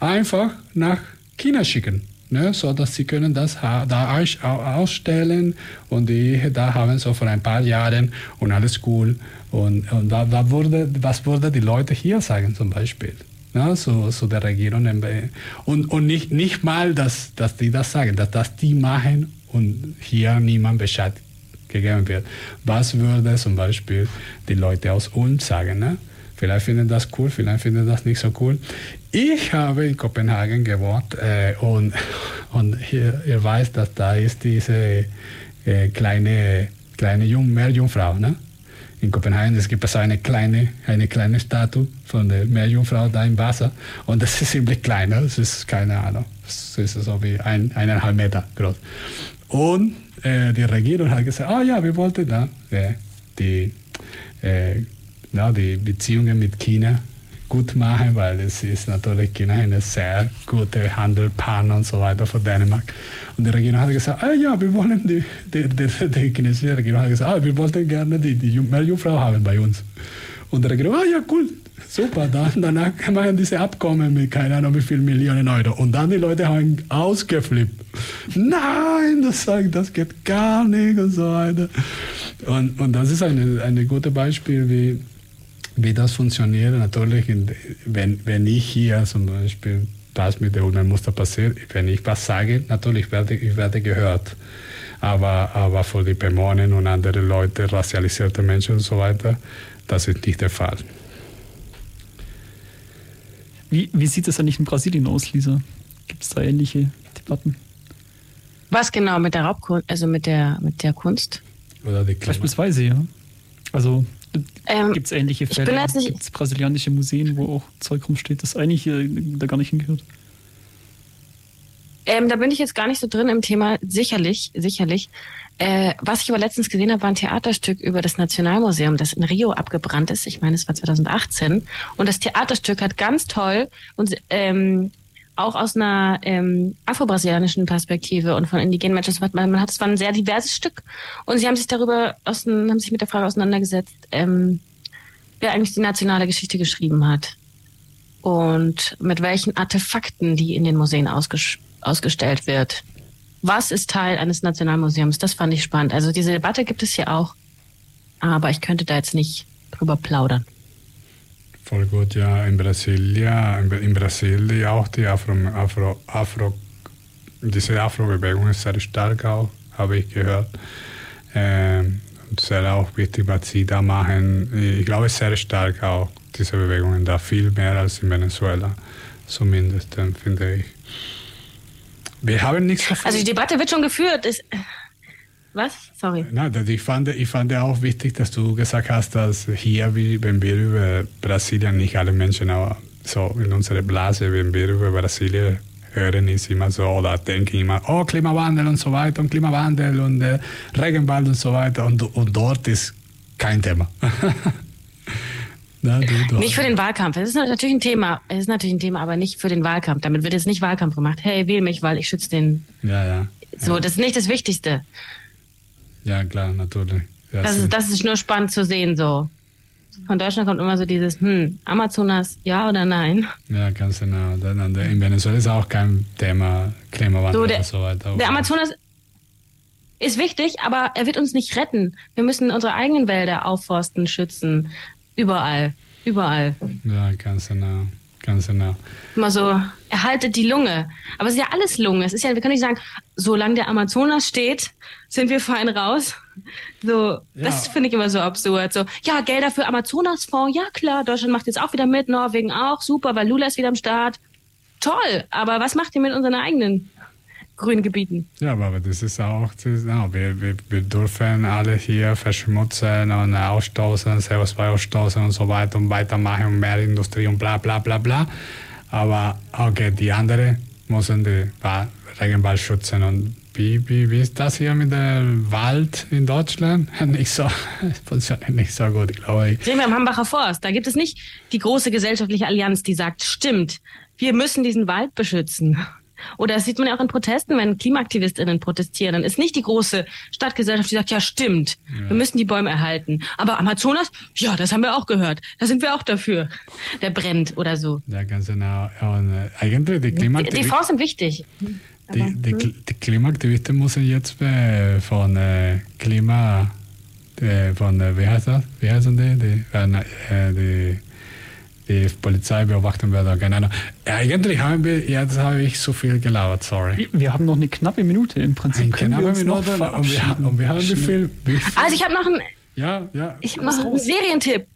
einfach 0.00 0.50
nach 0.74 0.98
China 1.36 1.62
schicken. 1.62 2.02
Ne, 2.28 2.52
so 2.52 2.72
dass 2.72 2.96
sie 2.96 3.04
können 3.04 3.34
das 3.34 3.56
da 3.60 4.18
ausstellen 4.42 5.54
und 5.90 6.08
die 6.08 6.40
da 6.52 6.74
haben 6.74 6.98
so 6.98 7.14
vor 7.14 7.28
ein 7.28 7.40
paar 7.40 7.60
Jahren 7.60 8.10
und 8.40 8.50
alles 8.50 8.80
cool 8.84 9.14
und, 9.52 9.92
und 9.92 10.08
da, 10.08 10.24
da 10.24 10.50
wurde, 10.50 10.90
was 11.00 11.24
würde 11.24 11.52
die 11.52 11.60
Leute 11.60 11.94
hier 11.94 12.20
sagen 12.20 12.52
zum 12.56 12.70
Beispiel? 12.70 13.14
Ne, 13.54 13.76
so, 13.76 14.10
so 14.10 14.26
der 14.26 14.42
Regierung 14.42 14.88
und, 15.66 15.84
und 15.84 16.06
nicht, 16.06 16.32
nicht 16.32 16.64
mal, 16.64 16.94
dass, 16.94 17.32
dass 17.36 17.56
die 17.56 17.70
das 17.70 17.92
sagen, 17.92 18.16
dass 18.16 18.32
das 18.32 18.56
die 18.56 18.74
machen 18.74 19.32
und 19.52 19.94
hier 20.00 20.40
niemand 20.40 20.78
Bescheid 20.78 21.12
gegeben 21.68 22.06
wird. 22.08 22.26
Was 22.64 22.98
würde 22.98 23.36
zum 23.36 23.56
Beispiel 23.56 24.08
die 24.48 24.54
Leute 24.54 24.92
aus 24.92 25.08
Ulm 25.08 25.38
sagen? 25.38 25.78
Ne? 25.78 25.96
Vielleicht 26.36 26.66
finden 26.66 26.86
das 26.86 27.08
cool, 27.18 27.30
vielleicht 27.30 27.62
finden 27.62 27.86
das 27.86 28.04
nicht 28.04 28.18
so 28.18 28.32
cool. 28.40 28.58
Ich 29.10 29.54
habe 29.54 29.86
in 29.86 29.96
Kopenhagen 29.96 30.64
gewohnt 30.64 31.14
äh, 31.14 31.54
und, 31.60 31.94
und 32.52 32.76
hier, 32.76 33.22
ihr 33.26 33.42
weißt, 33.42 33.76
dass 33.76 33.94
da 33.94 34.14
ist 34.14 34.44
diese 34.44 35.06
äh, 35.64 35.88
kleine, 35.88 36.68
kleine 36.98 37.24
Jung 37.24 37.52
Meerjungfrau. 37.52 38.14
Ne? 38.18 38.36
In 39.00 39.10
Kopenhagen 39.10 39.56
es 39.56 39.66
gibt 39.66 39.84
es 39.84 39.96
eine 39.96 40.18
kleine, 40.18 40.68
eine 40.86 41.08
kleine 41.08 41.40
Statue 41.40 41.86
von 42.04 42.28
der 42.28 42.44
Meerjungfrau 42.44 43.08
da 43.08 43.24
im 43.24 43.38
Wasser 43.38 43.72
und 44.04 44.22
das 44.22 44.42
ist 44.42 44.50
ziemlich 44.50 44.82
klein. 44.82 45.08
Ne? 45.08 45.22
Das 45.22 45.38
ist 45.38 45.66
keine 45.66 45.98
Ahnung, 45.98 46.26
das 46.44 46.76
ist 46.76 46.94
so 47.02 47.22
wie 47.22 47.40
ein, 47.40 47.72
eineinhalb 47.74 48.14
Meter 48.14 48.44
groß. 48.54 48.76
Und 49.48 49.94
äh, 50.22 50.52
die 50.52 50.64
Regierung 50.64 51.10
hat 51.10 51.24
gesagt, 51.24 51.50
ah 51.50 51.62
ja, 51.62 51.82
wir 51.82 51.94
wollten 51.96 52.26
da 52.26 52.48
äh, 52.70 52.94
die, 53.38 53.72
äh, 54.42 54.80
ja, 55.32 55.52
die 55.52 55.76
Beziehungen 55.76 56.38
mit 56.38 56.58
China 56.58 56.98
gut 57.48 57.76
machen, 57.76 58.14
weil 58.14 58.40
es 58.40 58.64
ist 58.64 58.88
natürlich 58.88 59.32
China 59.32 59.54
eine 59.54 59.80
sehr 59.80 60.28
gute 60.46 60.96
Handelspartner 60.96 61.76
und 61.76 61.86
so 61.86 62.00
weiter 62.00 62.26
für 62.26 62.40
Dänemark. 62.40 62.92
Und 63.36 63.44
die 63.46 63.50
Regierung 63.50 63.80
hat 63.80 63.90
gesagt, 63.90 64.22
ah 64.22 64.32
ja, 64.32 64.60
wir 64.60 64.72
wollen 64.74 65.06
die, 65.06 65.22
die, 65.52 65.68
die, 65.68 66.08
die 66.08 66.32
chinesische 66.34 66.76
Regierung 66.76 67.02
hat 67.02 67.10
gesagt, 67.10 67.30
ah, 67.30 67.44
wir 67.44 67.56
wollten 67.56 67.86
gerne 67.86 68.18
die, 68.18 68.34
die 68.34 68.58
Meerjungfrau 68.58 69.18
haben 69.20 69.44
bei 69.44 69.60
uns. 69.60 69.84
Und 70.50 70.64
die 70.64 70.68
Regierung, 70.68 70.94
ah 70.94 71.04
ja, 71.10 71.20
cool, 71.30 71.48
super, 71.88 72.28
dann, 72.28 72.52
danach 72.62 72.92
machen 73.10 73.36
diese 73.36 73.58
Abkommen 73.60 74.14
mit 74.14 74.30
keine 74.30 74.56
Ahnung 74.56 74.74
wie 74.74 74.80
viel 74.80 74.98
Millionen 74.98 75.48
Euro. 75.48 75.72
Und 75.74 75.92
dann 75.92 76.10
die 76.10 76.16
Leute 76.16 76.48
haben 76.48 76.76
ausgeflippt. 76.88 77.84
Nein, 78.34 79.22
das, 79.22 79.46
das 79.70 79.92
geht 79.92 80.24
gar 80.24 80.66
nicht 80.66 80.98
und 80.98 81.10
so 81.10 81.32
weiter. 81.32 81.68
Und, 82.46 82.80
und 82.80 82.92
das 82.92 83.10
ist 83.10 83.22
ein 83.22 83.60
eine 83.60 83.84
gute 83.86 84.10
Beispiel, 84.10 84.68
wie, 84.68 85.00
wie 85.76 85.94
das 85.94 86.12
funktioniert. 86.12 86.74
Natürlich, 86.78 87.26
wenn, 87.84 88.20
wenn 88.24 88.46
ich 88.46 88.64
hier 88.64 89.04
zum 89.04 89.26
Beispiel 89.26 89.86
das 90.14 90.40
mit 90.40 90.54
der 90.54 90.62
Muster 90.62 91.12
passiert, 91.12 91.58
wenn 91.74 91.88
ich 91.88 92.04
was 92.04 92.24
sage, 92.24 92.64
natürlich 92.68 93.12
werde 93.12 93.34
ich 93.34 93.56
werde 93.56 93.80
gehört. 93.80 94.36
Aber, 95.00 95.54
aber 95.54 95.84
für 95.84 96.02
die 96.02 96.14
Dämonen 96.14 96.72
und 96.72 96.86
andere 96.86 97.20
Leute, 97.20 97.70
racialisierte 97.70 98.42
Menschen 98.42 98.76
und 98.76 98.80
so 98.80 98.98
weiter, 98.98 99.38
das 99.86 100.08
ist 100.08 100.26
nicht 100.26 100.40
der 100.40 100.50
Fall. 100.50 100.78
Wie, 103.70 103.90
wie 103.92 104.06
sieht 104.06 104.28
es 104.28 104.38
eigentlich 104.38 104.58
in 104.58 104.64
Brasilien 104.64 105.06
aus, 105.06 105.32
Lisa? 105.32 105.60
Gibt 106.06 106.22
es 106.22 106.30
da 106.30 106.42
ähnliche 106.42 106.90
Debatten? 107.18 107.56
Was 108.70 108.92
genau 108.92 109.18
mit 109.18 109.34
der 109.34 109.44
Raubkunst, 109.44 109.88
also 109.88 110.06
mit 110.06 110.26
der, 110.26 110.58
mit 110.60 110.82
der 110.82 110.92
Kunst? 110.92 111.42
Oder 111.84 112.04
die 112.04 112.14
Beispielsweise, 112.14 112.84
ja. 112.84 113.04
Also 113.72 114.04
ähm, 114.66 114.92
gibt 114.92 115.06
es 115.06 115.12
ähnliche 115.12 115.46
Fälle? 115.46 115.86
Gibt 115.98 116.22
es 116.22 116.30
brasilianische 116.30 116.90
Museen, 116.90 117.36
wo 117.36 117.56
auch 117.56 117.62
Zeug 117.80 118.08
rumsteht, 118.08 118.42
das 118.42 118.56
eigentlich 118.56 118.86
äh, 118.86 119.08
da 119.08 119.46
gar 119.46 119.56
nicht 119.56 119.70
hingehört? 119.70 120.02
Ähm, 122.06 122.28
da 122.28 122.36
bin 122.36 122.50
ich 122.50 122.58
jetzt 122.58 122.74
gar 122.74 122.86
nicht 122.86 123.00
so 123.00 123.08
drin 123.08 123.28
im 123.28 123.42
Thema. 123.42 123.78
Sicherlich, 123.82 124.52
sicherlich. 124.54 125.10
Äh, 125.58 125.94
was 126.00 126.22
ich 126.22 126.30
aber 126.30 126.38
letztens 126.38 126.68
gesehen 126.68 126.90
habe, 126.92 127.02
war 127.02 127.08
ein 127.08 127.14
Theaterstück 127.14 127.80
über 127.80 128.02
das 128.02 128.18
Nationalmuseum, 128.18 128.96
das 128.96 129.14
in 129.14 129.24
Rio 129.24 129.52
abgebrannt 129.52 130.10
ist. 130.10 130.26
Ich 130.26 130.40
meine, 130.40 130.54
es 130.54 130.68
war 130.68 130.74
2018. 130.74 131.66
Und 131.96 132.08
das 132.08 132.20
Theaterstück 132.20 132.80
hat 132.80 132.96
ganz 132.96 133.26
toll 133.26 133.68
und 133.96 134.16
ähm, 134.30 134.92
auch 135.34 135.54
aus 135.54 135.76
einer 135.76 136.18
ähm, 136.22 136.76
afro-brasilianischen 136.86 137.66
Perspektive 137.66 138.36
und 138.36 138.46
von 138.46 138.58
indigenen 138.58 138.94
Menschen. 138.94 139.14
Man, 139.32 139.50
man 139.50 139.60
hat, 139.60 139.70
es 139.70 139.80
war 139.80 139.88
ein 139.88 139.96
sehr 139.96 140.12
diverses 140.12 140.54
Stück. 140.54 140.82
Und 141.24 141.38
sie 141.38 141.46
haben 141.46 141.56
sich 141.56 141.66
darüber, 141.66 142.16
aus, 142.24 142.46
haben 142.46 142.78
sich 142.78 142.92
mit 142.92 143.00
der 143.00 143.08
Frage 143.08 143.26
auseinandergesetzt, 143.26 143.94
ähm, 144.12 144.60
wer 145.40 145.52
eigentlich 145.52 145.74
die 145.74 145.80
nationale 145.80 146.26
Geschichte 146.26 146.56
geschrieben 146.58 147.06
hat. 147.06 147.36
Und 148.22 148.96
mit 149.00 149.22
welchen 149.22 149.56
Artefakten 149.56 150.36
die 150.36 150.54
in 150.56 150.64
den 150.64 150.76
Museen 150.76 151.08
ausges 151.08 151.58
ausgestellt 151.86 152.46
wird. 152.46 152.84
Was 153.42 153.70
ist 153.70 153.90
Teil 153.90 154.18
eines 154.18 154.42
Nationalmuseums? 154.42 155.18
Das 155.18 155.34
fand 155.34 155.54
ich 155.54 155.62
spannend. 155.62 155.94
Also 155.94 156.12
diese 156.12 156.32
Debatte 156.32 156.64
gibt 156.64 156.82
es 156.82 156.94
hier 156.94 157.08
auch. 157.08 157.34
Aber 158.20 158.50
ich 158.50 158.60
könnte 158.60 158.84
da 158.84 158.96
jetzt 158.96 159.14
nicht 159.14 159.46
drüber 159.70 159.96
plaudern. 159.96 160.44
Voll 161.64 161.86
gut, 161.86 162.14
ja. 162.14 162.44
In 162.46 162.56
Brasilien, 162.56 163.70
in 163.72 163.92
Brasilien 163.92 164.66
auch 164.66 164.88
die 164.88 165.06
Afro, 165.06 165.32
Afro, 165.48 166.00
Afro, 166.06 166.54
diese 167.40 167.80
Afro-Bewegung 167.80 168.48
ist 168.48 168.62
sehr 168.62 168.78
stark 168.80 169.24
auch, 169.24 169.50
habe 169.76 169.98
ich 169.98 170.08
gehört. 170.08 170.48
Ähm, 171.34 172.00
sehr 172.38 172.72
auch 172.72 172.96
wichtig, 172.96 173.26
was 173.26 173.48
sie 173.50 173.64
da 173.64 173.82
machen. 173.82 174.50
Ich 174.78 174.86
glaube, 174.86 175.08
sehr 175.08 175.36
stark 175.36 175.82
auch, 175.82 176.10
diese 176.36 176.56
Bewegungen 176.56 177.04
da, 177.04 177.18
viel 177.18 177.50
mehr 177.50 177.76
als 177.78 177.98
in 177.98 178.10
Venezuela, 178.10 178.74
zumindest, 179.26 179.96
finde 180.22 180.56
ich. 180.56 180.64
Wir 182.26 182.42
haben 182.42 182.66
nichts 182.66 182.88
davon. 182.88 183.06
Also 183.06 183.18
die 183.18 183.24
Debatte 183.24 183.58
wird 183.58 183.70
schon 183.70 183.82
geführt. 183.82 184.26
Ist, 184.26 184.42
Was? 185.52 185.72
Sorry. 185.96 186.26
Na, 186.32 186.50
ich, 186.66 186.82
fand, 186.82 187.08
ich 187.08 187.28
fand 187.28 187.54
auch 187.54 187.80
wichtig, 187.82 188.14
dass 188.14 188.30
du 188.30 188.54
gesagt 188.54 188.90
hast, 188.90 189.14
dass 189.14 189.46
hier, 189.54 189.94
wenn 189.94 190.42
wir 190.42 190.56
über 190.56 191.04
Brasilien, 191.20 191.76
nicht 191.76 191.96
alle 191.96 192.12
Menschen, 192.12 192.50
aber 192.50 192.76
so 193.04 193.34
in 193.42 193.52
unserer 193.52 193.82
Blase, 193.82 194.32
wenn 194.32 194.52
wir 194.52 194.68
über 194.68 194.90
Brasilien 194.90 195.58
hören, 195.92 196.28
ist 196.28 196.50
immer 196.50 196.70
so, 196.70 196.84
oder 196.84 197.16
denken 197.16 197.58
immer, 197.58 197.80
oh, 197.86 198.04
Klimawandel 198.04 198.66
und 198.66 198.76
so 198.76 198.90
weiter 198.90 199.22
und 199.22 199.30
Klimawandel 199.30 200.00
und 200.00 200.20
äh, 200.20 200.38
Regenwald 200.76 201.28
und 201.28 201.34
so 201.34 201.52
weiter 201.52 201.86
und, 201.86 202.02
und 202.02 202.36
dort 202.36 202.66
ist 202.68 202.92
kein 203.38 203.62
Thema. 203.62 203.88
Na, 205.82 206.00
du, 206.00 206.36
nicht 206.36 206.54
für 206.54 206.62
den 206.62 206.78
Wahlkampf. 206.78 207.16
Es 207.16 207.28
ist 207.30 207.34
natürlich 207.34 207.74
ein 207.74 207.80
Thema. 207.80 208.20
Es 208.28 208.40
ist 208.40 208.48
natürlich 208.48 208.74
ein 208.74 208.80
Thema, 208.80 209.00
aber 209.00 209.16
nicht 209.16 209.40
für 209.40 209.48
den 209.48 209.62
Wahlkampf. 209.62 210.02
Damit 210.02 210.22
wird 210.22 210.32
jetzt 210.32 210.46
nicht 210.46 210.62
Wahlkampf 210.62 210.94
gemacht. 210.94 211.20
Hey, 211.22 211.46
wähl 211.46 211.60
mich, 211.60 211.82
weil 211.82 211.98
ich 211.98 212.08
schütze 212.08 212.30
den. 212.30 212.64
Ja, 212.82 213.04
ja. 213.04 213.26
So, 213.58 213.74
ja. 213.74 213.80
das 213.80 213.92
ist 213.92 213.98
nicht 213.98 214.16
das 214.16 214.28
Wichtigste. 214.28 214.82
Ja, 216.04 216.24
klar, 216.24 216.52
natürlich. 216.52 217.02
Ja, 217.32 217.42
das, 217.42 217.56
ist, 217.58 217.72
das 217.72 217.90
ist 217.90 218.04
nur 218.04 218.16
spannend 218.16 218.52
zu 218.52 218.64
sehen, 218.64 218.96
so. 218.96 219.28
Von 220.06 220.18
Deutschland 220.18 220.46
kommt 220.46 220.60
immer 220.60 220.76
so 220.76 220.84
dieses, 220.84 221.20
hm, 221.20 221.58
Amazonas, 221.64 222.38
ja 222.44 222.68
oder 222.68 222.84
nein? 222.84 223.26
Ja, 223.48 223.70
ganz 223.70 224.00
genau. 224.00 224.34
In 224.34 225.00
Venezuela 225.00 225.38
ist 225.38 225.48
auch 225.48 225.68
kein 225.68 226.04
Thema 226.18 226.72
Klimawandel 226.90 227.40
so, 227.40 227.46
der, 227.46 227.58
und 227.58 227.66
so 227.66 227.80
weiter. 227.80 228.16
Der 228.16 228.28
Amazonas 228.28 228.70
ist 229.98 230.18
wichtig, 230.18 230.60
aber 230.60 230.90
er 230.94 231.06
wird 231.06 231.16
uns 231.16 231.32
nicht 231.32 231.56
retten. 231.56 231.96
Wir 232.14 232.24
müssen 232.24 232.50
unsere 232.50 232.74
eigenen 232.74 233.08
Wälder 233.08 233.46
aufforsten, 233.46 234.06
schützen. 234.06 234.70
Überall. 235.16 235.74
Überall. 236.04 236.54
Ja, 236.84 237.12
ganz 237.12 237.48
genau. 237.48 237.86
Ganz 238.22 238.48
genau. 238.48 238.74
Immer 239.14 239.30
so, 239.30 239.60
erhaltet 239.88 240.34
die 240.34 240.48
Lunge. 240.48 240.90
Aber 241.16 241.28
es 241.28 241.34
ist 241.34 241.40
ja 241.40 241.48
alles 241.52 241.78
Lunge. 241.78 242.04
Es 242.04 242.12
ist 242.12 242.24
ja, 242.24 242.34
wir 242.34 242.40
können 242.40 242.52
nicht 242.52 242.60
sagen, 242.60 242.78
solange 243.14 243.54
der 243.54 243.68
Amazonas 243.68 244.26
steht, 244.26 244.72
sind 245.08 245.30
wir 245.30 245.38
fein 245.38 245.68
raus. 245.68 246.16
So, 246.82 247.12
ja. 247.12 247.20
das 247.34 247.68
finde 247.68 247.88
ich 247.88 247.94
immer 247.94 248.10
so 248.10 248.18
absurd. 248.18 248.72
So, 248.72 248.84
ja, 249.04 249.20
Gelder 249.20 249.52
für 249.52 249.66
Amazonasfonds, 249.66 250.56
ja 250.56 250.64
klar, 250.72 251.04
Deutschland 251.04 251.32
macht 251.32 251.46
jetzt 251.46 251.60
auch 251.60 251.72
wieder 251.72 251.86
mit, 251.86 252.08
Norwegen 252.08 252.50
auch, 252.50 252.82
super, 252.82 253.14
weil 253.14 253.28
Lula 253.28 253.46
ist 253.46 253.58
wieder 253.58 253.68
am 253.68 253.76
Start. 253.76 254.18
Toll, 254.80 255.24
aber 255.30 255.60
was 255.60 255.74
macht 255.74 255.94
ihr 255.94 256.00
mit 256.00 256.12
unseren 256.12 256.34
eigenen 256.34 256.90
grünen 257.56 257.82
Gebieten? 257.82 258.28
Ja, 258.38 258.52
aber 258.52 258.80
das 258.80 259.02
ist 259.02 259.20
auch, 259.20 259.52
das 259.54 259.66
ist, 259.66 259.86
wir, 259.86 260.40
wir, 260.40 260.56
wir 260.68 260.80
dürfen 260.82 261.44
alle 261.44 261.76
hier 261.76 262.16
verschmutzen 262.16 263.10
und 263.10 263.34
ausstoßen, 263.34 264.18
CO2 264.18 264.68
ausstoßen 264.68 265.22
und 265.22 265.32
so 265.32 265.48
weiter 265.48 265.78
und 265.78 265.90
weitermachen 265.90 266.46
und 266.46 266.60
mehr 266.60 266.82
Industrie 266.82 267.26
und 267.26 267.38
bla 267.38 267.58
bla 267.58 267.78
bla 267.78 267.98
bla. 267.98 268.26
Aber 268.90 269.38
okay, 269.52 269.90
die 269.90 270.12
anderen 270.12 270.58
müssen 270.88 271.24
den 271.24 271.52
Regenwald 272.20 272.58
schützen 272.58 273.02
und 273.02 273.36
wie, 273.54 273.88
wie, 273.88 274.10
wie 274.10 274.20
ist 274.20 274.38
das 274.38 274.58
hier 274.58 274.74
mit 274.74 274.92
dem 274.92 275.50
Wald 275.50 276.06
in 276.10 276.26
Deutschland? 276.26 276.90
Nicht 277.06 277.30
so, 277.30 277.46
funktioniert 278.04 278.50
nicht 278.50 278.74
so 278.74 278.86
gut, 278.90 279.16
glaube 279.16 279.52
ich. 279.52 279.64
Sehen 279.64 279.78
wir 279.78 279.86
am 279.86 279.94
Hambacher 279.94 280.26
Forst. 280.26 280.62
Da 280.62 280.70
gibt 280.70 280.86
es 280.86 280.94
nicht 280.94 281.18
die 281.52 281.58
große 281.58 281.90
gesellschaftliche 281.90 282.46
Allianz, 282.46 282.82
die 282.82 282.94
sagt, 282.94 283.22
stimmt, 283.22 283.80
wir 284.18 284.34
müssen 284.34 284.62
diesen 284.62 284.86
Wald 284.86 285.14
beschützen. 285.14 285.78
Oder 286.38 286.54
das 286.54 286.64
sieht 286.64 286.78
man 286.78 286.88
ja 286.88 286.96
auch 286.96 287.00
in 287.00 287.08
Protesten, 287.08 287.56
wenn 287.56 287.78
KlimaaktivistInnen 287.78 288.60
protestieren, 288.60 289.14
dann 289.14 289.24
ist 289.24 289.38
nicht 289.38 289.56
die 289.56 289.62
große 289.62 290.06
Stadtgesellschaft, 290.30 290.90
die 290.90 290.94
sagt, 290.94 291.10
ja 291.10 291.20
stimmt, 291.20 291.78
ja. 291.88 292.08
wir 292.10 292.16
müssen 292.16 292.38
die 292.38 292.44
Bäume 292.44 292.70
erhalten. 292.70 293.20
Aber 293.38 293.58
Amazonas, 293.58 294.10
ja, 294.36 294.56
das 294.56 294.72
haben 294.72 294.82
wir 294.82 294.96
auch 294.96 295.06
gehört. 295.06 295.40
Da 295.58 295.66
sind 295.66 295.82
wir 295.82 295.94
auch 295.94 296.02
dafür. 296.02 296.48
Der 297.02 297.10
brennt 297.10 297.56
oder 297.56 297.76
so. 297.76 298.02
Ja, 298.06 298.24
ganz 298.24 298.46
genau. 298.46 298.90
Und, 299.00 299.32
äh, 299.32 299.50
eigentlich 299.60 300.00
die 300.02 300.12
Klimaaktivisten... 300.12 300.62
Die, 300.62 300.62
die 300.62 300.68
Fonds 300.68 300.88
sind 300.88 301.00
wichtig. 301.00 301.44
Die, 302.14 302.34
die, 302.36 302.54
die 302.54 302.94
Klimaaktivisten 302.94 303.76
müssen 303.76 304.06
jetzt 304.08 304.40
äh, 304.40 305.00
von 305.00 305.36
äh, 305.36 305.80
Klima, 305.98 306.70
äh, 307.40 307.74
von, 307.74 308.00
äh, 308.00 308.16
wie 308.16 308.26
heißt 308.26 308.46
das? 308.46 308.62
Wie 308.80 308.90
heißen 308.90 309.16
die? 309.16 309.34
Die, 309.34 309.64
äh, 309.76 310.52
die, 310.52 310.98
die 311.88 312.08
Polizei 312.20 312.64
beobachten 312.64 313.12
wird, 313.12 313.40
keine 313.40 313.56
Ahnung. 313.56 313.70
Eigentlich 314.04 314.58
haben 314.58 314.84
wir, 314.84 314.98
jetzt 314.98 315.38
habe 315.38 315.62
ich 315.62 315.78
so 315.78 315.92
viel 315.92 316.18
gelauert, 316.20 316.64
sorry. 316.64 317.08
Wir 317.12 317.32
haben 317.32 317.44
noch 317.44 317.56
eine 317.56 317.68
knappe 317.68 318.02
Minute 318.02 318.40
im 318.40 318.54
Prinzip. 318.54 318.84
Eine 318.84 318.92
knappe 318.92 319.32
Minute 319.32 319.70
und 319.70 320.10
wir, 320.10 320.26
haben, 320.26 320.46
und 320.46 320.58
wir 320.58 320.68
haben 320.68 320.80
wie 320.80 320.96
viel, 320.96 321.30
wie 321.44 321.56
viel? 321.56 321.82
Also 321.82 321.94
ich 321.94 322.04
habe 322.04 322.14
noch 322.14 322.26
einen, 322.26 322.40
ja, 322.74 323.08
ja. 323.12 323.36
Ich 323.40 323.56
habe 323.56 323.66
noch 323.66 323.78
einen 323.78 323.98
Serientipp. 323.98 324.66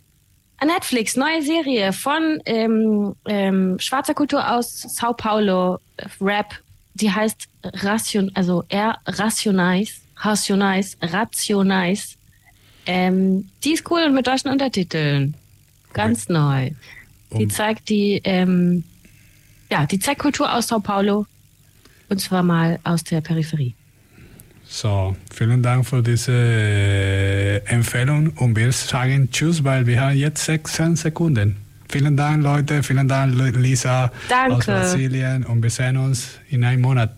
Netflix, 0.64 1.16
neue 1.16 1.40
Serie 1.42 1.92
von 1.92 2.38
ähm, 2.44 3.14
ähm, 3.26 3.78
schwarzer 3.78 4.12
Kultur 4.12 4.46
aus 4.46 4.82
Sao 4.82 5.14
Paulo, 5.14 5.78
Rap, 6.20 6.54
die 6.94 7.10
heißt 7.10 7.48
Ration, 7.82 8.30
also 8.34 8.64
R 8.68 8.98
Rationize, 9.06 9.94
Rationize, 10.16 10.96
Rationize. 11.00 12.16
Ähm, 12.84 13.48
die 13.64 13.72
ist 13.72 13.90
cool 13.90 14.02
und 14.06 14.14
mit 14.14 14.26
deutschen 14.26 14.50
Untertiteln. 14.50 15.34
Ganz 15.92 16.24
okay. 16.24 16.32
neu. 16.32 16.70
Die 17.38 17.48
zeigt 17.48 17.88
die, 17.88 18.20
ähm, 18.24 18.84
ja, 19.70 19.86
die 19.86 19.98
zeigt 19.98 20.20
Kultur 20.20 20.52
aus 20.52 20.68
Sao 20.68 20.80
Paulo 20.80 21.26
und 22.08 22.20
zwar 22.20 22.42
mal 22.42 22.78
aus 22.84 23.04
der 23.04 23.20
Peripherie. 23.20 23.74
So, 24.64 25.16
vielen 25.32 25.62
Dank 25.62 25.86
für 25.86 26.02
diese 26.02 26.32
äh, 26.32 27.56
Empfehlung 27.66 28.28
und 28.36 28.56
wir 28.56 28.70
sagen 28.72 29.28
Tschüss, 29.30 29.64
weil 29.64 29.86
wir 29.86 30.00
haben 30.00 30.16
jetzt 30.16 30.44
16 30.44 30.96
Sekunden. 30.96 31.56
Vielen 31.90 32.16
Dank, 32.16 32.44
Leute. 32.44 32.84
Vielen 32.84 33.08
Dank, 33.08 33.34
Lisa 33.56 34.12
Danke. 34.28 34.54
aus 34.54 34.66
Brasilien. 34.66 35.44
Und 35.44 35.60
wir 35.60 35.70
sehen 35.70 35.96
uns 35.96 36.38
in 36.48 36.62
einem 36.62 36.82
Monat. 36.82 37.16